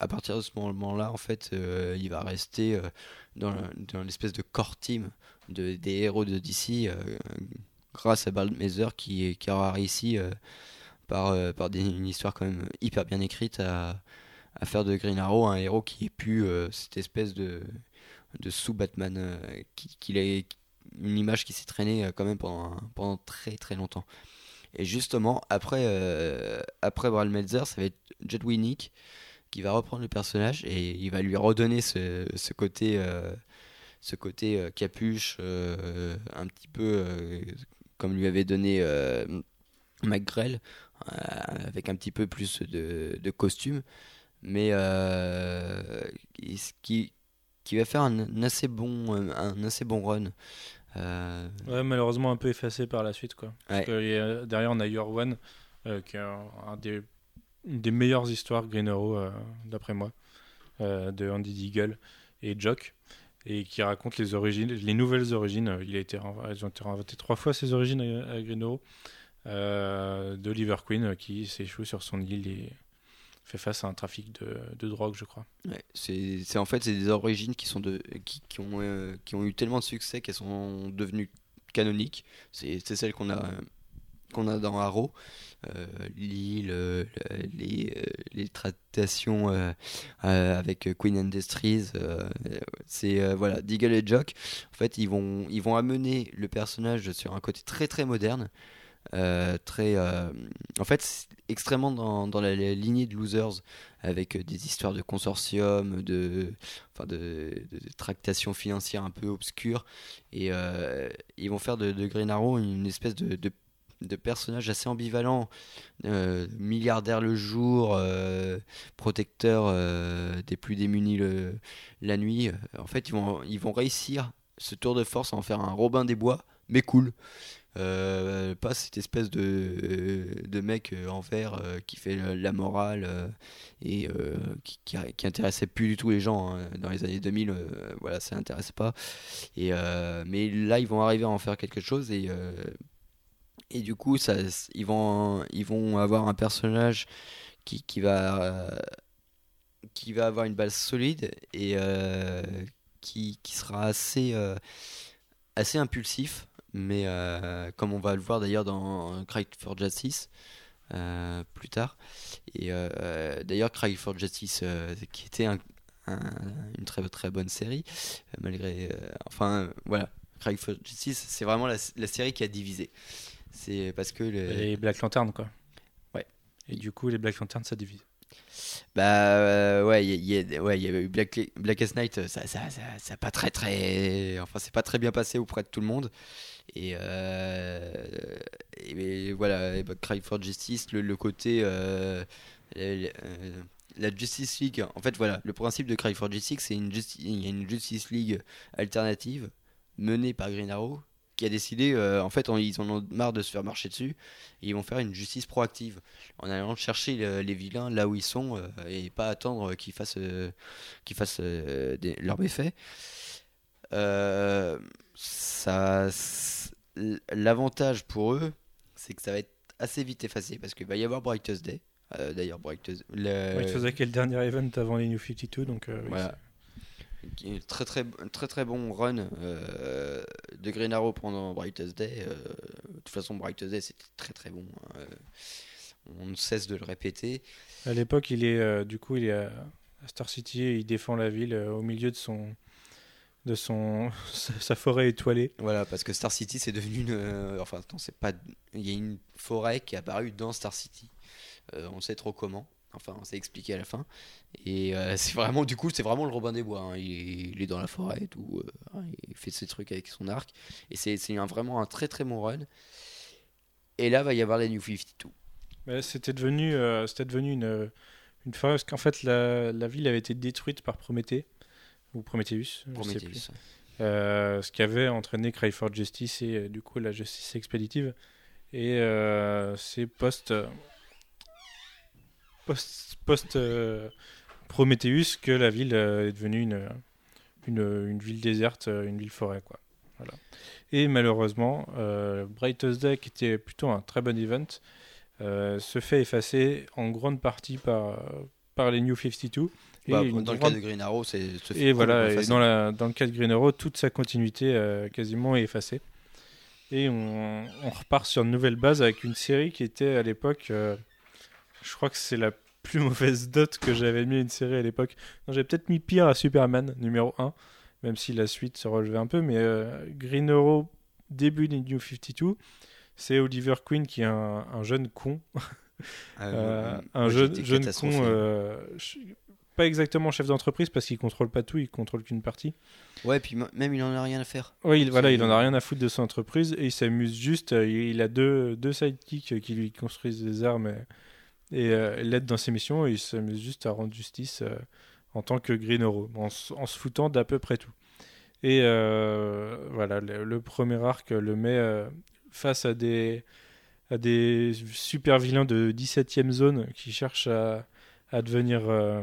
à 0.00 0.08
partir 0.08 0.36
de 0.36 0.40
ce 0.42 0.50
moment-là, 0.56 1.12
en 1.12 1.16
fait, 1.16 1.50
euh, 1.52 1.96
il 1.98 2.10
va 2.10 2.20
rester 2.22 2.76
euh, 2.76 2.82
dans, 3.36 3.50
le- 3.52 3.62
dans 3.92 4.02
l'espèce 4.02 4.32
de 4.32 4.42
core 4.42 4.76
team 4.76 5.10
de, 5.48 5.76
des 5.76 5.92
héros 6.02 6.24
de 6.24 6.38
DC 6.38 6.90
grâce 7.94 8.26
à 8.26 8.30
Bald 8.30 8.56
Mazer 8.58 8.96
qui, 8.96 9.36
qui 9.36 9.50
aura 9.50 9.72
réussi 9.72 10.18
par, 11.08 11.34
par 11.54 11.68
une 11.74 12.06
histoire 12.06 12.34
quand 12.34 12.46
même 12.46 12.68
hyper 12.80 13.04
bien 13.04 13.20
écrite 13.20 13.60
à, 13.60 14.00
faire 14.64 14.84
de 14.84 14.96
Green 14.96 15.18
Arrow 15.18 15.46
un 15.46 15.56
héros 15.56 15.82
qui 15.82 16.06
est 16.06 16.10
plus 16.10 16.46
cette 16.72 16.96
espèce 16.96 17.34
de, 17.34 17.62
de 18.40 18.50
sous-Batman, 18.50 19.38
qui, 19.76 19.96
qu'il 20.00 20.16
est 20.18 20.46
une 21.00 21.18
image 21.18 21.44
qui 21.44 21.52
s'est 21.52 21.66
traînée 21.66 22.10
quand 22.16 22.24
même 22.24 22.38
pendant, 22.38 22.76
pendant 22.94 23.18
très 23.18 23.56
très 23.56 23.76
longtemps. 23.76 24.04
Et 24.76 24.84
justement, 24.84 25.40
après, 25.50 25.84
euh, 25.84 26.60
après 26.82 27.08
ça 27.08 27.74
va 27.76 27.84
être 27.84 27.98
Jet 28.26 28.42
Winnick 28.42 28.92
qui 29.54 29.62
va 29.62 29.70
reprendre 29.70 30.02
le 30.02 30.08
personnage 30.08 30.64
et 30.64 30.96
il 30.96 31.10
va 31.10 31.22
lui 31.22 31.36
redonner 31.36 31.80
ce, 31.80 32.26
ce 32.34 32.52
côté, 32.52 32.98
euh, 32.98 33.32
ce 34.00 34.16
côté 34.16 34.58
euh, 34.58 34.70
capuche, 34.70 35.36
euh, 35.38 36.16
un 36.32 36.48
petit 36.48 36.66
peu 36.66 37.04
comme 37.96 38.16
lui 38.16 38.26
avait 38.26 38.42
donné 38.44 38.84
McGrell, 40.02 40.60
avec 41.06 41.88
un 41.88 41.94
petit 41.94 42.10
peu 42.10 42.26
plus 42.26 42.62
de, 42.62 43.16
de 43.22 43.30
costume, 43.30 43.82
mais 44.42 44.72
qui, 46.82 47.12
qui, 47.62 47.76
va 47.76 47.84
faire 47.84 48.02
un, 48.02 48.42
assez 48.42 48.66
bon, 48.66 49.14
un 49.14 49.62
assez 49.62 49.84
bon 49.84 50.02
run 50.02 50.32
Ouais, 50.96 51.82
malheureusement 51.82 52.30
un 52.30 52.36
peu 52.36 52.48
effacé 52.48 52.86
par 52.86 53.02
la 53.02 53.12
suite. 53.12 53.34
Quoi. 53.34 53.52
Parce 53.66 53.80
Ouais. 53.80 53.86
que, 53.86 54.42
a- 54.42 54.46
derrière, 54.46 54.70
on 54.70 54.80
a 54.80 54.86
Your 54.86 55.08
One, 55.10 55.36
euh, 55.86 56.00
qui 56.00 56.16
est 56.16 56.20
un, 56.20 56.44
un 56.66 56.76
des, 56.76 57.02
une 57.66 57.80
des 57.80 57.90
meilleures 57.90 58.30
histoires 58.30 58.66
Green 58.66 58.88
Arrow, 58.88 59.16
euh, 59.16 59.30
d'après 59.64 59.94
moi, 59.94 60.12
euh, 60.80 61.10
de 61.12 61.28
Andy 61.30 61.52
Deagle 61.52 61.98
et 62.42 62.54
Jock, 62.58 62.94
et 63.46 63.64
qui 63.64 63.82
raconte 63.82 64.16
les 64.18 64.34
origines, 64.34 64.72
les 64.72 64.94
nouvelles 64.94 65.34
origines. 65.34 65.68
euh, 65.68 65.84
Il 65.84 65.96
a 65.96 65.98
été, 66.00 66.18
elles 66.48 66.64
ont 66.64 66.68
été 66.68 66.84
inventées 66.84 67.16
trois 67.16 67.36
fois 67.36 67.52
ces 67.52 67.72
origines 67.72 68.00
à, 68.00 68.32
à 68.32 68.40
Green 68.42 68.62
Arrow, 68.62 68.80
euh, 69.46 70.36
d'Oliver 70.36 70.76
Queen 70.86 71.04
euh, 71.04 71.14
qui 71.14 71.46
s'échoue 71.46 71.84
sur 71.84 72.02
son 72.02 72.20
île 72.20 72.46
et 72.48 72.72
fait 73.44 73.58
face 73.58 73.84
à 73.84 73.88
un 73.88 73.94
trafic 73.94 74.32
de, 74.40 74.58
de 74.78 74.88
drogue, 74.88 75.14
je 75.14 75.24
crois. 75.24 75.46
C'est 75.94 76.56
en 76.56 76.64
fait 76.64 76.82
c'est 76.82 76.94
des 76.94 77.08
origines 77.08 77.54
qui 77.54 77.66
sont 77.66 77.80
de 77.80 78.00
qui, 78.24 78.40
qui 78.48 78.60
ont 78.60 78.80
euh, 78.80 79.16
qui 79.24 79.34
ont 79.34 79.44
eu 79.44 79.54
tellement 79.54 79.78
de 79.78 79.84
succès 79.84 80.20
qu'elles 80.20 80.34
sont 80.34 80.88
devenues 80.88 81.30
canoniques. 81.72 82.24
C'est 82.52 82.80
celles 82.80 83.12
qu'on 83.12 83.30
a 83.30 83.50
qu'on 84.32 84.48
a 84.48 84.58
dans 84.58 84.78
Arrow, 84.78 85.12
Euh, 85.66 85.86
euh, 85.86 86.08
les 86.16 86.64
euh, 86.68 87.04
les 88.32 88.50
avec 90.18 90.88
Queen 90.98 91.16
Industries. 91.16 91.90
c'est 92.86 93.34
voilà 93.34 93.62
Deagle 93.62 93.92
et 93.92 94.02
Jock. 94.04 94.34
En 94.72 94.76
fait 94.76 94.98
ils 94.98 95.08
vont 95.08 95.46
ils 95.50 95.62
vont 95.62 95.76
amener 95.76 96.30
le 96.36 96.48
personnage 96.48 97.12
sur 97.12 97.34
un 97.34 97.40
côté 97.40 97.62
très 97.64 97.88
très 97.88 98.04
moderne. 98.04 98.50
Euh, 99.12 99.58
très 99.64 99.96
euh, 99.96 100.32
en 100.80 100.84
fait 100.84 101.28
extrêmement 101.48 101.92
dans, 101.92 102.26
dans 102.26 102.40
la, 102.40 102.54
lignée 102.54 103.06
de 103.06 103.14
Losers 103.14 103.62
avec 104.00 104.34
euh, 104.34 104.42
des 104.42 104.66
histoires 104.66 104.94
de 104.94 105.02
consortium, 105.02 106.02
de, 106.02 106.52
enfin 106.94 107.06
de, 107.06 107.52
tractations 107.96 108.54
financières 108.54 109.04
un 109.04 109.10
peu 109.10 109.28
obscures. 109.28 109.84
Et 110.32 110.50
ils 111.36 111.50
vont 111.50 111.58
faire 111.58 111.76
de, 111.76 111.92
de 111.92 112.58
une 112.58 112.86
espèce 112.86 113.14
de, 113.14 113.36
de, 113.36 114.16
personnage 114.16 114.68
assez 114.68 114.88
ambivalent, 114.88 115.48
milliardaire 116.02 117.20
le 117.20 117.36
jour, 117.36 117.98
protecteur 118.96 119.72
des 120.42 120.56
plus 120.56 120.76
démunis 120.76 121.16
le, 121.16 121.54
la 122.02 122.16
nuit. 122.16 122.50
En 122.78 122.86
fait, 122.86 123.08
ils 123.08 123.12
vont, 123.12 123.42
ils 123.44 123.60
vont 123.60 123.72
réussir 123.72 124.32
ce 124.58 124.74
tour 124.74 124.94
de 124.94 125.04
force 125.04 125.32
à 125.32 125.36
en 125.36 125.42
faire 125.42 125.60
un 125.60 125.72
Robin 125.72 126.04
des 126.04 126.14
Bois, 126.14 126.44
mais 126.68 126.82
cool. 126.82 127.12
Euh, 127.76 128.54
pas 128.54 128.72
cette 128.72 128.98
espèce 128.98 129.30
de, 129.30 130.26
de 130.46 130.60
mec 130.60 130.92
euh, 130.92 131.08
en 131.08 131.18
vert 131.18 131.60
euh, 131.64 131.80
qui 131.84 131.96
fait 131.96 132.14
la 132.36 132.52
morale 132.52 133.04
euh, 133.04 133.28
et 133.82 134.08
euh, 134.08 134.36
qui, 134.62 134.78
qui, 134.84 135.26
intéressait 135.26 135.66
plus 135.66 135.88
du 135.88 135.96
tout 135.96 136.10
les 136.10 136.20
gens 136.20 136.54
hein. 136.54 136.68
dans 136.78 136.90
les 136.90 137.02
années 137.02 137.18
2000 137.18 137.50
euh, 137.50 137.66
voilà 138.00 138.20
ça 138.20 138.36
intéressait 138.36 138.72
pas 138.72 138.94
et 139.56 139.70
euh, 139.72 140.22
mais 140.24 140.48
là 140.50 140.78
ils 140.78 140.86
vont 140.86 141.02
arriver 141.02 141.24
à 141.24 141.28
en 141.28 141.38
faire 141.38 141.56
quelque 141.56 141.80
chose 141.80 142.12
et 142.12 142.26
euh, 142.28 142.52
et 143.70 143.80
du 143.80 143.96
coup 143.96 144.18
ça 144.18 144.34
ils 144.72 144.86
vont 144.86 145.44
ils 145.50 145.66
vont 145.66 145.98
avoir 145.98 146.28
un 146.28 146.34
personnage 146.34 147.06
qui, 147.64 147.82
qui 147.82 148.00
va 148.00 148.40
euh, 148.40 148.70
qui 149.94 150.12
va 150.12 150.26
avoir 150.26 150.46
une 150.46 150.54
base 150.54 150.74
solide 150.74 151.32
et 151.52 151.74
euh, 151.76 152.42
qui, 153.00 153.40
qui 153.42 153.56
sera 153.56 153.82
assez 153.86 154.32
euh, 154.32 154.54
assez 155.56 155.78
impulsif 155.78 156.46
mais 156.74 157.04
euh, 157.06 157.70
comme 157.76 157.92
on 157.94 157.98
va 158.00 158.14
le 158.14 158.20
voir 158.20 158.40
d'ailleurs 158.40 158.64
dans 158.64 159.24
Cry 159.24 159.46
for 159.58 159.78
Justice 159.78 160.28
euh, 160.92 161.42
plus 161.54 161.70
tard. 161.70 161.96
Et 162.54 162.72
euh, 162.72 163.42
d'ailleurs, 163.44 163.72
Cry 163.72 163.96
for 163.96 164.18
Justice, 164.18 164.62
qui 165.12 165.26
était 165.26 165.46
un- 165.46 165.58
un- 166.06 166.18
une 166.78 166.84
très 166.84 167.08
très 167.08 167.30
bonne 167.30 167.48
série, 167.48 167.84
malgré. 168.40 168.90
enfin, 169.26 169.70
voilà, 169.86 170.10
Cry 170.40 170.56
for 170.58 170.74
Justice, 170.84 171.24
c'est 171.26 171.44
vraiment 171.46 171.66
la, 171.66 171.76
la 171.96 172.06
série 172.06 172.32
qui 172.34 172.44
a 172.44 172.48
divisé. 172.48 172.90
C'est 173.50 173.92
parce 173.96 174.12
que. 174.12 174.24
le- 174.24 174.50
Et 174.52 174.76
Black 174.76 175.00
Lantern, 175.00 175.32
quoi. 175.32 175.48
Ouais. 176.14 176.26
Et 176.68 176.76
du 176.76 176.92
coup, 176.92 177.08
les 177.08 177.18
Black 177.18 177.38
Lantern, 177.38 177.64
ça 177.64 177.76
divise. 177.76 178.00
Bah 178.96 179.36
euh, 179.38 179.84
ouais, 179.84 180.04
il 180.04 180.24
y, 180.24 180.34
y 180.34 180.58
ouais, 180.58 180.78
il 180.78 180.82
y 180.82 180.88
avait 180.88 181.02
eu 181.02 181.08
Black, 181.08 181.38
Blackest 181.56 181.96
Night, 181.96 182.26
ça, 182.26 182.46
ça, 182.46 182.68
ça, 182.68 182.82
ça 182.98 183.16
pas 183.16 183.30
très 183.30 183.50
très, 183.50 184.40
enfin 184.40 184.58
c'est 184.58 184.72
pas 184.72 184.82
très 184.82 184.98
bien 184.98 185.12
passé 185.12 185.38
auprès 185.38 185.62
de 185.62 185.68
tout 185.68 185.80
le 185.80 185.86
monde. 185.86 186.10
Et, 186.74 186.94
euh, 186.98 187.92
voilà, 189.36 189.82
bah, 189.82 189.94
Cry 190.00 190.20
for 190.20 190.40
Justice, 190.42 190.92
le, 190.92 191.16
côté, 191.16 191.60
euh, 191.62 192.24
euh, 192.76 193.08
la 193.96 194.14
Justice 194.14 194.60
League. 194.60 194.84
En 194.94 195.00
fait 195.00 195.16
voilà, 195.16 195.40
le 195.44 195.52
principe 195.52 195.86
de 195.86 195.94
Cry 195.94 196.14
for 196.14 196.30
Justice, 196.30 196.60
c'est 196.60 196.74
une 196.74 196.90
y 197.18 197.46
a 197.46 197.48
une 197.48 197.68
Justice 197.68 198.10
League 198.10 198.40
alternative 198.76 199.50
menée 199.98 200.34
par 200.34 200.50
Green 200.50 200.70
Arrow 200.70 201.00
qui 201.36 201.44
a 201.46 201.48
décidé, 201.48 201.96
en 201.96 202.30
fait, 202.30 202.48
ils 202.48 202.80
en 202.80 202.88
ont 202.88 203.04
marre 203.10 203.32
de 203.32 203.42
se 203.42 203.50
faire 203.50 203.64
marcher 203.64 203.88
dessus, 203.88 204.14
ils 204.62 204.72
vont 204.72 204.84
faire 204.84 205.00
une 205.00 205.12
justice 205.12 205.46
proactive 205.46 206.00
en 206.38 206.48
allant 206.48 206.76
chercher 206.76 207.16
le- 207.16 207.40
les 207.40 207.54
vilains 207.54 207.90
là 207.90 208.06
où 208.06 208.14
ils 208.14 208.22
sont 208.22 208.62
et 208.88 209.10
pas 209.10 209.30
attendre 209.30 209.74
qu'ils 209.74 209.92
fassent, 209.92 210.14
euh, 210.16 210.52
qu'ils 211.04 211.16
fassent 211.16 211.40
leurs 211.40 212.38
méfaits. 212.38 212.72
Ça, 215.14 216.08
l'avantage 217.32 218.04
pour 218.04 218.34
eux, 218.34 218.52
c'est 218.96 219.14
que 219.14 219.22
ça 219.22 219.32
va 219.32 219.38
être 219.38 219.50
assez 219.78 220.04
vite 220.04 220.24
effacé 220.24 220.58
parce 220.58 220.74
qu'il 220.74 220.86
va 220.86 220.96
y 220.96 221.04
avoir 221.04 221.20
Brightest 221.22 221.64
Day. 221.64 221.80
Euh, 222.18 222.32
D'ailleurs, 222.32 222.58
Brightest 222.58 223.04
le- 223.12 223.56
Ouais, 223.56 223.62
il 223.64 223.68
faisait 223.68 223.92
quel 223.92 224.10
dernier 224.10 224.36
event 224.44 224.68
avant 224.76 224.96
les 224.96 225.08
New 225.08 225.18
52, 225.18 225.64
donc 225.64 225.88
euh, 225.88 226.02
Voilà. 226.08 226.38
qui 227.36 227.54
est 227.56 227.66
très 227.66 227.84
très 227.84 228.04
très 228.32 228.46
très 228.46 228.64
bon 228.64 228.92
run 228.92 229.28
euh, 229.40 230.22
de 230.58 230.70
Green 230.70 230.92
Arrow 230.92 231.12
pendant 231.12 231.54
Brightest 231.54 231.96
Day. 231.96 232.24
Euh, 232.28 232.34
de 232.88 232.94
toute 232.98 233.08
façon, 233.08 233.34
Brightest 233.34 233.70
Day 233.70 233.80
c'était 233.80 234.04
très 234.16 234.32
très 234.32 234.50
bon. 234.50 234.64
hein. 234.94 235.00
On 236.20 236.26
ne 236.26 236.34
cesse 236.34 236.66
de 236.66 236.76
le 236.76 236.84
répéter. 236.84 237.42
À 237.86 237.94
l'époque, 237.94 238.30
il 238.30 238.44
est 238.44 238.84
du 238.84 238.98
coup, 238.98 239.16
il 239.16 239.24
est 239.24 239.32
à 239.32 239.50
Star 240.06 240.28
City 240.28 240.62
et 240.62 240.76
il 240.76 240.84
défend 240.84 241.16
la 241.16 241.30
ville 241.30 241.54
au 241.54 241.80
milieu 241.80 242.10
de 242.10 242.16
son 242.16 242.54
de 243.46 243.54
son 243.54 244.10
sa 244.60 244.74
forêt 244.74 245.08
étoilée. 245.08 245.52
Voilà, 245.58 245.84
parce 245.84 246.04
que 246.04 246.12
Star 246.12 246.32
City 246.32 246.58
c'est 246.58 246.72
devenu 246.72 247.00
une. 247.02 247.10
euh, 247.10 247.58
enfin, 247.60 247.78
attends, 247.80 247.98
c'est 247.98 248.16
pas. 248.16 248.32
Il 248.74 248.88
y 248.88 248.90
a 248.90 248.94
une 248.94 249.18
forêt 249.36 249.80
qui 249.80 249.94
est 249.94 249.98
apparue 249.98 250.30
dans 250.32 250.52
Star 250.52 250.72
City. 250.72 251.10
Euh, 251.74 251.88
on 251.92 252.00
sait 252.00 252.14
trop 252.14 252.32
comment. 252.32 252.66
Enfin, 252.96 253.16
on 253.20 253.24
s'est 253.24 253.36
expliqué 253.36 253.74
à 253.74 253.78
la 253.78 253.84
fin. 253.84 254.06
Et 254.64 254.94
euh, 254.96 255.16
c'est 255.16 255.34
vraiment, 255.34 255.64
du 255.64 255.76
coup, 255.76 255.90
c'est 255.90 256.02
vraiment 256.04 256.24
le 256.26 256.32
Robin 256.32 256.52
des 256.52 256.62
Bois. 256.62 256.80
hein. 256.80 256.96
Il, 256.96 257.10
est, 257.10 257.50
il 257.54 257.62
est 257.62 257.66
dans 257.66 257.80
la 257.80 257.86
forêt 257.88 258.18
et 258.22 258.28
tout. 258.28 258.62
euh, 258.64 258.70
hein, 258.98 259.02
il 259.28 259.34
fait 259.36 259.50
ses 259.50 259.66
trucs 259.66 259.90
avec 259.92 260.06
son 260.08 260.28
arc. 260.28 260.50
Et 260.90 260.96
c'est 260.96 261.16
vraiment 261.46 261.80
un 261.80 261.86
très 261.86 262.06
très 262.08 262.24
bon 262.24 262.40
run. 262.40 262.60
Et 263.98 264.10
là, 264.10 264.22
va 264.22 264.34
y 264.34 264.42
avoir 264.42 264.58
les 264.58 264.68
New 264.68 264.80
52. 264.80 265.28
Mais 265.86 266.02
C'était 266.02 266.32
devenu 266.32 266.72
c'était 267.06 267.24
devenu 267.24 267.52
une 267.52 267.90
une 268.46 268.54
forêt 268.54 268.74
parce 268.74 268.84
qu'en 268.84 268.96
fait 268.98 269.22
la, 269.22 269.72
la 269.72 269.88
ville 269.88 270.06
avait 270.06 270.18
été 270.18 270.34
détruite 270.34 270.82
par 270.82 270.96
Prométhée 270.98 271.46
ou 272.14 272.22
Prometheus, 272.22 272.56
je 272.58 272.62
sais 272.64 272.80
plus. 272.84 272.94
Prometheus. 272.94 273.50
Euh, 274.00 274.60
ce 274.62 274.72
qui 274.72 274.82
avait 274.82 275.08
entraîné 275.08 275.52
Cry 275.52 275.70
for 275.70 275.92
Justice 275.92 276.42
et 276.42 276.56
euh, 276.56 276.68
du 276.68 276.82
coup 276.82 276.98
la 276.98 277.12
justice 277.12 277.54
expéditive. 277.54 278.14
Et 278.72 278.98
euh, 278.98 279.76
c'est 279.76 280.06
post 280.06 280.52
post, 282.66 283.16
post 283.24 283.58
Prometheus 284.66 285.36
que 285.40 285.52
la 285.52 285.70
ville 285.70 285.94
est 285.94 286.32
devenue 286.32 286.60
une, 286.62 286.88
une, 287.68 288.08
une 288.08 288.18
ville 288.18 288.40
déserte, 288.40 288.88
une 288.88 289.18
ville 289.18 289.30
forêt 289.30 289.62
quoi. 289.64 289.78
Voilà. 290.18 290.34
Et 290.92 291.08
malheureusement, 291.08 291.86
euh, 291.96 292.46
Brightest 292.46 293.02
Day, 293.02 293.16
qui 293.16 293.28
était 293.28 293.58
plutôt 293.58 293.88
un 293.90 294.00
très 294.00 294.22
bon 294.22 294.38
event, 294.38 294.66
euh, 295.40 295.78
se 295.78 296.00
fait 296.00 296.20
effacer 296.20 296.86
en 296.96 297.10
grande 297.10 297.40
partie 297.40 297.78
par, 297.78 298.22
par 298.74 298.90
les 298.90 299.00
New 299.00 299.16
52. 299.16 299.68
Et 300.06 300.12
Bah, 300.12 300.22
dans 300.42 300.52
le 300.52 300.58
cas 300.58 300.70
de 300.70 300.78
Green 300.80 301.00
Arrow, 301.00 301.24
c'est. 301.24 301.40
et 301.74 301.92
voilà, 301.92 302.30
et 302.32 302.46
dans, 302.46 302.58
la, 302.58 302.92
dans 302.92 303.06
le 303.06 303.12
cas 303.12 303.26
de 303.26 303.32
Green 303.32 303.50
Arrow, 303.50 303.72
toute 303.72 303.96
sa 303.96 304.10
continuité 304.10 304.74
euh, 304.74 305.08
quasiment 305.08 305.56
est 305.56 305.62
effacée. 305.62 306.00
Et 306.90 307.08
on, 307.08 307.64
on 307.82 307.90
repart 307.90 308.26
sur 308.26 308.42
une 308.42 308.50
nouvelle 308.50 308.76
base 308.76 309.00
avec 309.02 309.24
une 309.24 309.34
série 309.34 309.72
qui 309.72 309.82
était 309.82 310.16
à 310.16 310.22
l'époque, 310.22 310.66
euh, 310.70 310.96
je 311.82 311.94
crois 311.94 312.10
que 312.10 312.16
c'est 312.16 312.36
la 312.36 312.50
plus 312.82 313.00
mauvaise 313.00 313.48
dot 313.50 313.78
que 313.78 313.94
j'avais 313.94 314.26
mis 314.26 314.36
à 314.36 314.40
une 314.40 314.48
série 314.50 314.76
à 314.76 314.82
l'époque. 314.82 315.16
J'ai 315.48 315.64
peut-être 315.64 315.88
mis 315.88 315.98
pire 316.00 316.26
à 316.28 316.34
Superman, 316.34 316.94
numéro 316.98 317.34
1, 317.38 317.52
même 318.02 318.16
si 318.16 318.32
la 318.34 318.46
suite 318.46 318.76
se 318.76 318.86
relevait 318.86 319.16
un 319.18 319.26
peu, 319.26 319.40
mais 319.40 319.56
euh, 319.56 320.04
Green 320.10 320.50
Arrow, 320.50 320.86
début 321.30 321.66
des 321.68 321.80
New 321.80 321.98
52, 321.98 322.56
c'est 323.16 323.38
Oliver 323.38 323.74
Queen 323.84 324.06
qui 324.06 324.20
est 324.20 324.24
un, 324.26 324.66
un 324.72 324.82
jeune 324.82 325.08
con 325.08 325.40
un 327.14 327.28
jeune, 327.30 327.52
con, 327.92 328.10
pas 329.74 329.86
exactement 329.86 330.30
chef 330.30 330.46
d'entreprise 330.46 330.88
parce 330.90 331.06
qu'il 331.06 331.18
contrôle 331.18 331.50
pas 331.50 331.62
tout, 331.62 331.78
il 331.78 331.88
contrôle 331.88 332.22
qu'une 332.22 332.42
partie. 332.42 332.74
Ouais, 333.24 333.40
puis 333.40 333.56
même 333.72 333.94
il 333.94 334.02
en 334.02 334.12
a 334.12 334.22
rien 334.22 334.40
à 334.40 334.44
faire. 334.44 334.74
Oui, 334.84 335.02
il, 335.02 335.10
voilà, 335.10 335.30
il 335.32 335.42
en 335.42 335.50
a 335.50 335.58
rien 335.58 335.74
à 335.74 335.80
foutre 335.80 336.00
de 336.00 336.08
son 336.08 336.22
entreprise 336.22 336.74
et 336.78 336.86
il 336.86 336.92
s'amuse 336.92 337.34
juste. 337.38 337.72
euh, 337.72 337.86
il, 337.86 338.20
a 338.22 338.28
deux, 338.28 338.76
deux 338.76 338.92
sidekicks 338.92 339.60
qui 339.60 339.74
lui 339.74 339.92
construisent 339.92 340.42
des 340.42 340.64
armes 340.64 340.88
et, 341.72 341.84
et, 341.86 341.90
euh, 341.92 342.22
l'aident 342.22 342.46
dans 342.46 342.56
ses 342.56 342.70
missions 342.70 343.06
et 343.06 343.12
il 343.12 343.18
s'amuse 343.18 343.60
juste 343.60 343.86
à 343.86 343.90
rendre 343.90 344.12
justice 344.14 344.62
euh, 344.62 344.76
en 345.34 345.42
tant 345.42 345.58
que 345.58 345.72
Green 345.72 346.02
Arrow, 346.02 346.30
en, 346.36 346.48
se 346.50 346.98
foutant 346.98 347.28
d'à 347.28 347.44
peu 347.44 347.58
près 347.58 347.76
tout. 347.76 347.90
Et 348.62 348.80
euh, 348.82 349.76
voilà, 349.90 350.20
le, 350.20 350.44
le 350.44 350.60
premier 350.60 351.04
arc 351.04 351.30
le 351.30 351.56
met 351.56 351.76
euh, 351.76 352.08
face 352.50 352.84
à 352.84 352.94
des, 352.94 353.44
à 354.10 354.16
des 354.16 354.72
super 354.92 355.38
vilains 355.38 355.64
de 355.64 355.92
17ème 355.92 356.50
zone 356.50 356.86
qui 356.94 357.12
cherchent 357.12 357.48
à, 357.48 357.86
à 358.30 358.42
devenir, 358.42 358.88
euh, 358.88 359.22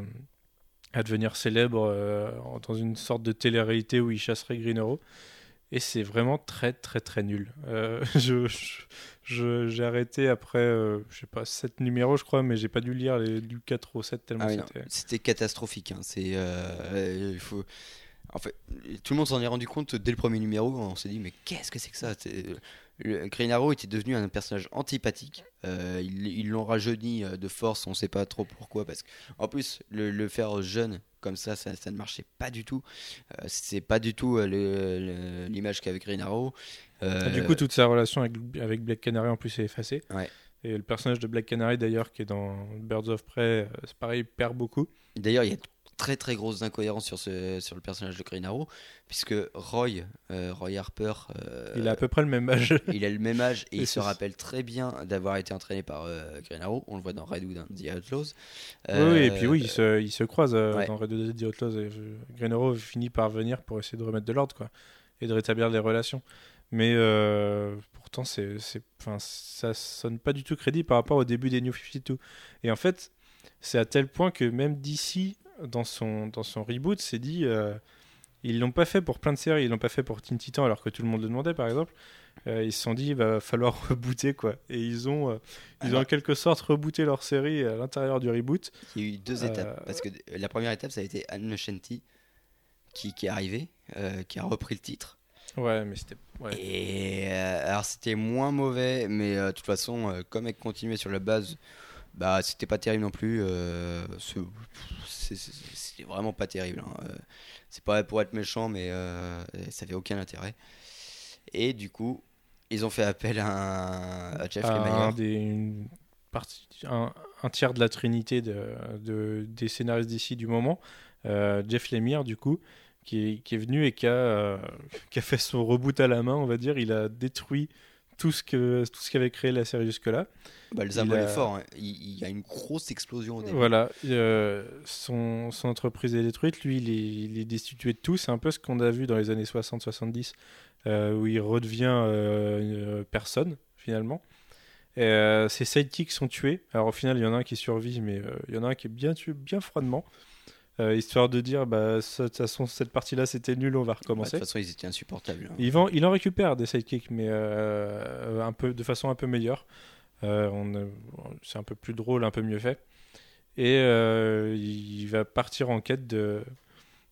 à 0.93 1.03
devenir 1.03 1.35
célèbres 1.35 1.87
euh, 1.87 2.31
dans 2.67 2.73
une 2.75 2.95
sorte 2.95 3.23
de 3.23 3.31
télé-réalité 3.31 3.99
où 3.99 4.11
ils 4.11 4.19
chasseraient 4.19 4.57
Green 4.57 4.79
Arrow. 4.79 4.99
Et 5.73 5.79
c'est 5.79 6.03
vraiment 6.03 6.37
très 6.37 6.73
très 6.73 6.99
très 6.99 7.23
nul. 7.23 7.53
Euh, 7.67 8.03
je, 8.15 9.69
j'ai 9.69 9.83
arrêté 9.85 10.27
après, 10.27 10.59
euh, 10.59 10.99
je 11.09 11.21
sais 11.21 11.27
pas, 11.27 11.45
7 11.45 11.79
numéros 11.79 12.17
je 12.17 12.25
crois, 12.25 12.43
mais 12.43 12.57
j'ai 12.57 12.67
pas 12.67 12.81
dû 12.81 12.93
lire 12.93 13.17
les, 13.17 13.39
du 13.39 13.61
4 13.61 13.95
au 13.95 14.03
7 14.03 14.25
tellement 14.25 14.45
Ah 14.47 14.51
oui, 14.51 14.59
c'était... 14.67 14.85
C'était 14.89 15.19
catastrophique. 15.19 15.93
hein. 15.93 15.99
C'est, 16.01 16.31
euh, 16.33 17.31
il 17.33 17.39
faut... 17.39 17.63
En 18.33 18.39
fait, 18.39 18.55
tout 19.03 19.13
le 19.13 19.17
monde 19.17 19.27
s'en 19.27 19.41
est 19.41 19.47
rendu 19.47 19.67
compte 19.67 19.95
dès 19.95 20.11
le 20.11 20.17
premier 20.17 20.39
numéro. 20.39 20.69
On 20.73 20.95
s'est 20.95 21.09
dit, 21.09 21.19
mais 21.19 21.33
qu'est-ce 21.43 21.69
que 21.69 21.79
c'est 21.79 21.89
que 21.89 21.97
ça? 21.97 22.13
Green 22.99 23.51
Arrow 23.51 23.71
était 23.71 23.87
devenu 23.87 24.15
un 24.15 24.27
personnage 24.29 24.67
antipathique. 24.71 25.43
Euh, 25.65 26.01
ils 26.03 26.49
l'ont 26.49 26.65
rajeuni 26.65 27.23
euh, 27.23 27.35
de 27.37 27.47
force, 27.47 27.87
on 27.87 27.93
sait 27.93 28.07
pas 28.07 28.25
trop 28.25 28.45
pourquoi. 28.45 28.85
Parce 28.85 29.03
qu'en 29.03 29.47
plus, 29.47 29.79
le, 29.89 30.11
le 30.11 30.27
faire 30.27 30.61
jeune 30.61 30.99
comme 31.19 31.35
ça, 31.35 31.55
ça, 31.55 31.75
ça 31.75 31.91
ne 31.91 31.97
marchait 31.97 32.25
pas 32.37 32.51
du 32.51 32.63
tout. 32.65 32.81
Euh, 33.39 33.45
c'est 33.47 33.81
pas 33.81 33.99
du 33.99 34.13
tout 34.13 34.37
euh, 34.37 35.47
l'image 35.47 35.81
qu'avait 35.81 35.99
Green 35.99 36.21
Arrow. 36.21 36.53
Euh, 37.03 37.29
Du 37.31 37.43
coup, 37.43 37.55
toute 37.55 37.71
sa 37.71 37.85
relation 37.85 38.21
avec, 38.21 38.33
avec 38.59 38.81
Black 38.83 39.01
Canary 39.01 39.29
en 39.29 39.37
plus 39.37 39.57
est 39.59 39.63
effacée. 39.65 40.01
Ouais. 40.11 40.29
Et 40.63 40.77
le 40.77 40.83
personnage 40.83 41.19
de 41.19 41.25
Black 41.25 41.45
Canary 41.47 41.77
d'ailleurs, 41.79 42.11
qui 42.11 42.21
est 42.21 42.25
dans 42.25 42.55
Birds 42.79 43.09
of 43.09 43.23
Prey, 43.25 43.41
euh, 43.41 43.65
c'est 43.83 43.95
pareil, 43.97 44.23
perd 44.23 44.55
beaucoup. 44.55 44.87
D'ailleurs, 45.15 45.43
il 45.43 45.49
y 45.51 45.53
a 45.53 45.57
très 46.01 46.17
très 46.17 46.35
grosses 46.35 46.63
incohérences 46.63 47.05
sur, 47.05 47.19
ce, 47.19 47.59
sur 47.59 47.75
le 47.75 47.81
personnage 47.81 48.17
de 48.17 48.23
Green 48.23 48.43
Arrow, 48.43 48.67
puisque 49.07 49.35
Roy, 49.53 49.89
euh, 50.31 50.51
Roy 50.51 50.71
Harper, 50.77 51.13
euh, 51.45 51.73
Il 51.75 51.87
a 51.87 51.91
à 51.91 51.95
peu 51.95 52.07
près 52.07 52.23
le 52.23 52.27
même 52.27 52.49
âge. 52.49 52.73
il 52.91 53.05
a 53.05 53.09
le 53.09 53.19
même 53.19 53.39
âge 53.39 53.65
et 53.71 53.77
il 53.81 53.85
se 53.85 53.99
rappelle 53.99 54.35
très 54.35 54.63
bien 54.63 54.95
d'avoir 55.05 55.37
été 55.37 55.53
entraîné 55.53 55.83
par 55.83 56.05
euh, 56.05 56.41
Green 56.49 56.63
Arrow. 56.63 56.83
On 56.87 56.95
le 56.97 57.03
voit 57.03 57.13
dans 57.13 57.23
Redwood 57.23 57.59
and 57.59 57.75
The 57.75 57.95
Outlaws. 57.95 58.33
Oui, 58.89 58.95
oui, 58.95 59.17
et 59.19 59.29
Euh, 59.29 59.37
puis 59.37 59.45
oui, 59.45 59.59
ils 59.61 59.69
se, 59.69 60.01
ils 60.01 60.11
se 60.11 60.23
croisent 60.23 60.55
euh, 60.55 60.73
ouais. 60.73 60.87
dans 60.87 60.97
Red 60.97 61.13
Dead 61.13 61.37
The 61.37 61.43
Outlaws. 61.43 61.77
Et 61.77 61.85
euh, 61.85 62.17
Green 62.35 62.51
Arrow 62.51 62.73
finit 62.73 63.11
par 63.11 63.29
venir 63.29 63.61
pour 63.61 63.77
essayer 63.77 63.99
de 63.99 64.03
remettre 64.03 64.25
de 64.25 64.33
l'ordre, 64.33 64.55
quoi, 64.55 64.71
et 65.21 65.27
de 65.27 65.33
rétablir 65.33 65.69
les 65.69 65.77
relations. 65.77 66.23
Mais 66.71 66.93
euh, 66.95 67.75
pourtant, 67.93 68.23
c'est, 68.23 68.57
c'est, 68.57 68.81
ça 69.19 69.75
sonne 69.75 70.17
pas 70.17 70.33
du 70.33 70.43
tout 70.43 70.55
crédible 70.55 70.87
par 70.87 70.97
rapport 70.97 71.17
au 71.17 71.25
début 71.25 71.51
des 71.51 71.61
New 71.61 71.73
52. 71.73 72.17
Et 72.63 72.71
en 72.71 72.75
fait, 72.75 73.11
c'est 73.59 73.77
à 73.77 73.85
tel 73.85 74.07
point 74.07 74.31
que 74.31 74.45
même 74.45 74.81
DC, 74.81 75.35
dans 75.67 75.83
son, 75.83 76.27
dans 76.27 76.43
son 76.43 76.63
reboot, 76.63 76.99
s'est 77.01 77.19
dit, 77.19 77.45
euh, 77.45 77.73
ils 78.43 78.59
l'ont 78.59 78.71
pas 78.71 78.85
fait 78.85 79.01
pour 79.01 79.19
plein 79.19 79.33
de 79.33 79.37
séries, 79.37 79.65
ils 79.65 79.69
l'ont 79.69 79.77
pas 79.77 79.89
fait 79.89 80.03
pour 80.03 80.21
Teen 80.21 80.37
Titan 80.37 80.65
alors 80.65 80.81
que 80.81 80.89
tout 80.89 81.01
le 81.03 81.07
monde 81.07 81.21
le 81.21 81.27
demandait, 81.27 81.53
par 81.53 81.67
exemple. 81.67 81.93
Euh, 82.47 82.63
ils 82.63 82.71
se 82.71 82.81
sont 82.81 82.93
dit, 82.93 83.07
il 83.09 83.15
va 83.15 83.39
falloir 83.39 83.75
rebooter, 83.89 84.33
quoi. 84.33 84.55
Et 84.69 84.79
ils 84.79 85.09
ont, 85.09 85.31
euh, 85.31 85.37
ils 85.83 85.95
ont 85.95 85.99
en 85.99 86.05
quelque 86.05 86.33
sorte 86.33 86.61
rebooté 86.61 87.03
leur 87.05 87.23
série 87.23 87.63
à 87.63 87.75
l'intérieur 87.75 88.19
du 88.19 88.29
reboot. 88.29 88.71
Il 88.95 89.01
y 89.01 89.05
a 89.05 89.13
eu 89.15 89.17
deux 89.17 89.43
Euh, 89.43 89.47
étapes. 89.47 89.85
Parce 89.85 90.01
que 90.01 90.09
la 90.35 90.49
première 90.49 90.71
étape, 90.71 90.91
ça 90.91 91.01
a 91.01 91.03
été 91.03 91.25
Anne 91.27 91.55
Shanty 91.57 92.01
qui, 92.93 93.13
qui 93.13 93.25
est 93.27 93.29
arrivé, 93.29 93.69
euh, 93.97 94.23
qui 94.23 94.39
a 94.39 94.43
repris 94.43 94.75
le 94.75 94.79
titre. 94.81 95.17
Ouais, 95.57 95.83
mais 95.83 95.95
c'était. 95.97 96.15
Ouais. 96.39 96.57
Et 96.57 97.27
euh, 97.31 97.67
alors 97.69 97.83
c'était 97.83 98.15
moins 98.15 98.51
mauvais, 98.51 99.07
mais 99.09 99.35
euh, 99.35 99.47
de 99.47 99.51
toute 99.51 99.65
façon, 99.65 100.09
euh, 100.09 100.21
comme 100.29 100.47
elle 100.47 100.55
continuait 100.55 100.95
sur 100.97 101.09
la 101.09 101.19
base, 101.19 101.57
bah 102.13 102.41
c'était 102.41 102.65
pas 102.65 102.77
terrible 102.77 103.03
non 103.03 103.11
plus. 103.11 103.41
euh, 103.41 104.05
C'était 105.07 106.03
vraiment 106.03 106.33
pas 106.33 106.47
terrible. 106.47 106.83
hein. 106.85 106.93
Euh, 107.09 107.15
C'est 107.69 107.83
pas 107.83 108.03
pour 108.03 108.21
être 108.21 108.33
méchant, 108.33 108.69
mais 108.69 108.89
euh, 108.91 109.43
ça 109.69 109.85
avait 109.85 109.93
aucun 109.93 110.17
intérêt. 110.17 110.55
Et 111.53 111.73
du 111.73 111.89
coup, 111.89 112.23
ils 112.69 112.85
ont 112.85 112.89
fait 112.89 113.03
appel 113.03 113.39
à, 113.39 113.47
un- 113.47 114.33
à 114.35 114.49
Jeff 114.49 114.65
à 114.65 114.73
un, 114.73 115.09
Lemire. 115.09 115.13
des, 115.13 115.33
une 115.33 115.87
partie, 116.31 116.67
un, 116.85 117.13
un 117.43 117.49
tiers 117.49 117.73
de 117.73 117.79
la 117.79 117.89
trinité 117.89 118.41
de, 118.41 118.75
de- 118.99 119.45
des 119.49 119.67
scénaristes 119.67 120.09
d'ici 120.09 120.35
du 120.35 120.47
moment, 120.47 120.79
euh, 121.25 121.63
Jeff 121.67 121.91
Lemire, 121.91 122.23
du 122.23 122.37
coup, 122.37 122.59
qui 123.05 123.33
est, 123.33 123.37
qui 123.39 123.55
est 123.55 123.57
venu 123.57 123.85
et 123.85 123.91
qui 123.93 124.07
a, 124.07 124.59
qui 125.11 125.19
a 125.19 125.21
fait 125.21 125.37
son 125.37 125.65
reboot 125.65 125.99
à 125.99 126.07
la 126.07 126.23
main, 126.23 126.35
on 126.35 126.45
va 126.45 126.57
dire. 126.57 126.77
Il 126.77 126.91
a 126.91 127.09
détruit 127.09 127.69
tout 128.21 128.31
ce 128.31 128.43
que 128.43 128.83
tout 128.91 129.01
ce 129.01 129.09
qu'avait 129.11 129.29
créé 129.31 129.51
la 129.51 129.65
série 129.65 129.85
jusque-là. 129.85 130.27
Bah, 130.73 130.83
le 130.83 130.89
il 130.89 130.93
symbole 130.93 131.19
a- 131.19 131.23
est 131.23 131.33
fort. 131.35 131.55
hein. 131.55 131.63
Il, 131.75 131.85
il 131.85 132.19
y 132.19 132.23
a 132.25 132.29
une 132.29 132.41
grosse 132.41 132.91
explosion 132.91 133.37
au 133.37 133.41
début. 133.43 133.55
Voilà, 133.55 133.89
euh, 134.05 134.63
son, 134.85 135.51
son 135.51 135.67
entreprise 135.67 136.15
est 136.15 136.23
détruite, 136.23 136.63
lui 136.63 136.77
il 136.77 136.89
est, 136.89 136.93
il 137.25 137.39
est 137.39 137.45
destitué 137.45 137.93
de 137.93 137.97
tout, 137.97 138.15
c'est 138.17 138.31
un 138.31 138.37
peu 138.37 138.51
ce 138.51 138.59
qu'on 138.59 138.79
a 138.79 138.89
vu 138.91 139.07
dans 139.07 139.17
les 139.17 139.29
années 139.31 139.43
60-70, 139.43 140.33
euh, 140.87 141.13
où 141.13 141.27
il 141.27 141.39
redevient 141.41 141.85
euh, 141.89 142.99
une 142.99 143.05
personne 143.05 143.57
finalement. 143.75 144.21
Euh, 144.97 145.47
ses 145.49 145.63
sidekicks 145.65 146.11
sont 146.11 146.27
tués, 146.27 146.63
alors 146.73 146.87
au 146.87 146.91
final 146.91 147.17
il 147.17 147.23
y 147.23 147.25
en 147.25 147.33
a 147.33 147.37
un 147.37 147.43
qui 147.43 147.55
survit, 147.55 148.01
mais 148.01 148.19
euh, 148.19 148.31
il 148.49 148.55
y 148.55 148.57
en 148.57 148.63
a 148.63 148.69
un 148.69 148.75
qui 148.75 148.87
est 148.87 148.89
bien 148.89 149.13
tué, 149.13 149.33
bien 149.33 149.61
froidement, 149.61 150.05
euh, 150.81 150.95
histoire 150.95 151.29
de 151.29 151.39
dire, 151.41 151.65
bah, 151.65 151.97
de 151.97 152.23
toute 152.25 152.35
façon 152.37 152.65
cette 152.65 152.89
partie-là 152.91 153.25
c'était 153.25 153.55
nul, 153.55 153.75
on 153.77 153.83
va 153.83 153.93
Bah, 153.93 153.99
de 154.01 154.07
recommencer. 154.07 154.31
toute 154.31 154.47
façon, 154.47 154.59
ils 154.59 154.69
étaient 154.69 154.87
insupportables. 154.87 155.47
hein. 155.49 155.55
Il, 155.59 155.71
vend- 155.71 155.87
il 155.89 156.05
en 156.05 156.11
récupère 156.11 156.55
des 156.57 156.65
sidekicks, 156.65 157.09
mais 157.11 157.27
euh, 157.29 158.41
un 158.41 158.51
peu, 158.51 158.73
de 158.73 158.83
façon 158.83 159.09
un 159.09 159.15
peu 159.15 159.27
meilleure. 159.27 159.65
Euh, 160.23 160.85
c'est 161.43 161.57
un 161.57 161.63
peu 161.63 161.75
plus 161.75 161.93
drôle, 161.93 162.23
un 162.23 162.31
peu 162.31 162.41
mieux 162.41 162.59
fait. 162.59 162.79
Et 163.57 163.79
il 164.55 165.05
va 165.07 165.25
partir 165.25 165.69
en 165.69 165.81
quête 165.81 166.07
de, 166.07 166.41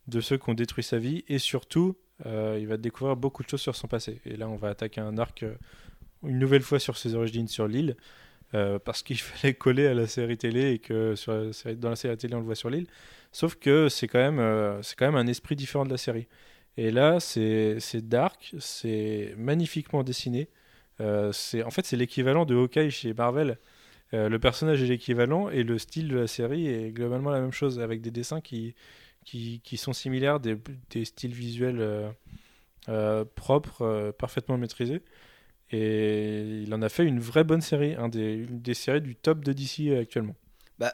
de 0.08 0.22
ceux 0.22 0.38
qui 0.38 0.50
ont 0.50 0.54
détruit 0.54 0.84
sa 0.84 0.98
vie. 0.98 1.24
Et 1.28 1.38
surtout, 1.40 1.96
il 2.26 2.66
va 2.68 2.78
découvrir 2.78 3.16
beaucoup 3.16 3.44
de 3.44 3.50
choses 3.50 3.62
sur 3.62 3.76
son 3.76 3.88
passé. 3.88 4.20
Et 4.26 4.36
là, 4.38 4.48
on 4.48 4.56
va 4.56 4.70
attaquer 4.70 5.02
un 5.02 5.18
arc 5.18 5.44
une 6.24 6.40
nouvelle 6.40 6.62
fois 6.62 6.80
sur 6.80 6.98
ses 6.98 7.16
origines 7.16 7.48
sur 7.48 7.68
l'île. 7.68 7.96
euh, 8.56 8.80
parce 8.80 9.04
qu'il 9.04 9.18
fallait 9.20 9.54
coller 9.54 9.86
à 9.88 9.94
la 9.94 10.08
série 10.08 10.38
télé 10.38 10.72
et 10.72 10.80
que 10.80 11.16
sur 11.16 11.34
la 11.34 11.54
série- 11.54 11.76
dans 11.78 11.90
la 11.92 11.96
série 11.96 12.18
télé 12.18 12.34
on 12.36 12.40
le 12.40 12.46
voit 12.46 12.56
sur 12.56 12.70
l'île. 12.72 12.88
Sauf 13.32 13.56
que 13.56 13.90
c'est 13.90 14.08
quand, 14.08 14.20
même, 14.20 14.40
euh, 14.40 14.82
c'est 14.82 14.98
quand 14.98 15.06
même 15.06 15.16
un 15.16 15.28
esprit 15.28 15.56
différent 15.56 15.86
de 15.86 15.92
la 15.92 15.98
série. 15.98 16.28
Et 16.78 16.92
là, 16.92 17.20
c'est 17.20 18.08
dark, 18.08 18.56
c'est 18.60 19.34
magnifiquement 19.38 20.04
dessiné. 20.04 20.50
Euh, 21.02 21.32
en 21.66 21.72
fait, 21.72 21.86
c'est 21.86 21.98
l'équivalent 21.98 22.46
de 22.46 22.56
Hawkeye 22.56 22.90
chez 22.90 23.14
Marvel. 23.14 23.58
Euh, 24.14 24.30
le 24.30 24.40
personnage 24.40 24.82
est 24.82 24.88
l'équivalent 24.88 25.50
et 25.50 25.64
le 25.64 25.78
style 25.78 26.08
de 26.08 26.18
la 26.18 26.28
série 26.28 26.68
est 26.68 26.92
globalement 26.92 27.30
la 27.30 27.42
même 27.42 27.52
chose, 27.52 27.80
avec 27.80 28.02
des 28.02 28.12
dessins 28.12 28.42
qui, 28.42 28.76
qui, 29.26 29.62
qui 29.64 29.78
sont 29.78 29.94
similaires, 29.94 30.40
des, 30.40 30.58
styles 31.06 31.34
visuels 31.34 32.12
euh, 32.90 33.26
propres, 33.36 34.14
parfaitement 34.18 34.58
maîtrisés. 34.58 35.02
Et 35.72 36.62
il 36.64 36.74
en 36.74 36.82
a 36.82 36.90
fait 36.90 37.06
une 37.06 37.20
vraie 37.20 37.44
bonne 37.44 37.62
série, 37.62 37.94
un 37.94 38.10
des, 38.10 38.34
une 38.34 38.62
des 38.62 38.74
séries 38.74 39.02
du 39.02 39.16
top 39.16 39.46
de 39.46 39.54
DC 39.54 39.96
actuellement. 40.00 40.36
Bah, 40.80 40.94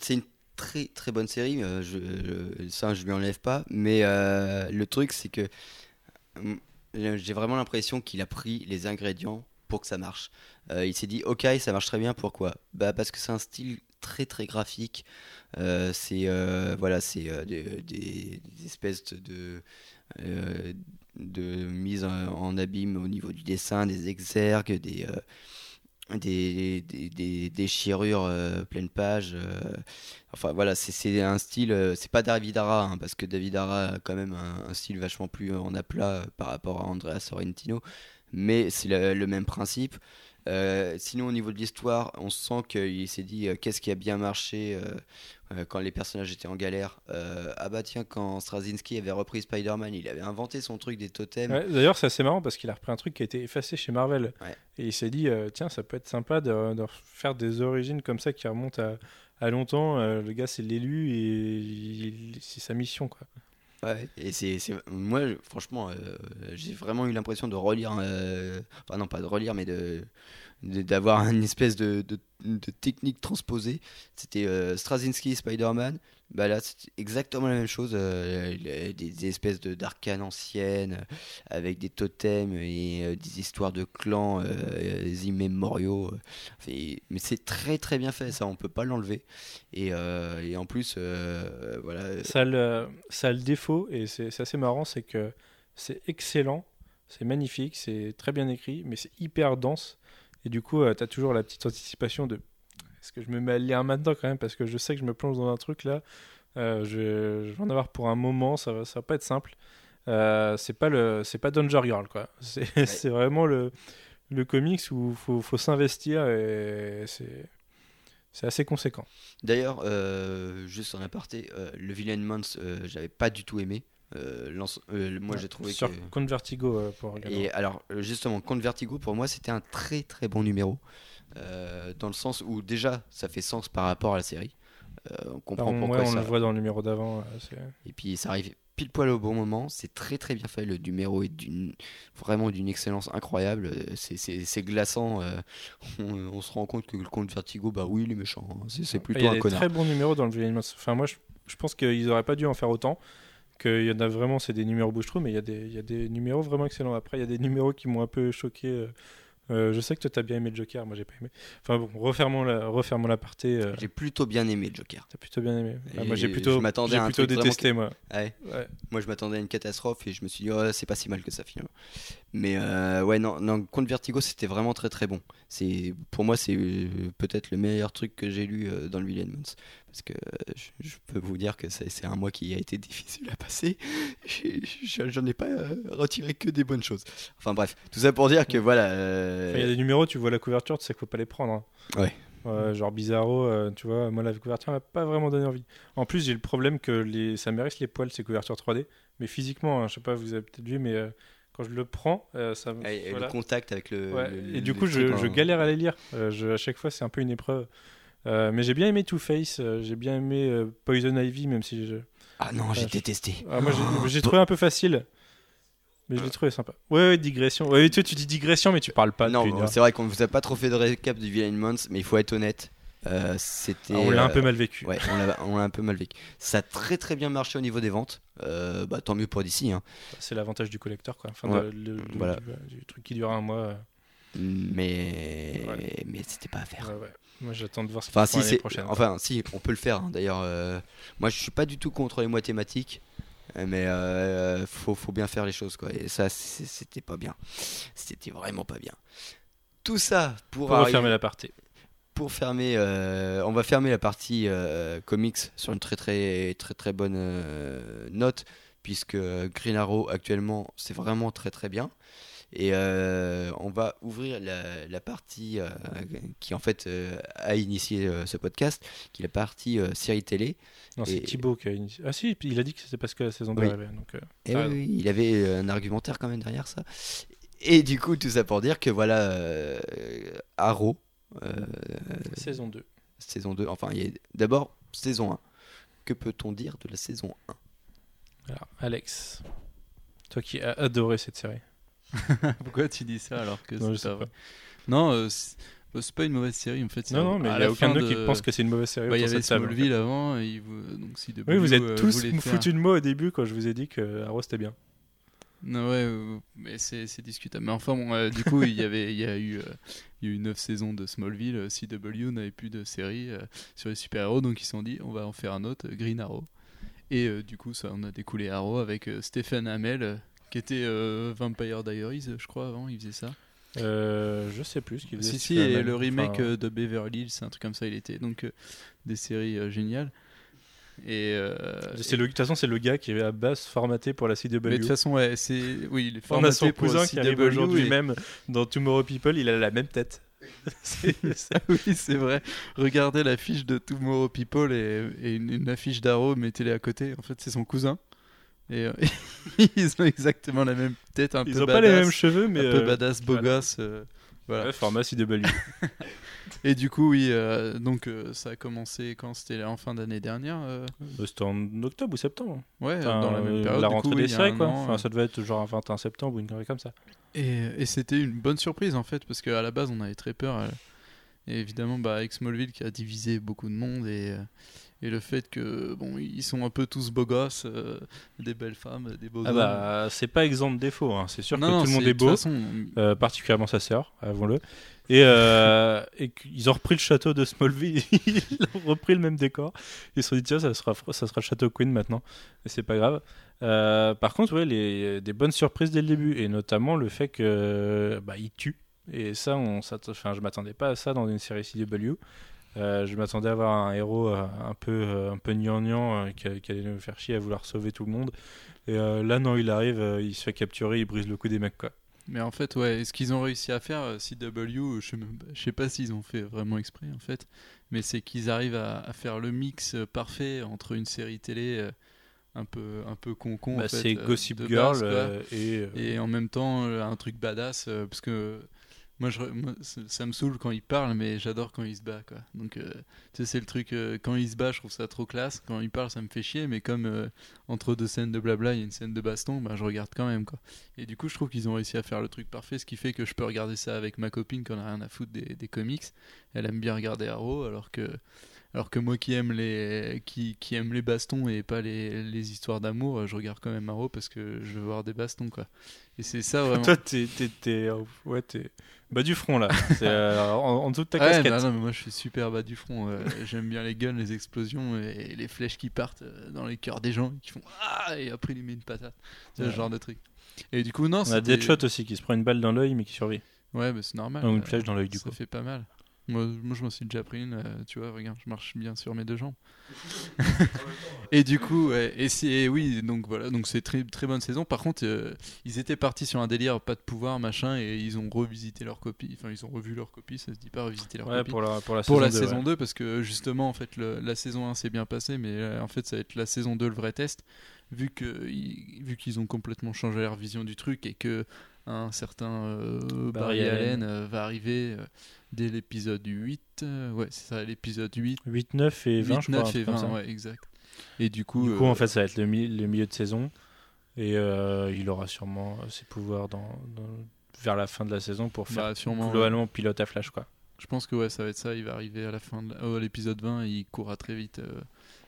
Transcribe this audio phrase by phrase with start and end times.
[0.00, 0.22] c'est une
[0.56, 5.12] très très bonne série, euh, je, ça je lui enlève pas, mais euh, le truc
[5.12, 5.48] c'est que
[6.36, 6.60] hum,
[6.94, 10.30] j'ai vraiment l'impression qu'il a pris les ingrédients pour que ça marche.
[10.70, 12.54] Euh, il s'est dit ok ça marche très bien, pourquoi?
[12.72, 15.04] Bah parce que c'est un style très très graphique,
[15.92, 16.26] c'est
[16.78, 19.62] voilà c'est des, espèces de
[21.16, 25.06] de mise en, abîme au niveau du dessin, des exergues, des
[26.16, 29.34] des, des, des déchirures euh, pleine page.
[29.34, 29.60] euh,
[30.32, 30.92] enfin voilà, c'est-
[31.22, 34.34] un style, euh, c'est pas David Ara, hein, parce que David Ara a quand même
[34.34, 37.80] un, style vachement plus en aplat euh, par rapport à Andrea Sorrentino,
[38.32, 39.96] mais c'est le même principe.
[40.48, 43.94] Euh, sinon, au niveau de l'histoire, on sent qu'il s'est dit euh, qu'est-ce qui a
[43.94, 44.78] bien marché
[45.52, 46.98] euh, quand les personnages étaient en galère.
[47.10, 51.08] Euh, ah bah tiens, quand Straczynski avait repris Spider-Man, il avait inventé son truc des
[51.10, 51.50] totems.
[51.52, 53.76] Ouais, D'ailleurs, c'est assez marrant parce qu'il a repris un truc qui a été effacé
[53.76, 54.32] chez Marvel.
[54.40, 54.56] Ouais.
[54.78, 58.02] Et il s'est dit, euh, tiens, ça peut être sympa de, de faire des origines
[58.02, 58.96] comme ça qui remontent à,
[59.40, 59.98] à longtemps.
[59.98, 63.08] Euh, le gars, c'est l'élu et c'est sa mission.
[63.08, 63.26] Quoi.
[63.84, 64.58] Ouais, et c'est,
[64.90, 65.94] moi franchement euh,
[66.54, 70.04] j'ai vraiment eu l'impression de relire euh, enfin non pas de relire mais de
[70.62, 72.18] d'avoir une espèce de, de-
[72.80, 73.80] technique transposée.
[74.16, 75.98] C'était euh, Straczynski Spider-Man.
[76.34, 77.92] Bah là, c'est exactement la même chose.
[77.94, 78.56] euh,
[78.92, 81.14] des, espèces de d'arcanes anciennes euh,
[81.46, 86.10] avec des totems et euh, des histoires de clans euh, immémoriaux.
[86.66, 89.24] mais c'est très très bien fait, ça, on peut pas l'enlever.
[89.72, 90.98] Et, et en plus,
[91.82, 92.24] voilà.
[92.24, 95.32] Ça le, ça le défaut, et c'est assez marrant, c'est que
[95.76, 96.64] c'est excellent,
[97.08, 99.98] c'est magnifique, c'est très bien écrit, mais c'est hyper dense.
[100.44, 102.40] Et du coup, tu as toujours la petite anticipation de
[103.04, 105.00] est-ce que je me mets à lire maintenant quand même Parce que je sais que
[105.00, 106.02] je me plonge dans un truc là,
[106.56, 109.22] euh, je, je vais en avoir pour un moment, ça va, ça va pas être
[109.22, 109.56] simple.
[110.08, 113.72] Euh, c'est pas le c'est pas Danger Girl quoi c'est vraiment le
[114.30, 117.46] le comics où faut faut s'investir et c'est
[118.32, 119.06] c'est assez conséquent
[119.42, 123.84] D'ailleurs, euh, juste en aparté, euh, le Villain euh, j'avais pas du tout aimé.
[124.16, 125.94] Euh, euh, moi, j'ai trouvé sur que.
[126.10, 127.18] Compte Vertigo euh, pour.
[127.24, 130.78] Et alors, justement, Compte Vertigo, pour moi, c'était un très très bon numéro.
[131.36, 134.54] Euh, dans le sens où, déjà, ça fait sens par rapport à la série.
[135.10, 136.20] Euh, on comprend Ouais, pourquoi on ça.
[136.20, 137.20] le voit dans le numéro d'avant.
[137.20, 137.56] euh,
[137.86, 139.68] Et puis, ça arrive pile poil au bon moment.
[139.68, 140.64] C'est très très bien fait.
[140.64, 141.74] Le numéro est d'une
[142.16, 143.70] vraiment d'une excellence incroyable.
[143.96, 145.20] C'est- glaçant.
[145.22, 145.30] euh,
[146.00, 148.46] on, on se rend compte que le Compte Vertigo, bah oui, il est méchant.
[148.50, 148.64] hein.
[148.68, 149.60] C'est Il plutôt y a un des connard.
[149.60, 150.56] très bons numéros dans le Villain.
[150.56, 151.16] Enfin, moi, je,
[151.46, 152.98] je pense qu'ils auraient pas dû en faire autant.
[153.60, 155.72] Qu'il y en a vraiment, c'est des numéros bouche mais il y, a des- il
[155.72, 156.94] y a des numéros vraiment excellents.
[156.94, 158.66] Après, il y a des numéros qui m'ont un peu choqué.
[158.68, 158.88] euh,
[159.50, 161.30] euh, je sais que toi, t'as bien aimé le Joker, moi, j'ai pas aimé.
[161.62, 163.48] Enfin, bon, refermons la, refermons la partie.
[163.48, 165.06] euh, J'ai plutôt bien aimé le Joker.
[165.10, 165.76] T'as plutôt bien aimé.
[165.98, 167.90] Ah, moi, j'ai plutôt, je m'attendais j'ai plutôt vraiment détesté, moi.
[168.12, 168.34] Ouais.
[168.46, 168.68] Ouais.
[168.90, 171.08] Moi, je m'attendais à une catastrophe et je me suis dit, oh, c'est pas si
[171.08, 171.70] mal que ça finalement.
[172.32, 175.20] Mais euh, ouais, non, non, Contre Vertigo, c'était vraiment très très bon.
[175.48, 176.56] C'est pour moi, c'est
[177.18, 179.56] peut-être le meilleur truc que j'ai lu dans le Villain Months.
[179.94, 182.78] Parce que euh, je, je peux vous dire que c'est un mois qui a été
[182.78, 183.78] difficile à passer.
[184.82, 187.04] J'en ai pas euh, retiré que des bonnes choses.
[187.38, 188.90] Enfin bref, tout ça pour dire que voilà.
[188.90, 191.06] euh, Enfin, Il y a des numéros, tu vois la couverture, tu sais qu'il faut
[191.06, 191.52] pas les prendre.
[191.52, 191.64] hein.
[192.00, 192.74] Ouais.
[192.74, 195.64] Genre Bizarro, euh, tu vois, moi la couverture m'a pas vraiment donné envie.
[195.96, 197.36] En plus, j'ai le problème que les...
[197.36, 198.86] ça mérite les poils, ces couvertures 3D.
[199.20, 201.08] Mais physiquement, hein, je sais pas, vous avez peut-être vu, mais
[201.52, 202.84] quand je le prends, euh, ça me.
[202.86, 203.26] et- voilà.
[203.26, 204.12] le contact avec le.
[204.12, 205.94] Ouais, le- et du coup, je, galère à les lire.
[206.14, 207.66] Euh, je- à chaque fois, c'est un peu une épreuve.
[208.26, 211.62] Euh, mais j'ai bien aimé Two Face, euh, j'ai bien aimé euh, Poison Ivy, même
[211.62, 211.96] si je...
[212.38, 213.44] Ah non, j'ai je- détesté.
[213.50, 215.04] Ah, moi j'ai- j'ai trouvé un peu facile.
[216.08, 216.74] Mais je l'ai trouvé sympa.
[216.90, 217.68] Ouais, ouais, digression.
[217.68, 220.28] Ouais, toi, tu dis digression, mais tu parles pas non, c'est vrai qu'on vous a
[220.28, 222.70] pas trop fait de récap du Villain Months, mais il faut être honnête.
[223.38, 223.94] c'était.
[223.94, 224.84] Ah, on l'a un peu mal vécu.
[224.86, 224.98] Ouais,
[225.40, 226.16] on l'a, un peu mal vécu.
[226.38, 228.20] Ça a très très bien marché au niveau des ventes.
[228.42, 229.72] Bah, tant mieux pour d'ici.
[229.72, 229.82] Hein.
[230.18, 231.30] C'est l'avantage du collecteur, quoi.
[231.30, 231.60] Enfin, Ouais.
[231.62, 232.36] de- le- le- Voilà.
[232.68, 233.74] du, du truc qui dure un mois.
[234.36, 235.62] Mais
[236.06, 236.88] mais c'était pas à faire.
[236.88, 237.12] ouais, ouais.
[237.40, 238.86] Moi, j'attends de voir ce Enfin, si c'est, prochaine.
[238.88, 239.96] enfin si, on peut le faire.
[239.98, 240.10] hein.
[240.12, 240.80] D'ailleurs, euh,
[241.18, 243.00] moi je suis pas du tout contre les mathématiques,
[243.56, 245.92] mais euh, faut faut bien faire les choses quoi.
[245.92, 247.34] Et ça, c'était pas bien.
[247.94, 248.92] C'était vraiment pas bien.
[249.82, 251.50] Tout ça pour, Pour refermer la partie.
[252.14, 256.72] pour fermer, euh, on va fermer la partie euh, comics sur une très très très
[256.74, 258.44] très bonne euh, note,
[258.82, 259.16] puisque
[259.54, 261.90] Green Arrow actuellement c'est vraiment très très bien.
[262.56, 265.68] Et euh, on va ouvrir la, la partie euh,
[266.38, 270.56] qui en fait euh, a initié ce podcast, qui est la partie série télé.
[270.96, 272.04] Non, c'est Thibaut qui a initié.
[272.06, 273.68] Ah si, il a dit que c'est parce que la saison 2 Oui.
[273.68, 273.88] arrivait.
[273.88, 274.14] Donc,
[274.46, 276.84] Et t'as oui, il avait un argumentaire quand même derrière ça.
[277.60, 279.36] Et du coup, tout ça pour dire que voilà,
[280.56, 280.96] Arrow,
[282.36, 282.84] Saison 2.
[283.18, 283.88] saison 2, enfin,
[284.34, 285.40] d'abord saison 1.
[286.04, 287.54] Que peut-on dire de la saison 1
[288.50, 289.42] Alors, Alex,
[290.30, 291.60] toi qui as adoré cette série.
[292.64, 294.28] Pourquoi tu dis ça alors que c'est pas vrai
[294.88, 295.56] Non, euh, c'est
[295.92, 297.10] bah, c'est pas une mauvaise série en fait.
[297.12, 298.90] Non, non, mais il n'y a aucun de nous qui pense que c'est une mauvaise
[298.90, 299.08] série.
[299.08, 299.64] Bah, il y avait table.
[299.66, 300.60] Smallville avant, et
[300.98, 303.30] donc si Oui, vous êtes euh, tous voulait me faire- foutu de moi au début
[303.30, 304.74] quand je vous ai dit que Arrow c'était bien.
[305.66, 307.64] Non, ouais, euh, mais c'est discutable.
[307.64, 309.62] Mais enfin, bon, euh, du coup, il y avait, il y a eu, euh,
[310.20, 311.56] il y a eu 9 saisons de Smallville.
[311.56, 313.38] euh, CW n'avait plus de série euh,
[313.74, 315.94] sur les super-héros, donc ils se sont dit, on va en faire un autre, euh,
[315.94, 316.44] Green Arrow.
[317.10, 320.16] Et euh, du coup, ça, on a découlé Arrow avec euh, Stephen Amell, euh,
[320.50, 323.34] qui était euh, Vampire Diaries, je crois, avant, il faisait ça.
[323.78, 325.32] Euh, je sais plus ce qu'il faisait.
[325.32, 327.86] Si, si, et le remake enfin, euh, de Beverly Hills, c'est un truc comme ça,
[327.86, 328.18] il était.
[328.18, 328.50] Donc, euh,
[329.04, 330.12] des séries euh, géniales.
[331.04, 331.32] Et.
[331.34, 334.46] le- De toute façon, c'est le gars qui est à base formaté pour la CW.
[334.62, 335.60] Mais de toute façon, ouais, c'est.
[335.90, 338.14] Oui, il est On a son formaté pour cousin qui arrive aujourd'hui et- même
[338.48, 340.22] dans Tomorrow People, il a la même tête.
[340.84, 341.16] C'est-
[341.68, 342.42] oui, c'est vrai.
[342.76, 347.14] Regardez l'affiche de Tomorrow People et, et une, une affiche d'Arrow, mettez-les à côté.
[347.18, 347.98] En fait, c'est son cousin.
[348.70, 348.92] Et euh,
[349.76, 351.74] ils ont exactement la même tête, un Ils peu ont badass.
[351.82, 353.56] pas les mêmes cheveux, mais un peu euh, badass, beau voilà.
[353.56, 354.04] gosse, euh,
[354.48, 354.66] Voilà.
[354.66, 355.42] Ouais, format CW.
[356.64, 360.60] Et du coup, oui, euh, donc ça a commencé quand c'était en fin d'année dernière.
[361.26, 362.62] C'était en octobre ou septembre.
[362.80, 363.80] ouais, Enfin, dans la même période.
[363.82, 364.68] la rentrée coup, des séries, quoi.
[364.68, 366.92] an, Enfin, ça devait être genre un 21 septembre ou une connerie comme ça.
[367.34, 370.34] Et, et c'était une bonne surprise en fait, parce qu'à la base on avait très
[370.34, 370.62] peur.
[371.46, 374.34] et évidemment, bah, avec Smallville qui a divisé beaucoup de monde et,
[375.06, 378.00] et le fait que bon, ils sont un peu tous beaux gosses, euh,
[378.38, 381.12] des belles femmes, des beaux Ah bah, c'est pas exempt de défaut.
[381.12, 381.26] hein.
[381.28, 382.30] C'est sûr Non, que non, tout le monde est beau.
[382.30, 382.60] façon,
[382.96, 384.56] Euh, particulièrement sa sœur, avouons-le.
[385.10, 388.42] Et, euh, et qu'ils ont repris le château de Smallville, ils
[388.74, 389.74] ont repris le même décor.
[390.16, 392.22] Ils se sont dit, tiens, ça sera, ça sera le château Queen maintenant.
[392.64, 393.20] Et c'est pas grave.
[393.60, 396.38] Par contre, ouais, les, des bonnes surprises dès le début.
[396.38, 398.76] Et notamment le fait que bah, il tue.
[399.12, 402.14] Et ça, on, s'att- enfin, je m'attendais pas à ça dans une série CW.
[402.76, 406.30] Euh, je m'attendais à avoir un héros euh, un peu, euh, un peu gnangnan euh,
[406.32, 408.30] qui, qui allait nous faire chier à vouloir sauver tout le monde.
[408.88, 411.48] Et euh, là, non, il arrive, euh, il se fait capturer, il brise le cou
[411.48, 411.92] des mecs, quoi.
[412.26, 415.46] Mais en fait, ouais, ce qu'ils ont réussi à faire, CW, je sais, même pas-
[415.52, 417.46] je sais pas s'ils ont fait vraiment exprès en fait,
[417.90, 421.86] mais c'est qu'ils arrivent à, à faire le mix parfait entre une série télé
[422.54, 423.74] un peu un peu con-con.
[423.74, 425.12] en Bah, fait, c'est Gossip de Girl base, quoi.
[425.12, 428.60] euh, et, euh, et en même temps un truc badass parce que
[429.20, 429.40] moi, je,
[430.08, 432.38] ça me saoule quand il parle mais j'adore quand il se bat quoi.
[432.54, 432.92] Donc euh,
[433.32, 435.62] c'est le truc euh, quand il se bat je trouve ça trop classe.
[435.66, 437.28] Quand il parle ça me fait chier mais comme euh,
[437.68, 440.10] entre deux scènes de blabla il y a une scène de baston bah je regarde
[440.14, 440.58] quand même quoi.
[440.98, 442.96] Et du coup je trouve qu'ils ont réussi à faire le truc parfait ce qui
[442.96, 445.30] fait que je peux regarder ça avec ma copine qui en a rien à foutre
[445.30, 446.12] des, des comics.
[446.52, 448.10] Elle aime bien regarder Arrow alors que
[448.74, 452.50] alors que moi qui aime les qui, qui aime les bastons et pas les, les
[452.50, 455.68] histoires d'amour je regarde quand même Arrow parce que je veux voir des bastons quoi
[456.18, 458.70] et c'est ça vraiment Toi, t'es, t'es, t'es, euh, ouais, t'es
[459.10, 459.68] bas du front là.
[459.98, 461.52] C'est euh, en, en dessous de ta Ouais, casquette.
[461.52, 463.08] bah non, mais moi je suis super bas du front.
[463.08, 467.00] euh, J'aime bien les guns, les explosions et les flèches qui partent dans les cœurs
[467.00, 469.14] des gens qui font Ah et après il lui met une patate.
[469.54, 469.70] C'est Ouais.
[469.70, 470.18] ce genre de truc.
[470.72, 472.94] Et du coup, non, On a Deadshot aussi qui se prend une balle dans l'œil
[472.94, 473.40] mais qui survit.
[473.72, 474.44] Ouais, mais c'est normal.
[474.46, 475.34] Ou une flèche dans l'œil du ça coup.
[475.34, 475.84] fait pas mal.
[476.28, 478.94] Moi, moi je m'en suis déjà pris une, euh, tu vois, regarde, je marche bien
[478.96, 479.54] sur mes deux jambes.
[481.32, 484.64] et du coup, ouais, et c'est oui, donc voilà, donc c'est très très bonne saison.
[484.64, 488.18] Par contre, euh, ils étaient partis sur un délire pas de pouvoir machin et ils
[488.18, 489.36] ont revisité leur copie.
[489.38, 491.60] Enfin, ils ont revu leur copie, ça se dit pas revisiter leur Ouais, copie pour
[491.62, 492.64] la, pour la pour saison la 2, saison ouais.
[492.64, 495.80] 2 parce que justement en fait le- la saison 1 s'est bien passée mais euh,
[495.82, 497.44] en fait ça va être la saison 2 le vrai test
[497.92, 501.44] vu que ils- vu qu'ils ont complètement changé leur vision du truc et que
[501.86, 504.02] un certain euh, Barry, Barry Allen, Allen.
[504.02, 505.04] euh, va arriver euh,
[505.54, 509.46] dès l'épisode 8 euh, ouais c'est ça l'épisode 8 8, 9 et 20, 8 je
[509.52, 509.58] crois.
[509.58, 510.06] 9 et truc comme 20 ça.
[510.08, 510.68] ouais exact
[511.18, 513.04] et du coup, Du coup, euh, en fait, ça va être le, mi- le milieu
[513.06, 513.50] de saison.
[514.16, 517.02] Et euh, il aura sûrement euh, ses pouvoirs dans, dans-
[517.64, 520.30] vers la fin de la saison pour faire bah, sûrement globalement pilote à Flash.
[520.30, 520.46] Quoi.
[520.78, 522.76] je pense que ouais ça va être ça il va arriver à la fin de
[522.82, 524.80] oh, l'épisode 20 et il courra très vite euh,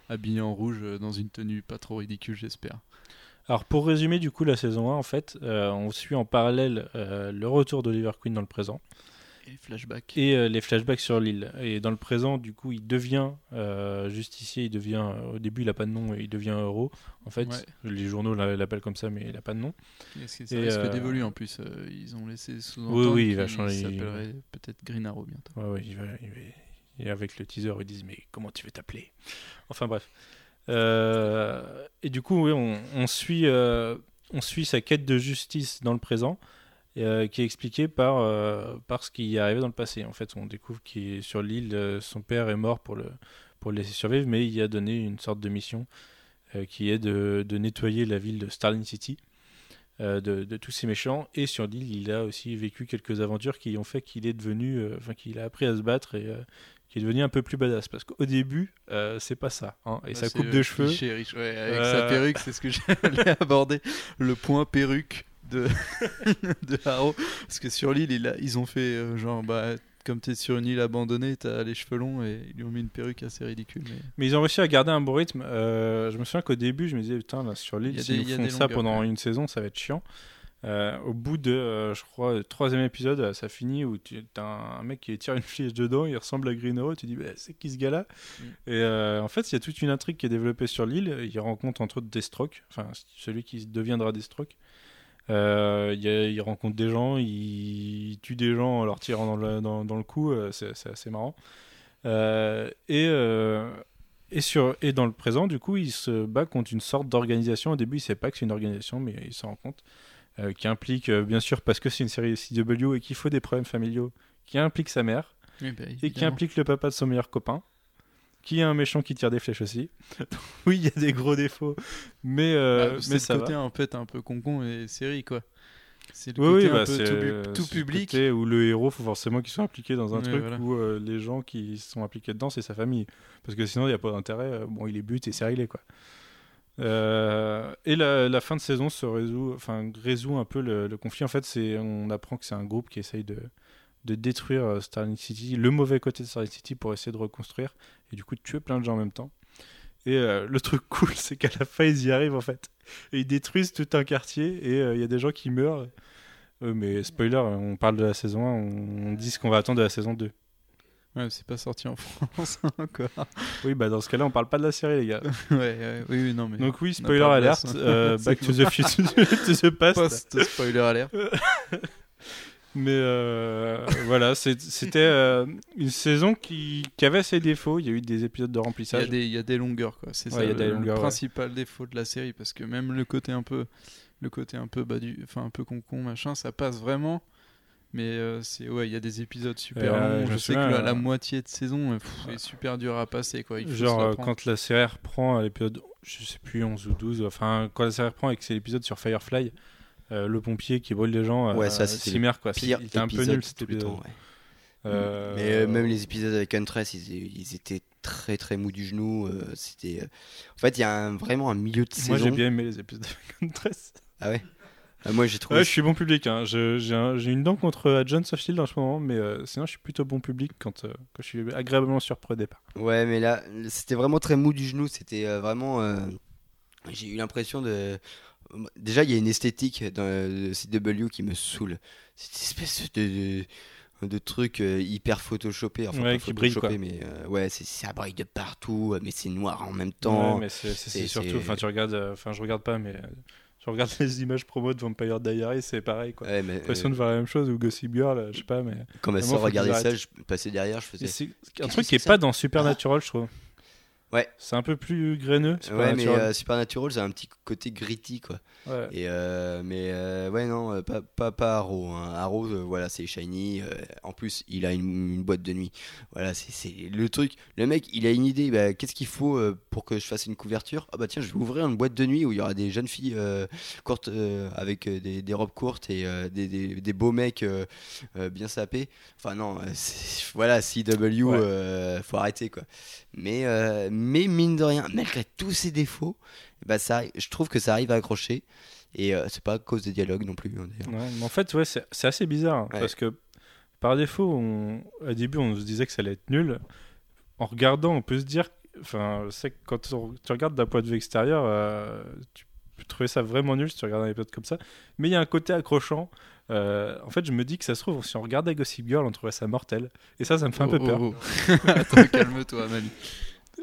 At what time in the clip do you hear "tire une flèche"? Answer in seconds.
85.17-85.75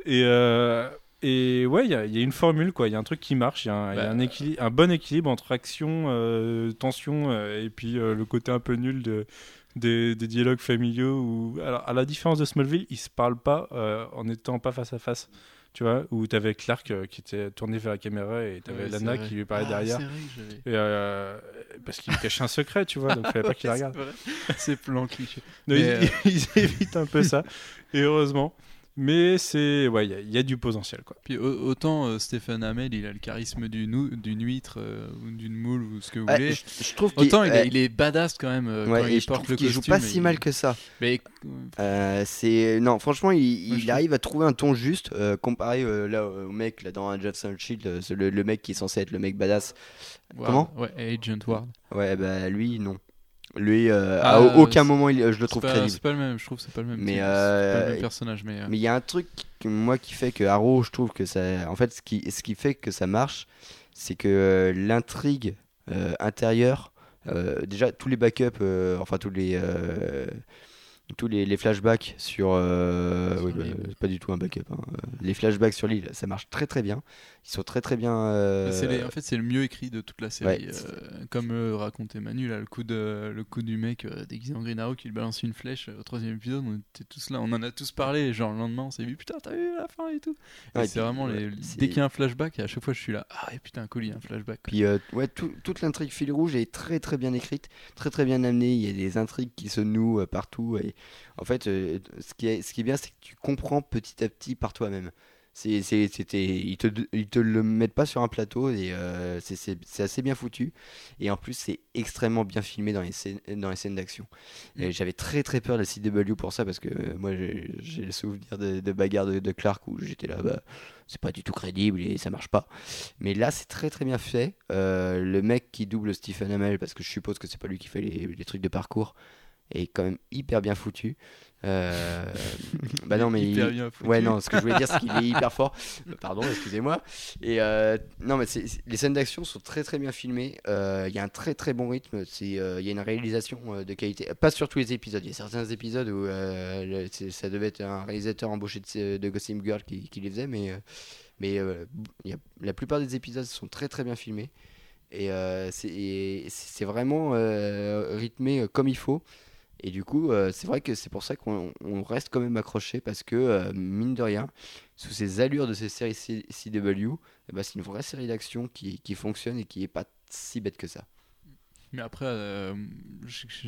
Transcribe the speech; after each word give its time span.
Et, 0.05 0.23
euh, 0.25 0.89
et 1.21 1.65
ouais, 1.65 1.85
il 1.85 1.91
y, 1.91 1.95
a- 1.95 2.05
il 2.05 2.15
y 2.15 2.19
a 2.19 2.21
une 2.23 2.31
formule, 2.31 2.71
quoi. 2.73 2.87
Il 2.87 2.91
y 2.91 2.95
a 2.95 2.99
un 2.99 3.03
truc 3.03 3.19
qui 3.19 3.35
marche. 3.35 3.65
Il 3.65 3.69
y 3.69 3.71
a 3.71 3.75
un, 3.75 3.93
il 3.93 3.97
y 3.97 3.99
a 3.99 4.13
Bah, 4.13 4.65
un, 4.65 4.69
bon 4.69 4.91
équilibre 4.91 5.29
entre 5.29 5.51
action, 5.51 6.05
euh, 6.09 6.71
tension 6.73 7.31
euh, 7.31 7.63
et 7.63 7.69
puis 7.69 7.93
le 7.93 8.25
côté 8.25 8.51
un 8.51 8.59
peu 8.59 8.73
nul 8.75 9.01
de, 9.01 9.25
des, 9.75 10.15
des 10.15 10.27
dialogues 10.27 10.59
familiaux. 10.59 11.19
Où, 11.21 11.59
alors, 11.65 11.87
à 11.87 11.93
la 11.93 12.05
différence 12.05 12.39
de 12.39 12.45
Smallville, 12.45 12.85
ils 12.89 12.97
se 12.97 13.09
parlent 13.09 13.39
pas 13.39 13.67
en 14.13 14.27
étant 14.27 14.59
pas 14.59 14.71
face 14.71 14.93
à 14.93 14.99
face. 14.99 15.29
Tu 15.73 15.83
vois, 15.83 16.03
où 16.11 16.27
t'avais 16.27 16.53
Clark 16.53 16.91
euh, 16.91 17.07
qui 17.07 17.21
était 17.21 17.49
tourné 17.49 17.79
vers 17.79 17.93
la 17.93 17.97
caméra 17.97 18.43
et 18.45 18.61
t'avais 18.63 18.83
Ouais, 18.83 18.89
c'est 18.91 19.03
Lana 19.03 19.17
qui 19.17 19.33
lui 19.33 19.43
parlait 19.43 19.65
Ah, 19.65 19.69
derrière. 19.69 19.97
vrai 19.97 20.07
Et, 20.67 20.75
euh, 20.75 21.39
parce 21.83 21.99
qu'il 21.99 22.15
cachait 22.19 22.43
un 22.43 22.47
secret, 22.47 22.85
tu 22.85 22.99
vois, 22.99 23.15
donc 23.15 23.25
il 23.27 23.31
fallait 23.31 23.41
pas 23.47 23.53
qu'il 23.55 23.69
la 23.69 23.73
regarde. 23.73 23.97
c'est 24.55 24.75
plan 24.75 25.07
cliché. 25.07 25.41
Ils, 25.67 25.73
euh, 25.73 26.05
ils 26.25 26.45
évitent 26.57 26.95
un 26.95 27.07
peu 27.07 27.23
ça, 27.23 27.43
et 27.91 28.01
heureusement. 28.01 28.53
Mais 28.95 29.39
c'est. 29.39 29.87
Ouais, 29.87 30.05
il 30.05 30.11
y 30.11 30.13
a- 30.13 30.19
il 30.19 30.29
y, 30.31 30.37
a 30.37 30.43
du 30.43 30.55
potentiel, 30.57 31.01
quoi. 31.03 31.15
Puis 31.23 31.35
au- 31.37 31.65
autant 31.65 32.05
euh, 32.05 32.19
Stéphane 32.19 32.63
Hamel, 32.63 32.93
il 32.93 33.05
a 33.07 33.11
le 33.11 33.17
charisme 33.17 33.67
d'une 33.67 34.09
d'une 34.11 34.43
huître 34.45 34.75
euh, 34.77 35.07
ou 35.25 35.31
d'une 35.31 35.55
moule 35.55 35.81
ou 35.81 35.99
ce 36.01 36.11
que 36.11 36.19
vous 36.19 36.27
Ouais, 36.27 36.35
voulez. 36.35 36.51
je, 36.53 36.83
je 36.83 36.93
trouve 36.93 37.11
qu'il 37.13 37.27
Autant 37.27 37.43
il, 37.43 37.51
est- 37.53 37.67
il 37.67 37.89
badass 37.89 38.37
quand 38.37 38.49
même 38.49 38.67
euh, 38.67 38.85
ouais, 38.87 39.01
quand 39.01 39.07
il 39.07 39.19
je 39.19 39.25
porte 39.25 39.47
le 39.47 39.55
costume. 39.57 39.69
joue 39.71 39.81
pas 39.81 39.99
si 39.99 40.17
il- 40.17 40.21
mal 40.21 40.37
que 40.37 40.51
ça. 40.51 40.75
Mais 41.01 41.19
Euh, 41.79 42.23
c'est 42.25 42.79
non, 42.81 42.99
franchement, 42.99 43.31
il, 43.31 43.79
il 43.79 43.89
arrive 43.91 44.13
à 44.13 44.19
trouver 44.19 44.45
un 44.45 44.53
ton 44.53 44.75
juste 44.75 45.11
euh, 45.13 45.37
comparé 45.37 45.81
euh, 45.83 46.07
là 46.07 46.27
au 46.27 46.51
mec 46.51 46.83
là 46.83 46.91
dans 46.91 47.09
Agents 47.09 47.29
of 47.45 47.57
Shield, 47.57 48.01
le, 48.11 48.29
le 48.29 48.43
mec 48.43 48.61
qui 48.61 48.71
est 48.71 48.75
censé 48.75 49.01
être 49.01 49.11
le 49.11 49.19
mec 49.19 49.35
badass. 49.37 49.73
Comment? 50.37 50.71
Ouais, 50.77 50.91
Agent 50.97 51.39
Ward. 51.47 51.67
Ouais, 51.93 52.15
bah 52.15 52.47
lui 52.49 52.77
non. 52.79 52.97
Lui, 53.55 53.89
euh, 53.91 54.19
Ah, 54.23 54.37
à 54.37 54.41
au- 54.41 54.61
aucun 54.63 54.83
moment 54.83 55.09
il- 55.09 55.31
je 55.31 55.39
le 55.39 55.47
trouve 55.47 55.61
pas, 55.61 55.69
crédible. 55.69 55.91
c'est 55.91 56.01
pas 56.01 56.11
le 56.11 56.17
même, 56.17 56.39
je 56.39 56.45
trouve, 56.45 56.59
c'est 56.59 56.71
pas 56.73 56.81
le 56.81 56.87
même. 56.87 56.99
Mais, 56.99 57.11
type, 57.13 57.21
c'est 57.21 57.23
euh, 57.23 57.73
pas 57.73 57.85
le 57.85 57.91
même 57.93 58.01
personnage, 58.01 58.43
mais. 58.43 58.61
euh, 58.61 58.65
Mais 58.69 58.77
il 58.77 58.81
y 58.81 58.87
a 58.87 58.95
un 58.95 59.01
truc 59.01 59.27
moi 59.65 59.97
qui 59.97 60.13
fait 60.13 60.31
que 60.31 60.43
Arrow, 60.43 60.83
je 60.83 60.89
trouve 60.89 61.11
que 61.11 61.25
ça, 61.25 61.39
en 61.69 61.75
fait, 61.75 61.93
ce 61.93 62.01
qui, 62.01 62.29
ce 62.31 62.41
qui 62.43 62.55
fait 62.55 62.73
que 62.73 62.89
ça 62.91 63.05
marche, 63.07 63.47
c'est 63.93 64.15
que 64.15 64.27
euh, 64.27 64.73
l'intrigue 64.75 65.55
euh, 65.91 66.13
intérieure, 66.19 66.91
euh, 67.27 67.61
déjà 67.65 67.91
tous 67.91 68.09
les 68.09 68.17
backups, 68.17 68.57
euh, 68.61 68.97
enfin 68.99 69.17
tous 69.17 69.29
les 69.29 69.51
euh, 69.61 70.25
tous 71.17 71.27
les, 71.27 71.45
les 71.45 71.57
flashbacks 71.57 72.15
sur, 72.17 72.51
euh, 72.53 73.37
oui, 73.43 73.51
bah, 73.55 73.63
pas 73.99 74.07
du 74.07 74.19
tout 74.19 74.31
un 74.31 74.37
backup, 74.37 74.61
hein, 74.71 74.77
les 75.21 75.33
flashbacks 75.33 75.73
sur 75.73 75.87
l'île, 75.87 76.09
ça 76.13 76.27
marche 76.27 76.49
très 76.49 76.65
très 76.65 76.81
bien. 76.81 77.03
Ils 77.45 77.51
sont 77.51 77.63
très 77.63 77.81
très 77.81 77.97
bien. 77.97 78.17
euh, 78.17 78.87
les- 78.87 79.03
en 79.03 79.09
fait, 79.11 79.21
c'est 79.21 79.35
le 79.37 79.43
mieux 79.43 79.63
écrit 79.63 79.89
de 79.89 80.01
toute 80.01 80.21
la 80.21 80.29
série. 80.29 80.65
ouais, 80.65 80.71
euh, 80.73 81.25
comme 81.29 81.51
racontait 81.75 82.19
Manu, 82.19 82.47
là, 82.47 82.59
le 82.59 82.65
coup, 82.65 82.83
de, 82.83 83.31
le 83.35 83.43
coup 83.43 83.61
du 83.61 83.77
mec 83.77 84.07
déguisé 84.29 84.55
en 84.55 84.61
Green 84.61 84.79
Arrow 84.79 84.95
qui 84.95 85.07
lui 85.09 85.13
balance 85.13 85.43
une 85.43 85.53
flèche 85.53 85.89
au 85.89 86.03
troisième 86.03 86.35
épisode. 86.35 86.63
On 86.65 86.77
était 86.77 87.03
tous 87.07 87.29
là, 87.29 87.39
on 87.41 87.51
en 87.51 87.61
a 87.61 87.71
tous 87.71 87.91
parlé. 87.91 88.33
Genre, 88.33 88.51
le 88.53 88.57
lendemain, 88.59 88.83
on 88.83 88.91
s'est 88.91 89.03
vu, 89.05 89.17
putain, 89.17 89.35
t'as 89.43 89.51
vu 89.51 89.75
la 89.77 89.87
fin 89.89 90.09
et 90.09 90.19
tout. 90.19 90.37
Ouais, 90.75 90.87
c'est 90.87 90.99
vraiment 90.99 91.25
ouais, 91.25 91.49
les... 91.49 91.51
c'est- 91.61 91.79
dès 91.79 91.89
qu'il 91.89 91.97
y 91.97 92.01
a 92.01 92.05
un 92.05 92.09
flashback, 92.09 92.59
à 92.59 92.67
chaque 92.67 92.83
fois, 92.83 92.93
je 92.93 92.99
suis 93.01 93.13
là, 93.13 93.27
ah, 93.29 93.53
et 93.53 93.59
putain, 93.59 93.83
a 93.83 94.15
un 94.15 94.19
flashback. 94.21 94.61
Puis 94.63 94.85
ouais, 94.87 95.27
tout- 95.27 95.53
toute 95.63 95.81
l'intrigue 95.81 96.11
fil 96.11 96.31
rouge 96.31 96.55
est 96.55 96.71
très 96.71 96.99
très 96.99 97.17
bien 97.17 97.33
écrite, 97.33 97.67
très 97.95 98.09
très 98.09 98.25
bien 98.25 98.43
amenée. 98.43 98.73
Il 98.73 98.79
y 98.81 98.89
a 98.89 98.93
des 98.93 99.17
intrigues 99.17 99.51
qui 99.55 99.69
se 99.69 99.81
nouent 99.81 100.25
partout. 100.25 100.77
Et 100.77 100.95
en 101.37 101.45
fait, 101.45 101.67
euh, 101.67 101.99
ce, 102.19 102.33
qui 102.33 102.47
est, 102.47 102.61
ce 102.61 102.73
qui 102.73 102.81
est 102.81 102.83
bien, 102.83 102.97
c'est 102.97 103.09
que 103.09 103.15
tu 103.21 103.35
comprends 103.35 103.81
petit 103.81 104.23
à 104.23 104.29
petit 104.29 104.55
par 104.55 104.73
toi-même. 104.73 105.11
C'est, 105.55 105.83
c'est- 105.83 106.07
c'était, 106.11 106.43
ils 106.45 106.77
te, 106.77 106.87
ils 107.13 107.27
te 107.29 107.37
le 107.37 107.61
mettent 107.61 107.93
pas 107.93 108.07
sur 108.07 108.21
un 108.23 108.27
plateau 108.27 108.69
et 108.71 108.91
euh, 108.91 109.39
c'est, 109.39 109.55
c'est- 109.55 109.77
c'est 109.85 110.01
assez 110.03 110.23
bien 110.23 110.33
foutu. 110.33 110.73
Et 111.19 111.29
en 111.29 111.37
plus, 111.37 111.53
c'est 111.53 111.79
extrêmement 111.93 112.43
bien 112.43 112.63
filmé 112.63 112.91
dans 112.91 113.01
les 113.03 113.11
scènes, 113.11 113.39
dans 113.47 113.69
les 113.69 113.75
scènes 113.75 113.93
d'action. 113.95 114.25
Et 114.77 114.91
j'avais 114.91 115.13
très 115.13 115.43
très 115.43 115.61
peur 115.61 115.75
de 115.75 115.81
la 115.81 115.85
CW 115.85 116.35
pour 116.35 116.53
ça 116.53 116.65
parce 116.65 116.79
que 116.79 116.89
euh, 116.89 117.13
moi 117.17 117.35
j'ai, 117.35 117.69
j'ai 117.79 118.03
le 118.05 118.11
souvenir 118.11 118.57
de, 118.57 118.79
de 118.79 118.91
bagarres 118.93 119.27
de, 119.27 119.37
de 119.39 119.51
Clark 119.51 119.87
où 119.87 119.99
j'étais 119.99 120.25
là, 120.27 120.41
bah, 120.41 120.61
c'est 121.07 121.21
pas 121.21 121.31
du 121.31 121.43
tout 121.43 121.53
crédible 121.53 122.01
et 122.01 122.17
ça 122.17 122.29
marche 122.31 122.47
pas. 122.47 122.67
Mais 123.19 123.33
là, 123.33 123.51
c'est 123.51 123.65
très 123.65 123.89
très 123.89 124.05
bien 124.05 124.17
fait. 124.17 124.55
Euh, 124.71 125.19
le 125.23 125.41
mec 125.41 125.71
qui 125.71 125.85
double 125.87 126.13
Stephen 126.15 126.51
Amell, 126.51 126.79
parce 126.79 126.93
que 126.93 127.03
je 127.03 127.09
suppose 127.09 127.39
que 127.39 127.47
c'est 127.47 127.59
pas 127.59 127.67
lui 127.67 127.77
qui 127.79 127.87
fait 127.87 128.01
les, 128.01 128.27
les 128.27 128.45
trucs 128.45 128.61
de 128.61 128.69
parcours, 128.69 129.15
est 129.71 129.87
quand 129.87 130.03
même 130.03 130.17
hyper 130.31 130.61
bien 130.61 130.75
foutu. 130.75 131.17
Euh, 131.65 132.25
bah 133.05 133.17
non, 133.17 133.29
mais 133.29 133.41
Hyper 133.41 133.69
il- 133.69 133.73
bien 133.75 133.89
foutu. 133.89 134.09
Ouais, 134.09 134.19
non, 134.21 134.41
ce 134.41 134.49
que 134.49 134.57
je 134.57 134.61
voulais 134.63 134.75
dire, 134.77 134.87
c'est 134.89 134.99
qu'il 134.99 135.09
est 135.11 135.23
hyper 135.29 135.51
fort. 135.53 135.73
Pardon, 136.19 136.41
excusez-moi. 136.41 137.01
Et 137.41 137.61
euh, 137.61 137.97
non, 138.19 138.35
mais 138.35 138.45
c'est- 138.45 138.65
les 138.85 138.97
scènes 138.97 139.13
d'action 139.13 139.45
sont 139.45 139.61
très 139.61 139.81
très 139.85 139.97
bien 139.97 140.11
filmées. 140.11 140.57
Euh, 140.67 141.05
Il 141.07 141.15
y 141.15 141.19
a 141.19 141.23
un 141.23 141.29
très 141.29 141.53
très 141.55 141.71
bon 141.73 141.87
rythme. 141.87 142.25
C'est, 142.25 142.45
Il 142.47 142.55
y 142.81 142.89
a 142.89 142.91
une 142.91 142.99
réalisation 142.99 143.81
de 143.83 143.93
qualité. 143.93 144.25
Pas 144.39 144.51
sur 144.51 144.67
tous 144.67 144.79
les 144.79 144.91
épisodes. 144.91 145.23
Il 145.23 145.29
y 145.29 145.31
a 145.31 145.35
certains 145.35 145.63
épisodes 145.65 146.09
où 146.09 146.25
le- 146.25 147.07
ça 147.29 147.49
devait 147.49 147.67
être 147.67 147.79
un 147.81 148.03
réalisateur 148.03 148.49
embauché 148.49 148.81
de, 148.81 149.15
de 149.17 149.29
Gossip 149.29 149.63
Girl 149.63 149.83
qui, 149.85 150.09
qui 150.09 150.19
les 150.19 150.29
faisait, 150.29 150.47
mais, 150.47 150.73
mais 151.39 151.55
il 152.25 152.29
y 152.29 152.33
a- 152.33 152.37
la 152.61 152.73
plupart 152.73 152.99
des 152.99 153.15
épisodes 153.15 153.45
sont 153.45 153.67
très 153.67 153.87
très 153.87 154.03
bien 154.03 154.17
filmés. 154.17 154.49
Et 155.11 155.29
c'est 155.71 155.87
et 155.87 156.45
c'est 156.49 156.83
vraiment 156.85 157.31
rythmé 158.17 158.67
comme 158.73 158.89
il 158.89 158.97
faut. 158.97 159.23
Et 159.85 159.91
du 159.91 160.03
coup, 160.05 160.31
euh, 160.31 160.51
c'est 160.53 160.65
vrai 160.65 160.79
que 160.81 160.95
c'est 160.95 161.09
pour 161.09 161.23
ça 161.23 161.35
qu'on 161.35 161.73
on 161.83 162.03
reste 162.03 162.29
quand 162.31 162.39
même 162.39 162.55
accroché 162.57 163.01
parce 163.01 163.21
que, 163.21 163.35
euh, 163.35 163.71
mine 163.73 164.13
de 164.15 164.23
rien, 164.23 164.47
sous 164.95 165.09
ces 165.11 165.41
allures 165.41 165.67
de 165.67 165.73
ces 165.73 165.89
séries 165.89 166.13
C- 166.13 166.45
CW, 166.49 167.15
eh 167.49 167.53
ben, 167.53 167.63
c'est 167.63 167.75
une 167.75 167.81
vraie 167.81 168.01
série 168.01 168.27
d'action 168.27 168.69
qui, 168.73 168.99
qui 168.99 169.13
fonctionne 169.15 169.57
et 169.57 169.65
qui 169.65 169.83
est 169.83 169.87
pas 169.89 170.05
si 170.29 170.61
bête 170.61 170.77
que 170.77 170.87
ça. 170.87 171.05
Mais 171.91 172.01
après, 172.01 172.25
euh, 172.25 172.73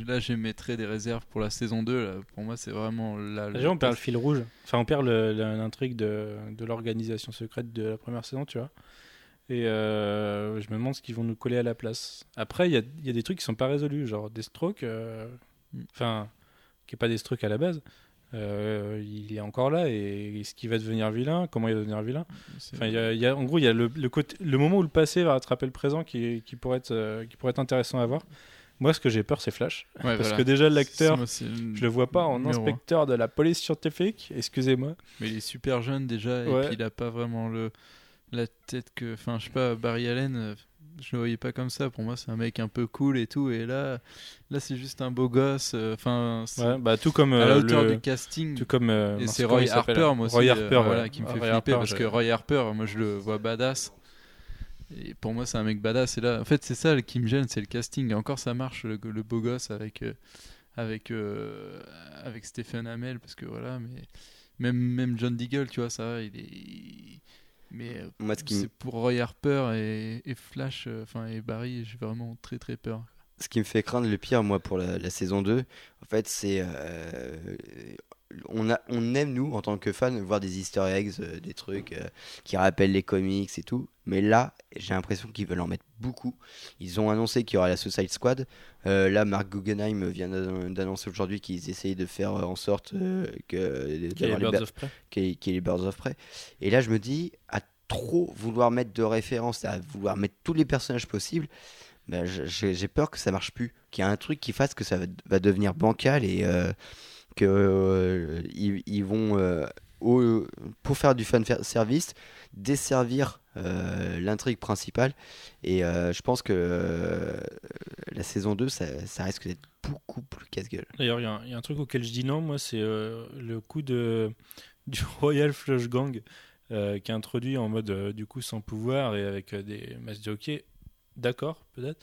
là, 0.08 0.20
j'émettrais 0.20 0.78
des 0.78 0.86
réserves 0.86 1.26
pour 1.28 1.42
la 1.42 1.50
saison 1.52 1.84
2. 1.84 2.06
Là. 2.06 2.14
Pour 2.34 2.44
moi, 2.44 2.58
c'est 2.58 2.72
vraiment 2.72 3.18
là. 3.18 3.52
Déjà, 3.52 3.70
on 3.70 3.78
perd 3.78 3.92
le 3.92 3.98
fil 3.98 4.18
rouge. 4.18 4.42
Enfin, 4.64 4.80
on 4.80 4.86
perd 4.86 5.06
l'intrigue 5.06 5.96
de, 5.96 6.36
de 6.52 6.66
l'organisation 6.66 7.32
secrète 7.32 7.72
de 7.74 7.84
la 7.84 7.98
première 8.00 8.26
saison, 8.26 8.46
tu 8.46 8.58
vois. 8.58 8.72
Et 9.50 9.68
euh, 9.68 10.60
je 10.60 10.70
me 10.72 10.78
demande 10.78 10.96
ce 10.96 11.04
qu'ils 11.04 11.14
vont 11.14 11.24
nous 11.24 11.36
coller 11.36 11.58
à 11.58 11.62
la 11.64 11.76
place. 11.76 12.24
Après, 12.36 12.68
il 12.68 12.74
y 12.74 12.78
a, 12.78 12.82
il 12.98 13.06
y 13.06 13.10
a 13.12 13.14
des 13.14 13.22
trucs 13.22 13.38
qui 13.38 13.46
sont 13.46 13.54
pas 13.54 13.68
résolus, 13.68 14.08
genre 14.08 14.30
Deathstroke, 14.32 14.82
euh, 14.84 15.28
Mm. 15.28 15.38
Enfin, 15.92 16.28
qui 16.88 16.96
est 16.96 16.98
pas 16.98 17.08
Deathstroke 17.08 17.44
à 17.44 17.50
la 17.50 17.58
base. 17.58 17.82
Euh, 18.34 19.02
il 19.06 19.34
est 19.36 19.40
encore 19.40 19.70
là 19.70 19.88
et 19.88 20.40
est-ce 20.42 20.56
qu'il 20.56 20.70
va 20.70 20.78
devenir 20.78 21.10
vilain? 21.12 21.48
Comment 21.50 21.68
il 21.70 21.74
va 21.76 21.80
devenir 21.80 22.02
vilain? 22.02 22.26
Enfin, 22.74 22.88
il 22.88 22.94
y 22.94 22.98
a- 22.98 23.14
il 23.14 23.20
y 23.20 23.26
a- 23.26 23.36
en 23.36 23.44
gros, 23.44 23.60
il 23.60 23.64
y 23.64 23.68
a 23.68 23.74
le, 23.74 23.90
le 23.96 24.10
côté, 24.10 24.36
le 24.44 24.58
moment 24.58 24.78
où 24.78 24.82
le 24.84 24.90
passé 24.90 25.24
va 25.24 25.34
rattraper 25.34 25.66
le 25.66 25.72
présent 25.72 26.04
qui, 26.04 26.42
qui, 26.46 26.56
pourrait, 26.56 26.80
être, 26.80 26.92
euh, 26.92 27.26
qui 27.26 27.38
pourrait 27.38 27.52
être 27.52 27.60
intéressant 27.60 28.00
à 28.00 28.06
voir. 28.06 28.24
Moi, 28.82 28.94
ce 28.94 29.00
que 29.00 29.08
j'ai 29.08 29.24
peur, 29.24 29.40
c'est 29.40 29.52
Flash. 29.52 29.88
Ouais, 29.98 30.18
Parce 30.18 30.20
voilà. 30.30 30.38
que 30.38 30.42
déjà, 30.42 30.70
l'acteur, 30.70 31.18
je 31.26 31.82
le 31.82 31.88
vois 31.88 32.12
pas 32.12 32.24
en 32.24 32.40
numéro 32.40 32.60
inspecteur 32.60 33.06
de 33.06 33.14
la 33.14 33.30
police 33.30 33.60
scientifique, 33.62 34.34
excusez-moi. 34.36 34.96
Mais 35.22 35.30
il 35.30 35.38
est 35.38 35.40
super 35.40 35.82
jeune 35.82 36.06
déjà, 36.08 36.44
et 36.44 36.50
Ouais. 36.50 36.66
puis 36.68 36.76
il 36.76 36.84
a 36.84 36.90
pas 36.90 37.10
vraiment 37.10 37.48
le 37.48 37.72
la 38.34 38.48
tête 38.48 38.88
que. 38.94 39.14
Enfin, 39.14 39.40
je 39.40 39.46
sais 39.46 39.50
pas, 39.52 39.76
Barry 39.76 40.10
Allen, 40.10 40.36
euh, 40.36 40.56
je 41.02 41.10
le 41.14 41.20
voyais 41.20 41.38
pas 41.38 41.52
comme 41.52 41.70
ça. 41.70 41.90
Pour 41.90 42.04
moi, 42.04 42.18
c'est 42.18 42.32
un 42.32 42.38
mec 42.38 42.60
un 42.60 42.68
peu 42.68 42.88
cool 42.88 43.18
et 43.18 43.28
tout. 43.28 43.50
Et 43.52 43.66
là, 43.66 44.00
là 44.50 44.60
c'est 44.60 44.78
juste 44.78 45.02
un 45.02 45.12
beau 45.12 45.30
gosse. 45.30 45.74
euh, 45.76 45.94
Enfin, 45.96 46.46
Ouais, 46.58 46.78
bah, 46.78 46.98
tout 46.98 47.12
comme 47.12 47.34
à 47.38 47.46
la 47.46 47.56
euh, 47.56 47.60
hauteur 47.60 47.84
le- 47.84 47.96
du 47.96 48.00
casting. 48.00 48.56
tout 48.56 48.66
comme 48.66 48.90
euh, 48.90 49.20
Et 49.20 49.28
c'est 49.28 49.46
Roy 49.46 49.70
Harper, 49.72 50.14
moi 50.16 50.28
aussi, 50.28 50.36
Roy 50.36 50.44
euh, 50.50 50.50
Harper, 50.52 50.82
voilà, 50.84 51.04
ouais. 51.04 51.10
qui 51.10 51.22
me 51.22 51.28
fait 51.28 51.40
Roy 51.40 51.48
flipper 51.50 51.74
Harper, 51.74 51.80
parce 51.80 51.94
que 51.94 52.04
Roy 52.04 52.24
Harper, 52.32 52.72
moi 52.74 52.86
je 52.86 52.98
le 52.98 53.18
vois 53.18 53.38
badass. 53.38 53.94
Et 54.96 55.14
pour 55.16 55.34
moi, 55.34 55.46
c'est 55.46 55.58
un 55.58 55.64
mec 55.64 55.82
badass. 55.82 56.18
Et 56.18 56.22
là, 56.22 56.40
en 56.42 56.46
fait, 56.46 56.64
c'est 56.64 56.76
ça 56.76 57.02
qui 57.02 57.20
me 57.20 57.28
gêne, 57.28 57.48
c'est 57.48 57.60
le 57.60 57.66
casting. 57.66 58.12
Et 58.12 58.14
encore, 58.14 58.40
ça 58.40 58.54
marche, 58.54 58.84
le, 58.86 59.00
le 59.04 59.24
beau 59.24 59.42
gosse 59.42 59.72
avec, 59.72 60.04
euh, 60.04 60.14
avec, 60.78 61.12
euh, 61.12 61.82
avec 62.24 62.46
Stephen 62.46 62.88
Amell, 62.88 63.20
parce 63.20 63.36
que 63.36 63.46
voilà, 63.46 63.80
mais 63.80 64.04
même, 64.60 64.78
même 64.78 65.18
John 65.20 65.36
Deagle, 65.38 65.70
tu 65.70 65.82
vois, 65.82 65.90
ça, 65.90 66.22
il 66.22 66.38
est. 66.38 67.22
Mais 67.76 67.98
euh, 68.02 68.10
Moi, 68.20 68.36
me- 68.56 68.62
c'est 68.62 68.70
pour 68.70 68.94
Roy 68.94 69.20
Harper 69.20 69.72
et, 69.76 70.22
et 70.30 70.36
Flash, 70.36 70.86
euh, 70.88 71.04
enfin, 71.04 71.28
et 71.28 71.42
Barry, 71.42 71.86
j'ai 71.86 71.98
vraiment 71.98 72.38
très 72.42 72.58
très 72.60 72.78
peur. 72.78 73.04
ce 73.40 73.50
qui 73.50 73.60
me 73.60 73.64
fait 73.66 73.84
craindre 73.84 74.08
le 74.08 74.18
pire, 74.18 74.44
moi, 74.44 74.60
pour 74.60 74.78
la, 74.78 74.98
la 74.98 75.10
saison 75.10 75.42
2, 75.42 75.66
en 76.02 76.06
fait, 76.06 76.28
c'est. 76.28 76.62
euh, 76.62 77.58
on, 78.50 78.70
a, 78.70 78.80
on 78.90 79.16
aime, 79.16 79.34
nous, 79.34 79.54
en 79.54 79.62
tant 79.62 79.78
que 79.78 79.92
fans, 79.92 80.12
voir 80.24 80.40
des 80.40 80.60
easter 80.60 80.82
eggs, 80.82 81.14
euh, 81.20 81.40
des 81.40 81.54
trucs 81.54 81.94
euh, 81.94 82.08
qui 82.44 82.58
rappellent 82.58 82.92
les 82.92 83.04
comics 83.04 83.52
et 83.58 83.64
tout. 83.64 83.88
Mais 84.06 84.22
là, 84.22 84.54
j'ai 84.76 84.94
l'impression 84.94 85.30
qu'ils 85.30 85.48
veulent 85.48 85.62
en 85.62 85.68
mettre 85.68 85.86
beaucoup. 86.00 86.36
Ils 86.80 87.00
ont 87.00 87.10
annoncé 87.10 87.44
qu'il 87.44 87.56
y 87.56 87.58
aura 87.58 87.70
la 87.70 87.78
Suicide 87.78 88.12
Squad. 88.12 88.48
Euh, 88.86 89.10
là, 89.10 89.26
Mark 89.26 89.50
Guggenheim 89.50 90.08
vient 90.10 90.30
d'annon- 90.30 90.70
d'annoncer 90.70 91.10
aujourd'hui 91.10 91.42
qu'ils 91.42 91.70
essayent 91.70 91.96
de 91.96 92.06
faire 92.06 92.34
en 92.34 92.56
sorte 92.56 92.94
que. 92.94 93.32
Qui 93.48 93.56
est 93.56 94.20
d'avoir 94.20 94.40
les 94.40 94.52
Birds 94.52 94.62
of 94.62 94.74
Prey. 94.74 95.62
Birds 95.62 95.86
of. 95.88 95.98
Et 96.62 96.70
là, 96.70 96.82
je 96.82 96.90
me 96.90 97.00
dis, 97.00 97.32
à 97.50 97.62
trop 97.88 98.34
vouloir 98.36 98.72
mettre 98.72 98.94
de 98.94 99.04
références, 99.04 99.66
à 99.66 99.80
vouloir 99.80 100.18
mettre 100.18 100.36
tous 100.44 100.54
les 100.54 100.66
personnages 100.66 101.08
possibles, 101.08 101.48
ben, 102.08 102.26
j'ai 102.26 102.88
peur 102.88 103.10
que 103.10 103.18
ça 103.18 103.32
marche 103.32 103.52
plus. 103.52 103.74
Qu'il 103.90 104.04
y 104.04 104.06
a 104.06 104.10
un 104.10 104.18
truc 104.18 104.40
qui 104.40 104.54
fasse 104.54 104.76
que 104.76 104.84
ça 104.84 104.98
va, 104.98 105.06
va 105.28 105.40
devenir 105.40 105.74
bancal 105.74 106.24
et 106.24 106.44
que 107.36 107.46
euh, 107.46 108.42
ils, 108.54 109.04
vont, 109.04 109.38
euh, 109.38 109.66
pour 110.84 110.98
faire 110.98 111.16
du 111.16 111.26
fan 111.26 111.44
service, 111.62 112.14
desservir 112.54 113.42
euh, 113.58 114.20
l'intrigue 114.20 114.58
principale. 114.58 115.14
Et 115.64 115.80
je 115.80 116.22
pense 116.22 116.42
que 116.42 117.34
la 118.12 118.24
saison 118.24 118.56
2, 118.56 118.70
ça, 118.70 119.24
risque 119.24 119.48
d'être 119.48 119.68
beaucoup 119.84 120.22
plus 120.22 120.46
casse-gueule. 120.48 120.88
D'ailleurs, 120.98 121.20
il 121.20 121.24
y, 121.50 121.54
a 121.54 121.58
un- 121.58 121.62
truc 121.62 121.80
auquel 121.80 122.04
je 122.04 122.12
dis 122.12 122.24
non, 122.24 122.42
moi, 122.42 122.58
c'est 122.58 122.80
le 122.80 123.60
coup 123.60 123.82
de, 123.82 124.32
du 124.88 125.02
Royal 125.20 125.54
Flush 125.54 125.90
Gang 125.90 126.22
qui 126.70 126.74
est 126.74 127.12
introduit 127.12 127.58
en 127.58 127.70
mode 127.70 128.14
du 128.14 128.26
coup 128.26 128.42
sans 128.42 128.60
pouvoir 128.62 129.16
et 129.16 129.24
avec 129.24 129.54
des 129.54 129.98
matchs 130.02 130.22
de 130.22 130.32
hockey. 130.32 130.66
D'accord, 131.16 131.64
peut-être. 131.74 132.00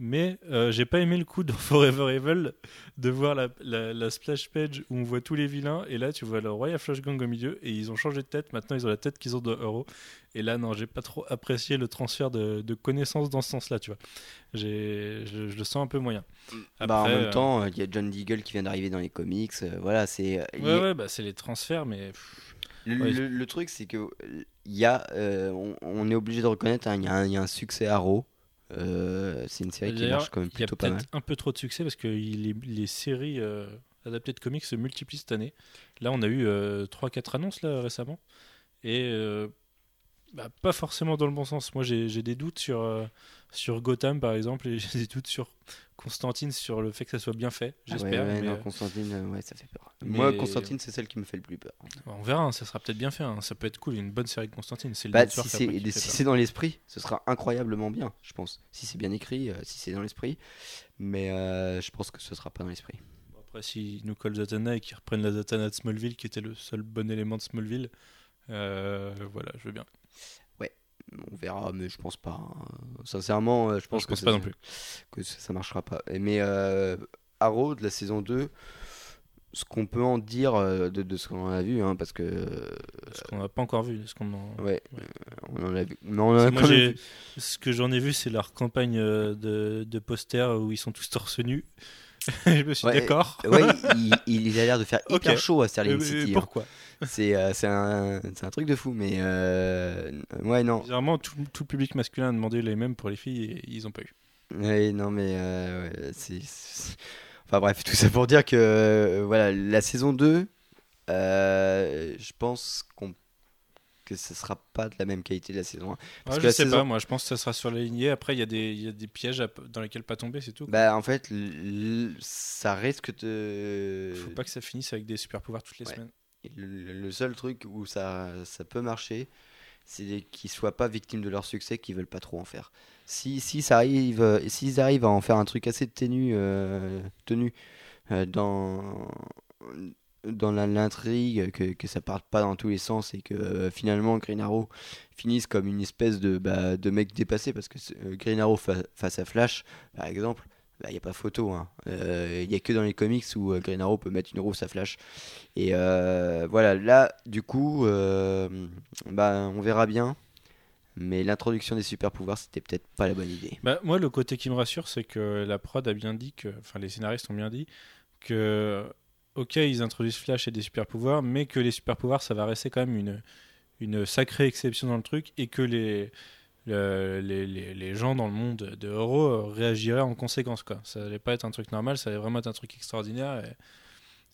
Mais 0.00 0.38
euh, 0.50 0.72
j'ai 0.72 0.84
pas 0.86 0.98
aimé 0.98 1.16
le 1.16 1.24
coup 1.24 1.44
dans 1.44 1.54
Forever 1.58 2.12
Evil 2.14 2.52
de 2.98 3.10
voir 3.10 3.34
la, 3.36 3.48
la- 3.60 3.92
la 3.94 4.10
splash 4.10 4.50
page 4.50 4.84
où 4.90 4.96
on 4.98 5.02
voit 5.04 5.20
tous 5.20 5.36
les 5.36 5.46
vilains 5.46 5.84
et 5.88 5.98
là 5.98 6.12
tu 6.12 6.24
vois 6.24 6.40
le 6.40 6.50
Royal 6.50 6.78
Flush 6.80 7.00
Gang 7.00 7.20
au 7.22 7.26
milieu 7.28 7.58
et 7.64 7.70
ils 7.70 7.92
ont 7.92 7.96
changé 7.96 8.16
de 8.22 8.26
tête. 8.26 8.52
Maintenant 8.52 8.76
ils 8.76 8.84
ont 8.86 8.88
la 8.88 8.96
tête 8.96 9.18
qu'ils 9.18 9.36
ont 9.36 9.40
de 9.40 9.52
Euro. 9.52 9.86
Et 10.34 10.42
là 10.42 10.58
non, 10.58 10.72
j'ai 10.72 10.88
pas 10.88 11.00
trop 11.02 11.24
apprécié 11.28 11.76
le 11.76 11.86
transfert 11.86 12.30
de, 12.32 12.60
de 12.60 12.74
connaissances 12.74 13.30
dans 13.30 13.40
ce 13.40 13.50
sens-là, 13.50 13.78
tu 13.78 13.90
vois. 13.90 13.98
J'ai, 14.52 15.24
je, 15.26 15.48
je 15.48 15.56
le 15.56 15.64
sens 15.64 15.84
un 15.84 15.86
peu 15.86 15.98
moyen. 16.00 16.24
bah, 16.80 17.02
en 17.02 17.06
même 17.08 17.24
euh, 17.26 17.30
temps, 17.30 17.64
il 17.66 17.78
y 17.78 17.82
a 17.82 17.86
John 17.88 18.10
Deagle 18.10 18.42
qui 18.42 18.52
vient 18.52 18.64
d'arriver 18.64 18.90
dans 18.90 18.98
les 18.98 19.10
comics. 19.10 19.52
euh, 19.62 19.78
voilà, 19.80 20.06
c'est. 20.08 20.40
euh, 20.40 20.44
il- 20.58 20.64
Ouais, 20.64 20.80
ouais, 20.80 20.94
bah 20.94 21.06
c'est 21.08 21.22
les 21.22 21.34
transferts, 21.34 21.86
mais 21.86 22.10
Le, 22.84 23.00
Ouais. 23.00 23.12
le- 23.12 23.28
le 23.28 23.46
truc, 23.46 23.68
c'est 23.70 23.86
que 23.86 24.08
y 24.66 24.84
a, 24.84 25.06
on, 25.14 25.76
on 25.82 26.10
est 26.10 26.14
obligé 26.16 26.42
de 26.42 26.46
reconnaître, 26.48 26.88
hein, 26.88 26.96
il 26.96 27.04
y, 27.04 27.06
a 27.06 27.14
un- 27.14 27.26
il 27.26 27.32
y 27.32 27.36
a 27.36 27.42
un 27.42 27.46
succès 27.46 27.86
à 27.86 27.98
Raw. 27.98 28.26
Euh, 28.76 29.44
c'est 29.48 29.64
une 29.64 29.70
série 29.70 29.94
qui 29.94 30.06
marche 30.06 30.30
quand 30.30 30.40
même 30.40 30.50
il 30.54 30.60
y 30.60 30.62
a 30.62 30.66
plutôt 30.66 30.76
pas 30.76 30.90
mal. 30.90 30.98
peut-être 30.98 31.14
un 31.14 31.20
peu 31.20 31.36
trop 31.36 31.52
de 31.52 31.58
succès 31.58 31.84
parce 31.84 31.96
que 31.96 32.08
les, 32.08 32.54
les 32.62 32.86
séries 32.86 33.40
euh, 33.40 33.66
adaptées 34.04 34.32
de 34.32 34.40
comics 34.40 34.64
se 34.64 34.76
multiplient 34.76 35.18
cette 35.18 35.32
année. 35.32 35.52
Là, 36.00 36.10
on 36.12 36.22
a 36.22 36.26
eu 36.26 36.46
3-4 36.46 37.36
annonces 37.36 37.62
là, 37.62 37.80
récemment 37.80 38.18
et 38.84 39.10
euh, 39.10 39.48
bah, 40.34 40.48
pas 40.62 40.72
forcément 40.72 41.16
dans 41.16 41.26
le 41.26 41.32
bon 41.32 41.44
sens. 41.44 41.74
Moi, 41.74 41.82
j'ai 41.82 42.22
des 42.22 42.34
doutes 42.34 42.58
sur, 42.58 42.82
euh, 42.82 43.06
sur 43.50 43.80
Gotham 43.80 44.20
par 44.20 44.34
exemple 44.34 44.68
et 44.68 44.78
j'ai 44.78 44.98
des 44.98 45.06
doutes 45.06 45.26
sur 45.26 45.48
Constantine 45.96 46.50
sur 46.52 46.82
le 46.82 46.90
fait 46.92 47.04
que 47.04 47.12
ça 47.12 47.18
soit 47.18 47.32
bien 47.34 47.50
fait. 47.50 47.74
Ah 47.88 47.92
ouais, 47.92 47.98
J'espère. 47.98 48.24
ouais, 48.26 48.40
mais, 48.42 48.48
euh, 48.48 48.56
Constantine, 48.56 49.12
euh, 49.12 49.26
ouais, 49.28 49.42
ça 49.42 49.54
fait 49.54 49.68
peur. 49.72 49.94
mais- 50.02 50.10
Moi, 50.16 50.32
Constantine, 50.32 50.78
c'est 50.78 50.90
celle 50.90 51.06
qui 51.08 51.18
me 51.18 51.24
fait 51.24 51.36
le 51.36 51.42
plus 51.42 51.56
peur. 51.56 51.72
on 52.06 52.22
verra, 52.22 52.42
hein, 52.42 52.52
ça 52.52 52.64
sera 52.64 52.80
peut-être 52.80 52.98
bien 52.98 53.10
fait. 53.10 53.22
hein. 53.24 53.40
Ça 53.40 53.54
peut 53.54 53.66
être 53.66 53.78
cool, 53.78 53.94
une 53.94 54.10
bonne 54.10 54.26
série 54.26 54.48
de 54.48 54.54
Constantine. 54.54 54.92
C'est 54.94 55.08
le 55.08 55.12
Bah, 55.12 55.26
si 55.28 55.38
après 55.40 55.50
c'est 55.50 55.90
si 55.92 56.24
dans 56.24 56.34
l'esprit, 56.34 56.80
ce 56.86 57.00
sera 57.00 57.22
incroyablement 57.26 57.90
bien, 57.90 58.12
je 58.22 58.32
pense. 58.32 58.60
Si 58.72 58.86
c'est 58.86 58.98
bien 58.98 59.12
écrit, 59.12 59.50
euh, 59.50 59.54
si 59.62 59.78
c'est 59.78 59.92
dans 59.92 60.02
l'esprit. 60.02 60.36
Mais 60.98 61.30
euh, 61.30 61.80
je 61.80 61.90
pense 61.90 62.10
que 62.10 62.20
ce 62.20 62.34
sera 62.34 62.50
pas 62.50 62.64
dans 62.64 62.70
l'esprit. 62.70 62.98
Bon, 63.32 63.38
Après, 63.48 63.62
s'ils 63.62 64.04
nous 64.04 64.14
collent 64.14 64.36
Zatanna 64.36 64.76
et 64.76 64.80
qu'ils 64.80 64.96
reprennent 64.96 65.22
la 65.22 65.32
Zatanna 65.32 65.70
de 65.70 65.74
Smallville, 65.74 66.16
qui 66.16 66.26
était 66.26 66.40
le 66.40 66.54
seul 66.54 66.82
bon 66.82 67.10
élément 67.10 67.36
de 67.36 67.42
Smallville, 67.42 67.88
euh, 68.50 69.14
voilà, 69.32 69.52
je 69.58 69.64
veux 69.68 69.72
bien. 69.72 69.84
On 71.30 71.36
verra, 71.36 71.72
mais 71.72 71.88
je 71.88 71.96
pense 71.98 72.16
pas. 72.16 72.40
hein. 72.40 72.64
Sincèrement, 73.04 73.70
euh, 73.70 73.78
je 73.80 73.86
pense, 73.88 74.02
je 74.02 74.06
que, 74.06 74.10
pense 74.12 74.20
ça, 74.20 74.26
pas 74.26 74.32
non 74.32 74.40
plus. 74.40 74.54
que 75.10 75.22
ça, 75.22 75.52
marchera 75.52 75.82
pas. 75.82 76.02
Mais 76.10 76.40
euh, 76.40 76.96
Arrow 77.40 77.74
de 77.74 77.82
la 77.82 77.90
saison 77.90 78.22
2, 78.22 78.48
ce 79.52 79.64
qu'on 79.64 79.86
peut 79.86 80.02
en 80.02 80.18
dire 80.18 80.54
euh, 80.54 80.90
de, 80.90 81.02
de 81.02 81.16
ce 81.16 81.28
qu'on 81.28 81.48
a 81.48 81.62
vu, 81.62 81.82
hein, 81.82 81.94
parce 81.96 82.12
que. 82.12 82.46
Ce 83.12 83.22
qu'on 83.24 83.38
n'a 83.38 83.48
pas 83.48 83.62
encore 83.62 83.82
vu. 83.84 84.00
Ce, 84.06 84.14
qu'on 84.14 84.32
en- 84.32 84.54
ouais, 84.62 84.82
Ouais. 84.92 85.02
on 85.56 85.66
en 85.66 85.76
a 85.76 85.84
vu. 85.84 85.96
Mais 86.02 86.18
on 86.20 86.30
en 86.30 86.38
a 86.38 86.50
Moi, 86.50 86.62
vu. 86.62 86.96
ce 87.36 87.58
que 87.58 87.70
j'en 87.72 87.92
ai 87.92 88.00
vu, 88.00 88.12
c'est 88.12 88.30
leur 88.30 88.52
campagne 88.52 88.98
euh, 88.98 89.34
de, 89.34 89.84
de 89.84 89.98
posters 90.00 90.60
où 90.60 90.72
ils 90.72 90.76
sont 90.76 90.92
tous 90.92 91.08
torse 91.10 91.38
nus. 91.38 91.64
je 92.46 92.62
me 92.62 92.72
suis 92.74 92.86
Ouais, 92.86 93.00
d'accord. 93.00 93.38
Ouais, 93.44 93.60
il, 94.26 94.44
il 94.46 94.58
a 94.58 94.64
l'air 94.64 94.78
de 94.78 94.84
faire 94.84 95.00
hyper 95.10 95.32
Ok. 95.34 95.38
chaud 95.38 95.62
à 95.62 95.68
Sterling 95.68 96.00
City. 96.00 96.34
hein. 96.36 96.62
C'est 97.02 97.34
euh, 97.34 97.52
un, 97.64 98.20
un 98.42 98.50
truc 98.50 98.66
de 98.66 98.76
fou, 98.76 98.92
mais 98.92 99.14
euh, 99.18 100.10
ouais, 100.42 100.62
non. 100.62 100.80
Bizarrement, 100.80 101.18
tout, 101.18 101.34
tout 101.52 101.62
le 101.64 101.68
public 101.68 101.94
masculin 101.94 102.28
a 102.28 102.32
demandé 102.32 102.62
les 102.62 102.76
mêmes 102.76 102.94
pour 102.96 103.10
les 103.10 103.16
filles 103.16 103.44
et 103.52 103.62
ils 103.70 103.86
ont 103.86 103.90
pas 103.92 104.02
eu. 104.02 104.14
Ouais, 104.54 104.92
non, 104.92 105.10
mais 105.10 105.34
euh, 105.36 105.90
ouais, 105.90 106.10
c'est. 106.12 106.40
Enfin 107.46 107.60
bref, 107.60 107.82
tout 107.84 107.94
ça 107.94 108.08
pour 108.10 108.26
dire 108.26 108.44
que 108.44 108.56
euh, 108.56 109.24
voilà, 109.26 109.52
la 109.52 109.80
saison 109.80 110.12
2, 110.12 110.46
euh, 111.10 112.14
je 112.18 112.32
pense 112.38 112.84
qu'on 112.96 113.14
que 114.06 114.16
ce 114.16 114.34
sera 114.34 114.56
pas 114.74 114.90
de 114.90 114.94
la 114.98 115.06
même 115.06 115.22
qualité 115.22 115.54
de 115.54 115.58
la 115.58 115.64
saison 115.64 115.92
1. 115.92 115.96
Parce 116.26 116.36
que 116.36 116.42
je 116.42 116.46
la 116.48 116.52
sais 116.52 116.64
saison- 116.64 116.76
pas, 116.78 116.84
moi 116.84 116.98
je 116.98 117.06
pense 117.06 117.22
que 117.22 117.28
ça 117.28 117.36
sera 117.38 117.54
sur 117.54 117.70
la 117.70 117.80
lignée. 117.80 118.10
Après, 118.10 118.34
il 118.34 118.38
y, 118.38 118.42
a 118.42 118.46
des- 118.46 118.72
il 118.72 118.82
y 118.82 118.88
a 118.88 118.92
des 118.92 119.06
pièges 119.06 119.40
à 119.40 119.48
dans 119.70 119.80
lesquels 119.80 120.02
pas 120.02 120.16
tomber, 120.16 120.42
c'est 120.42 120.52
tout. 120.52 120.66
Bah 120.66 120.94
en 120.94 121.00
fait, 121.00 121.30
l- 121.30 122.14
ça 122.20 122.74
risque 122.74 123.16
de. 123.20 124.12
Faut 124.14 124.30
pas 124.30 124.44
que 124.44 124.50
ça 124.50 124.60
finisse 124.60 124.92
avec 124.92 125.06
des 125.06 125.16
super 125.16 125.40
pouvoirs 125.40 125.62
toutes 125.62 125.78
les 125.78 125.86
Ouais. 125.86 125.94
semaines. 125.94 126.10
Le, 126.56 127.10
seul 127.10 127.34
truc 127.34 127.64
où 127.68 127.86
ça, 127.86 128.30
ça 128.44 128.64
peut 128.64 128.80
marcher, 128.80 129.28
c'est 129.84 130.22
qu'ils 130.32 130.50
soient 130.50 130.76
pas 130.76 130.88
victimes 130.88 131.22
de 131.22 131.28
leur 131.30 131.44
succès, 131.44 131.78
qu'ils 131.78 131.96
veulent 131.96 132.06
pas 132.06 132.20
trop 132.20 132.40
en 132.40 132.44
faire. 132.44 132.72
Si, 133.06 133.40
si 133.40 133.62
ça 133.62 133.78
arrive, 133.78 134.22
euh, 134.22 134.40
s'ils 134.48 134.80
arrivent 134.80 135.04
à 135.04 135.10
en 135.10 135.20
faire 135.20 135.36
un 135.36 135.44
truc 135.44 135.66
assez 135.66 135.86
tenu, 135.88 136.32
euh, 136.34 137.02
tenu 137.26 137.52
euh, 138.12 138.26
dans 138.26 139.08
dans 140.24 140.52
l'intrigue, 140.52 141.50
que, 141.50 141.74
que 141.74 141.86
ça 141.86 142.00
parte 142.00 142.24
pas 142.30 142.40
dans 142.40 142.56
tous 142.56 142.68
les 142.68 142.78
sens 142.78 143.12
et 143.12 143.20
que 143.20 143.34
euh, 143.34 143.70
finalement 143.70 144.16
Green 144.18 144.40
Arrow 144.40 144.68
finisse 145.10 145.46
comme 145.46 145.66
une 145.66 145.80
espèce 145.82 146.18
de, 146.18 146.38
bah, 146.38 146.78
de 146.78 146.90
mec 146.90 147.12
dépassé 147.12 147.52
parce 147.52 147.68
que 147.68 147.78
euh, 148.04 148.16
Green 148.16 148.40
Arrow 148.40 148.56
fa- 148.56 148.84
face 148.94 149.18
à 149.18 149.26
Flash, 149.26 149.64
par 149.94 150.06
exemple, 150.06 150.46
il 150.82 150.90
n'y 150.90 150.96
a 150.96 151.00
pas 151.00 151.12
photo. 151.12 151.54
Il 151.86 152.48
n'y 152.48 152.54
a 152.54 152.60
que 152.60 152.72
dans 152.72 152.82
les 152.82 152.94
comics 152.94 153.24
où 153.36 153.52
euh, 153.52 153.60
Green 153.60 153.80
Arrow 153.80 153.98
peut 153.98 154.10
mettre 154.10 154.30
une 154.34 154.40
rousse 154.40 154.62
à 154.62 154.68
Flash. 154.68 154.96
Et 155.56 155.70
euh, 155.72 156.46
voilà, 156.50 156.74
là, 156.74 157.14
du 157.26 157.42
coup, 157.42 157.86
euh, 157.86 158.48
bah, 159.06 159.50
on 159.54 159.60
verra 159.60 159.86
bien. 159.86 160.16
Mais 160.96 161.24
l'introduction 161.24 161.74
des 161.74 161.82
super 161.82 162.12
pouvoirs, 162.12 162.38
c'était 162.38 162.60
peut-être 162.60 162.86
pas 162.96 163.08
la 163.08 163.14
bonne 163.14 163.30
idée. 163.30 163.58
Bah, 163.64 163.80
moi, 163.82 163.98
le 163.98 164.08
côté 164.10 164.36
qui 164.36 164.48
me 164.48 164.54
rassure, 164.54 164.86
c'est 164.86 165.02
que 165.02 165.44
la 165.46 165.58
prod 165.58 165.86
a 165.88 165.92
bien 165.92 166.14
dit 166.14 166.32
que, 166.32 166.48
enfin, 166.60 166.78
les 166.78 166.88
scénaristes 166.88 167.28
ont 167.30 167.34
bien 167.34 167.50
dit 167.50 167.66
que, 168.20 168.84
ok, 169.34 169.56
ils 169.56 169.82
introduisent 169.82 170.16
Flash 170.16 170.46
et 170.46 170.52
des 170.52 170.62
super 170.62 170.86
pouvoirs, 170.86 171.20
mais 171.20 171.46
que 171.46 171.58
les 171.58 171.72
super 171.72 171.96
pouvoirs, 171.96 172.22
ça 172.22 172.34
va 172.34 172.46
rester 172.46 172.70
quand 172.70 172.86
même 172.86 172.96
une, 172.96 173.22
une 173.80 174.06
sacrée 174.06 174.46
exception 174.46 174.86
dans 174.86 174.96
le 174.96 175.02
truc 175.02 175.32
et 175.36 175.48
que 175.48 175.62
les, 175.62 176.12
le- 176.66 177.20
les, 177.20 177.46
les, 177.46 177.74
les 177.74 177.94
gens 177.94 178.14
dans 178.14 178.26
le 178.26 178.32
monde 178.32 178.76
de 178.80 178.88
héros 178.88 179.22
euh, 179.26 179.42
réagiraient 179.52 180.00
en 180.00 180.14
conséquence, 180.14 180.62
quoi. 180.62 180.80
Ça 180.84 181.04
allait 181.04 181.18
pas 181.18 181.32
être 181.34 181.44
un 181.44 181.50
truc 181.50 181.70
normal, 181.72 181.98
ça 181.98 182.10
allait 182.10 182.18
vraiment 182.18 182.38
être 182.38 182.46
un 182.46 182.52
truc 182.52 182.74
extraordinaire 182.74 183.44
et, 183.44 183.50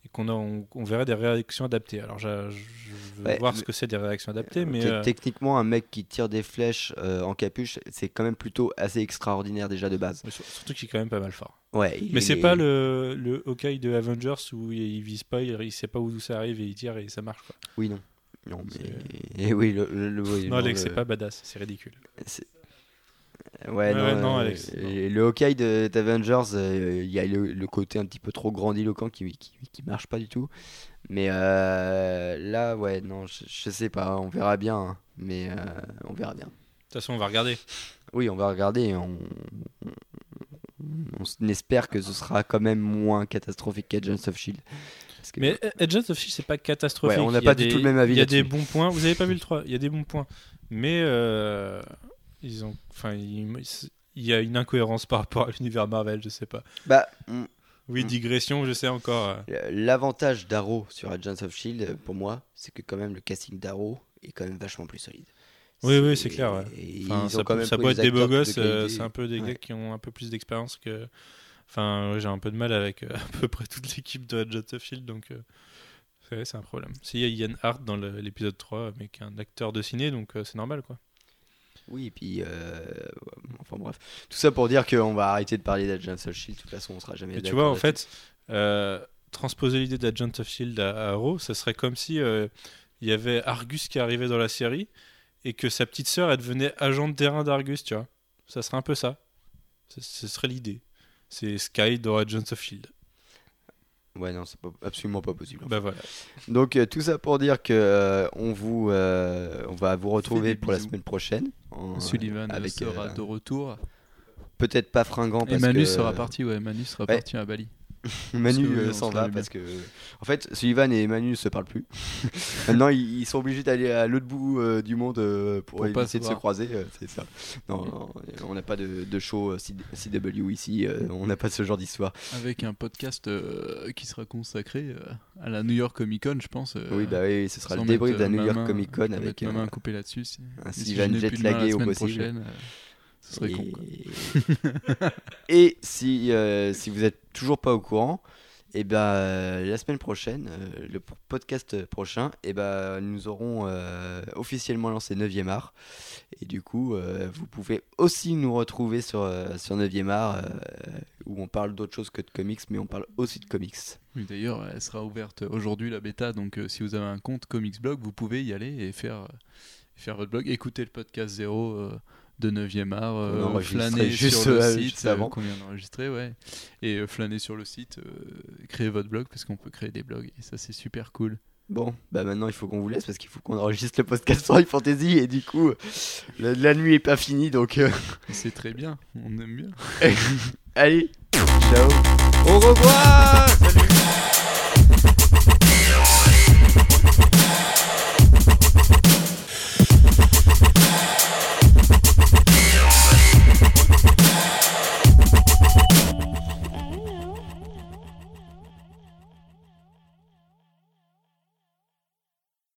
et 0.05 0.09
qu'on 0.13 0.29
on, 0.31 0.67
on 0.75 0.85
verrait 0.85 1.05
des 1.05 1.13
réactions 1.15 1.65
adaptées. 1.67 2.01
Alors, 2.01 2.19
je, 2.19 2.49
je 2.51 2.91
veux 3.17 3.27
Ouais, 3.27 3.39
voir 3.39 3.53
mais- 3.53 3.59
ce 3.59 3.65
que 3.65 3.73
c'est 3.73 3.87
des 3.87 3.97
réactions 3.99 4.31
adaptées, 4.31 4.65
mais 4.65 4.81
Te- 4.81 4.87
euh, 4.87 5.03
Techniquement, 5.03 5.59
un 5.59 5.65
mec 5.65 5.91
qui 5.91 6.05
tire 6.05 6.29
des 6.29 6.43
flèches 6.43 6.95
euh, 6.99 7.21
en 7.23 7.35
capuche, 7.35 7.79
c'est 7.91 8.09
quand 8.09 8.23
même 8.25 8.37
plutôt 8.37 8.73
assez 8.79 9.01
extraordinaire 9.01 9.69
déjà 9.69 9.91
de 9.91 9.97
base. 9.99 10.23
mais 10.25 10.31
sur- 10.31 10.45
surtout 10.45 10.73
qu'il 10.73 10.87
est 10.89 10.91
quand 10.93 10.99
même 11.01 11.11
pas 11.11 11.21
mal 11.21 11.33
fort. 11.33 11.59
Ouais, 11.73 12.01
Mais 12.13 12.21
c'est 12.21 12.33
est- 12.33 12.41
pas 12.41 12.55
le, 12.55 13.15
le 13.15 13.43
Hawkeye 13.47 13.79
de 13.79 13.93
Avengers 13.93 14.35
où 14.55 14.73
il, 14.73 14.81
il 14.81 15.03
vise 15.03 15.23
pas, 15.23 15.43
il, 15.43 15.57
il 15.61 15.71
sait 15.73 15.87
pas 15.87 15.99
où 15.99 16.19
ça 16.19 16.39
arrive 16.39 16.61
et 16.61 16.65
il 16.65 16.75
tire 16.75 16.97
et 16.97 17.09
ça 17.09 17.21
marche 17.23 17.43
quoi. 17.43 17.55
Oui, 17.77 17.89
non. 17.89 18.01
Non, 18.47 18.63
mais. 18.65 19.43
Et 19.49 19.53
oui, 19.55 19.73
le. 19.73 19.87
le- 19.93 20.09
le- 20.11 20.23
oui, 20.23 20.49
non, 20.49 20.57
Alex, 20.57 20.83
le- 20.83 20.89
c'est 20.89 20.95
pas 20.95 21.05
badass, 21.05 21.41
c'est 21.43 21.59
ridicule. 21.59 21.93
c'est- 22.27 22.47
Ouais, 23.69 23.75
Ouais, 23.75 23.95
non, 23.95 24.05
ouais, 24.05 24.15
non, 24.21 24.37
euh, 24.37 24.41
Alex, 24.41 24.73
non. 24.75 24.89
et 24.89 25.09
Le 25.09 25.23
Hawkeye 25.27 25.55
de- 25.55 25.89
d'Avengers, 25.93 26.55
euh, 26.55 27.01
il 27.03 27.11
y 27.11 27.19
a 27.19 27.27
le, 27.27 27.53
le 27.53 27.67
côté 27.67 27.99
un 27.99 28.07
petit 28.07 28.19
peu 28.19 28.33
trop 28.33 28.51
grandiloquent 28.53 29.09
qui, 29.11 29.33
qui, 29.33 29.53
qui 29.73 29.83
marche 29.83 30.07
pas 30.07 30.19
du 30.19 30.29
tout. 30.29 30.49
Mais 31.09 31.29
euh, 31.31 32.37
là, 32.39 32.77
ouais, 32.77 33.01
non, 33.01 33.27
je, 33.27 33.45
je 33.47 33.71
sais 33.71 33.89
pas, 33.91 34.17
on 34.19 34.29
verra 34.29 34.57
bien. 34.57 34.77
hein. 34.77 34.99
mais 35.17 35.51
euh, 35.51 35.55
on 36.05 36.13
verra 36.15 36.35
bien. 36.35 36.47
De 36.47 36.51
toute 36.51 36.93
façon, 36.95 37.13
on 37.15 37.19
va 37.19 37.27
regarder. 37.27 37.59
Oui, 38.13 38.29
on 38.31 38.37
va 38.37 38.49
regarder. 38.49 38.95
on, 38.95 39.19
on 41.19 41.49
espère 41.49 41.89
que 41.89 42.01
ce 42.01 42.13
sera 42.13 42.43
quand 42.43 42.61
même 42.61 42.81
moins 42.81 43.27
catastrophique 43.27 43.89
qu'Agents 43.89 44.27
of 44.29 44.37
Shield. 44.37 44.61
Parce 45.31 45.33
que- 45.33 45.41
Mais 45.41 45.59
euh, 45.65 45.71
Agents 45.85 46.11
of 46.11 46.19
Shield, 46.19 46.33
c'est 46.35 46.47
pas 46.47 46.59
catastrophique. 46.59 47.19
Ouais, 47.19 47.25
on 47.25 47.31
n'a 47.31 47.41
pas 47.43 47.55
du 47.55 47.65
des- 47.65 47.71
tout 47.71 47.77
le 47.79 47.85
même 47.85 47.99
avis 47.99 48.15
Il 48.15 48.19
y 48.19 48.23
a 48.23 48.27
des 48.27 48.43
bons 48.43 48.65
points. 48.65 48.89
Vous 48.89 49.05
avez 49.05 49.15
pas 49.15 49.27
vu 49.27 49.35
le 49.35 49.41
3 49.41 49.63
Il 49.67 49.73
y 49.73 49.75
a 49.75 49.79
des 49.79 49.89
bons 49.91 50.05
points. 50.05 50.27
Mais 50.71 51.01
euh, 51.03 51.81
ils 52.43 52.65
ont. 52.65 52.77
Enfin, 52.91 53.15
il 53.15 53.67
y 54.17 54.33
a 54.33 54.41
une 54.41 54.57
incohérence 54.57 55.07
par 55.07 55.21
rapport 55.21 55.49
à 55.49 55.51
l'univers 55.53 55.87
Marvel, 55.89 56.21
je 56.23 56.29
sais 56.29 56.47
pas. 56.47 56.63
bah, 56.87 57.07
on- 57.29 57.47
Oui, 57.89 58.05
Mm. 58.05 58.07
digression, 58.07 58.65
je 58.67 58.73
sais 58.73 58.87
encore. 58.89 59.43
euh. 59.49 59.71
L'avantage 59.73 60.47
d'Arrow 60.47 60.87
sur 60.91 61.11
Agents 61.11 61.43
of 61.43 61.53
Shield, 61.55 61.97
pour 62.05 62.15
moi, 62.15 62.43
c'est 62.55 62.73
que 62.73 62.83
quand 62.83 62.97
même 62.97 63.15
le 63.15 63.21
casting 63.21 63.59
d'Arrow 63.59 63.99
est 64.23 64.31
quand 64.31 64.45
même 64.45 64.59
vachement 64.59 64.87
plus 64.87 64.99
solide. 65.01 65.27
Oui, 65.83 65.99
oui, 65.99 66.17
c'est 66.17 66.29
clair, 66.29 66.53
ouais. 66.53 66.65
Enfin, 67.11 67.29
ça 67.29 67.43
peut, 67.43 67.65
ça 67.65 67.77
être 67.77 68.01
des 68.01 68.11
beaux 68.13 68.21
de 68.21 68.27
gosses, 68.27 68.51
c'est 68.53 69.01
un 69.01 69.11
peu 69.11 69.27
des 69.27 69.41
Ouais. 69.41 69.49
gars 69.49 69.55
qui 69.57 69.73
ont 69.73 69.93
un 69.93 69.99
peu 69.99 70.11
plus 70.13 70.31
d'expérience 70.31 70.77
que. 70.77 71.09
Enfin, 71.71 72.13
ouais, 72.13 72.21
j'ai 72.21 72.27
un 72.27 72.41
peu 72.41 72.51
de 72.51 72.57
mal 72.57 72.73
avec 72.73 73.05
euh, 73.05 73.09
à 73.15 73.39
peu 73.39 73.47
près 73.47 73.65
toute 73.67 73.95
l'équipe 73.95 74.27
de 74.27 74.39
Agents 74.39 74.75
of 74.75 74.83
Shield, 74.83 75.05
donc 75.05 75.31
euh, 75.31 75.39
c'est 76.29 76.45
c'est 76.45 76.57
un 76.57 76.63
problème. 76.63 76.93
Si, 77.03 77.21
il 77.21 77.37
y 77.37 77.45
a 77.45 77.47
Ian 77.47 77.55
Hart 77.63 77.85
dans 77.85 77.97
l'épisode 77.97 78.59
3, 78.59 78.93
mais 78.99 79.09
qui 79.09 79.23
est 79.23 79.27
un 79.27 79.39
acteur 79.39 79.73
de 79.73 79.81
ciné, 79.81 80.11
donc 80.11 80.35
euh, 80.35 80.43
c'est 80.43 80.57
normal, 80.57 80.83
quoi. 80.83 80.99
Oui, 81.87 82.07
et 82.07 82.11
puis, 82.11 82.43
euh, 82.43 82.85
enfin 83.61 83.77
bref, 83.79 83.99
tout 84.29 84.37
ça 84.37 84.51
pour 84.51 84.69
dire 84.69 84.85
qu'on 84.85 85.15
va 85.15 85.31
arrêter 85.31 85.59
de 85.59 85.63
parler 85.63 85.87
d'Agents 85.87 86.15
of 86.27 86.33
Shield. 86.33 86.57
De 86.57 86.63
toute 86.63 86.71
façon, 86.71 86.95
on 86.95 87.01
sera 87.01 87.15
jamais. 87.15 87.35
Mais 87.35 87.41
tu 87.41 87.51
d'accord 87.51 87.61
vois, 87.61 87.71
en 87.71 87.77
fait, 87.77 88.09
transposer 89.31 89.79
l'idée 89.79 89.99
d'Agent 89.99 90.33
of 90.39 90.49
Shield 90.49 90.79
à, 90.81 90.91
à 90.91 91.11
Arrow, 91.11 91.39
ça 91.39 91.55
serait 91.55 91.75
comme 91.75 91.95
si 91.95 92.17
il 92.17 93.09
y 93.09 93.13
avait 93.13 93.43
Argus 93.45 93.87
qui 93.89 94.01
arrivait 94.01 94.29
dans 94.29 94.39
la 94.39 94.49
série 94.49 94.89
et 95.45 95.55
que 95.55 95.69
sa 95.69 95.87
petite 95.87 96.09
sœur, 96.09 96.31
elle 96.31 96.39
devenait 96.39 96.75
agent 96.79 97.09
de 97.09 97.15
terrain 97.15 97.45
d'Argus, 97.45 97.85
tu 97.85 97.95
vois. 97.95 98.07
Ça 98.47 98.63
serait 98.63 98.77
un 98.77 98.83
peu 98.83 98.95
ça. 98.95 99.19
Ce 99.89 100.29
serait 100.29 100.49
l'idée. 100.49 100.81
C'est 101.31 101.57
Sky 101.59 101.99
dans 101.99 102.17
Agents 102.19 102.43
of 102.53 102.61
Shield. 102.61 102.87
Ouais, 104.17 104.33
non, 104.33 104.45
c'est 104.45 104.59
pas- 104.61 104.73
absolument 104.83 105.23
pas 105.23 105.33
possible. 105.33 105.65
Bah 105.69 105.79
voilà. 105.79 105.97
Donc 106.49 106.75
euh, 106.77 106.85
tout 106.85 107.01
ça 107.01 107.17
pour 107.17 107.39
dire 107.39 107.63
que 107.63 107.73
euh, 107.73 108.29
on 108.35 108.53
vous, 108.53 108.91
euh, 108.91 109.65
on 109.69 109.77
va 109.77 109.95
vous 109.97 110.11
retrouver 110.11 110.57
pour 110.57 110.73
la 110.73 110.81
semaine 110.81 111.03
prochaine. 111.03 111.49
en- 111.71 112.01
Sullivan 112.01 112.51
avec, 112.51 112.73
sera 112.73 113.07
euh, 113.07 113.15
de 113.15 113.21
retour. 113.21 113.79
peut-être 114.59 114.91
pas 114.91 115.05
fringant 115.05 115.45
Et 115.47 115.51
parce 115.51 115.61
Manu 115.63 115.79
que 115.81 115.85
sera 115.87 116.13
parti, 116.13 116.45
ouais, 116.45 116.59
Manu 116.61 116.85
sera 116.85 117.05
Ouais. 117.05 117.15
parti 117.15 117.37
à 117.37 117.45
Bali. 117.47 117.69
Manu 118.35 118.67
euh, 118.67 118.93
s'en 118.93 119.11
se 119.11 119.15
va 119.15 119.29
parce 119.29 119.49
que 119.51 119.59
en 120.21 120.25
fait 120.25 120.49
Sullivan 120.55 120.91
et 120.91 121.07
Manu 121.07 121.31
ne 121.31 121.35
se 121.35 121.49
parlent 121.51 121.67
plus. 121.67 121.85
Maintenant 122.69 122.89
ils, 122.89 123.21
ils 123.21 123.27
sont 123.27 123.39
obligés 123.39 123.63
d'aller 123.63 123.91
à 123.91 124.07
l'autre 124.07 124.25
bout 124.27 124.59
euh, 124.61 124.81
du 124.83 124.97
monde 124.97 125.19
euh, 125.19 125.61
pour, 125.61 125.87
essayer 125.87 126.07
se 126.07 126.19
de 126.19 126.25
se 126.25 126.29
croiser. 126.35 126.69
euh, 126.73 126.85
c'est 126.99 127.11
ça. 127.11 127.25
Non, 127.69 127.85
non, 127.85 128.09
on 128.49 128.55
n'a 128.55 128.63
pas 128.63 128.77
de, 128.77 129.05
de 129.05 129.19
show 129.19 129.53
euh, 129.53 129.59
CW 129.59 130.51
ici. 130.51 130.87
euh, 130.87 131.01
on 131.11 131.27
n'a 131.27 131.37
pas 131.37 131.51
ce 131.51 131.63
genre 131.63 131.77
d'histoire. 131.77 132.13
Avec 132.37 132.65
un 132.65 132.73
podcast 132.75 133.29
euh, 133.29 133.93
qui 133.93 134.07
sera 134.07 134.25
consacré 134.25 134.89
euh, 134.97 134.99
à 135.43 135.51
la 135.51 135.63
New 135.63 135.75
York 135.75 135.95
Comic 135.97 136.23
Con, 136.23 136.39
je 136.41 136.49
pense. 136.49 136.77
euh, 136.77 136.89
oui, 136.93 137.07
bah 137.11 137.21
oui, 137.23 137.49
ce 137.49 137.61
sera 137.61 137.77
le 137.77 137.85
débrief 137.85 138.17
de 138.17 138.21
la 138.21 138.27
euh, 138.27 138.29
New 138.31 138.45
York 138.45 138.67
Comic 138.67 138.91
Con 138.93 139.03
avec 139.13 139.21
mettre 139.25 139.45
ma 139.45 139.51
euh, 139.51 139.53
main 139.53 139.67
coupée 139.67 139.93
là-dessus. 139.93 140.25
si- 140.25 140.41
un 140.65 140.71
et 140.71 140.73
si 140.73 140.85
Sylvain 140.85 141.07
je 141.09 141.13
n'ai 141.13 141.29
plus 141.29 141.37
de 141.39 141.43
main 141.43 141.51
jet-lagué 141.51 141.69
la 141.71 141.77
au 141.77 141.79
possible. 141.81 141.95
prochaine, 141.95 142.39
euh, 142.39 142.51
ce 143.21 143.35
serait 143.35 143.51
con. 143.53 143.67
quoi. 143.73 145.11
Et 145.49 145.79
si, 145.83 146.33
euh, 146.33 146.73
si 146.73 146.91
vous 146.91 147.05
êtes 147.05 147.21
toujours 147.33 147.59
pas 147.59 147.73
au 147.73 147.81
courant, 147.81 148.23
et 148.73 148.85
ben 148.85 148.99
euh, 148.99 149.65
la 149.65 149.79
semaine 149.79 149.99
prochaine, 149.99 150.49
euh, 150.49 150.87
le 150.89 151.01
podcast 151.29 151.85
prochain, 151.87 152.31
et 152.43 152.53
ben 152.53 153.01
nous 153.01 153.27
aurons 153.27 153.67
euh, 153.67 154.23
officiellement 154.37 154.91
lancé 154.91 155.17
9e 155.17 155.49
art. 155.49 155.75
Et 156.41 156.45
du 156.45 156.63
coup, 156.63 156.97
vous 157.35 157.47
pouvez 157.47 157.83
aussi 157.99 158.35
nous 158.35 158.55
retrouver 158.55 159.01
sur, 159.03 159.31
sur 159.59 159.77
9e 159.77 160.09
art, 160.09 160.43
où 161.27 161.43
on 161.43 161.49
parle 161.49 161.75
d'autre 161.75 161.95
chose 161.95 162.11
que 162.11 162.23
de 162.23 162.31
comics, 162.31 162.61
mais 162.71 162.79
on 162.79 162.87
parle 162.87 163.07
aussi 163.17 163.41
de 163.41 163.45
comics. 163.45 163.77
Oui, 164.17 164.25
D'ailleurs, 164.29 164.67
elle 164.73 164.81
sera 164.81 165.05
ouverte 165.05 165.43
aujourd'hui, 165.43 165.91
la 165.91 166.01
bêta. 166.01 166.33
Donc, 166.33 166.59
si 166.69 166.83
vous 166.83 166.95
avez 166.95 167.05
un 167.05 167.19
compte 167.19 167.47
Comics 167.47 167.81
Blog, 167.83 168.01
vous 168.01 168.13
pouvez 168.13 168.43
y 168.43 168.53
aller 168.55 168.85
et 168.85 168.93
faire, 168.93 169.29
faire 170.01 170.17
votre 170.17 170.31
blog. 170.31 170.49
Écouter 170.49 170.83
le 170.83 170.91
podcast 170.91 171.35
0 171.35 171.73
euh, 171.75 172.01
de 172.41 172.51
9e 172.51 172.93
art. 172.93 173.17
euh, 173.17 173.61
flâner 173.61 174.11
juste, 174.11 174.43
sur 174.43 174.51
le 174.51 174.61
euh, 174.63 174.77
site 174.79 175.05
euh, 175.05 175.13
avant. 175.13 175.29
qu'on 175.29 175.41
vient 175.41 175.57
d'enregistrer. 175.57 176.09
Ouais. 176.09 176.35
Et 176.83 176.97
euh, 176.97 177.07
flâner 177.07 177.39
sur 177.39 177.55
le 177.57 177.65
site, 177.65 177.99
euh, 177.99 178.11
créer 178.69 178.89
votre 178.89 179.09
blog, 179.09 179.27
parce 179.29 179.45
qu'on 179.45 179.57
peut 179.57 179.71
créer 179.71 179.91
des 179.91 180.03
blogs. 180.03 180.27
Et 180.39 180.43
ça, 180.43 180.57
c'est 180.59 180.73
super 180.73 181.13
cool. 181.13 181.39
Bon, 181.69 181.95
bah 182.11 182.25
maintenant 182.25 182.49
il 182.49 182.53
faut 182.53 182.67
qu'on 182.67 182.81
vous 182.81 182.89
laisse 182.89 183.05
parce 183.07 183.17
qu'il 183.17 183.31
faut 183.31 183.39
qu'on 183.39 183.57
enregistre 183.57 184.01
le 184.01 184.05
podcast 184.05 184.41
Story 184.41 184.65
Fantasy 184.65 185.19
et 185.19 185.29
du 185.29 185.41
coup 185.41 185.71
la, 186.41 186.53
la 186.55 186.75
nuit 186.75 186.95
est 186.95 186.99
pas 186.99 187.17
finie 187.17 187.53
donc 187.53 187.79
euh, 187.79 187.89
c'est 188.33 188.53
très 188.53 188.73
bien. 188.75 188.99
On 189.15 189.39
aime 189.39 189.55
bien. 189.55 189.69
allez, 190.75 191.13
ciao, 191.33 191.89
au 192.49 192.59
revoir, 192.59 193.49
salut. 193.51 193.89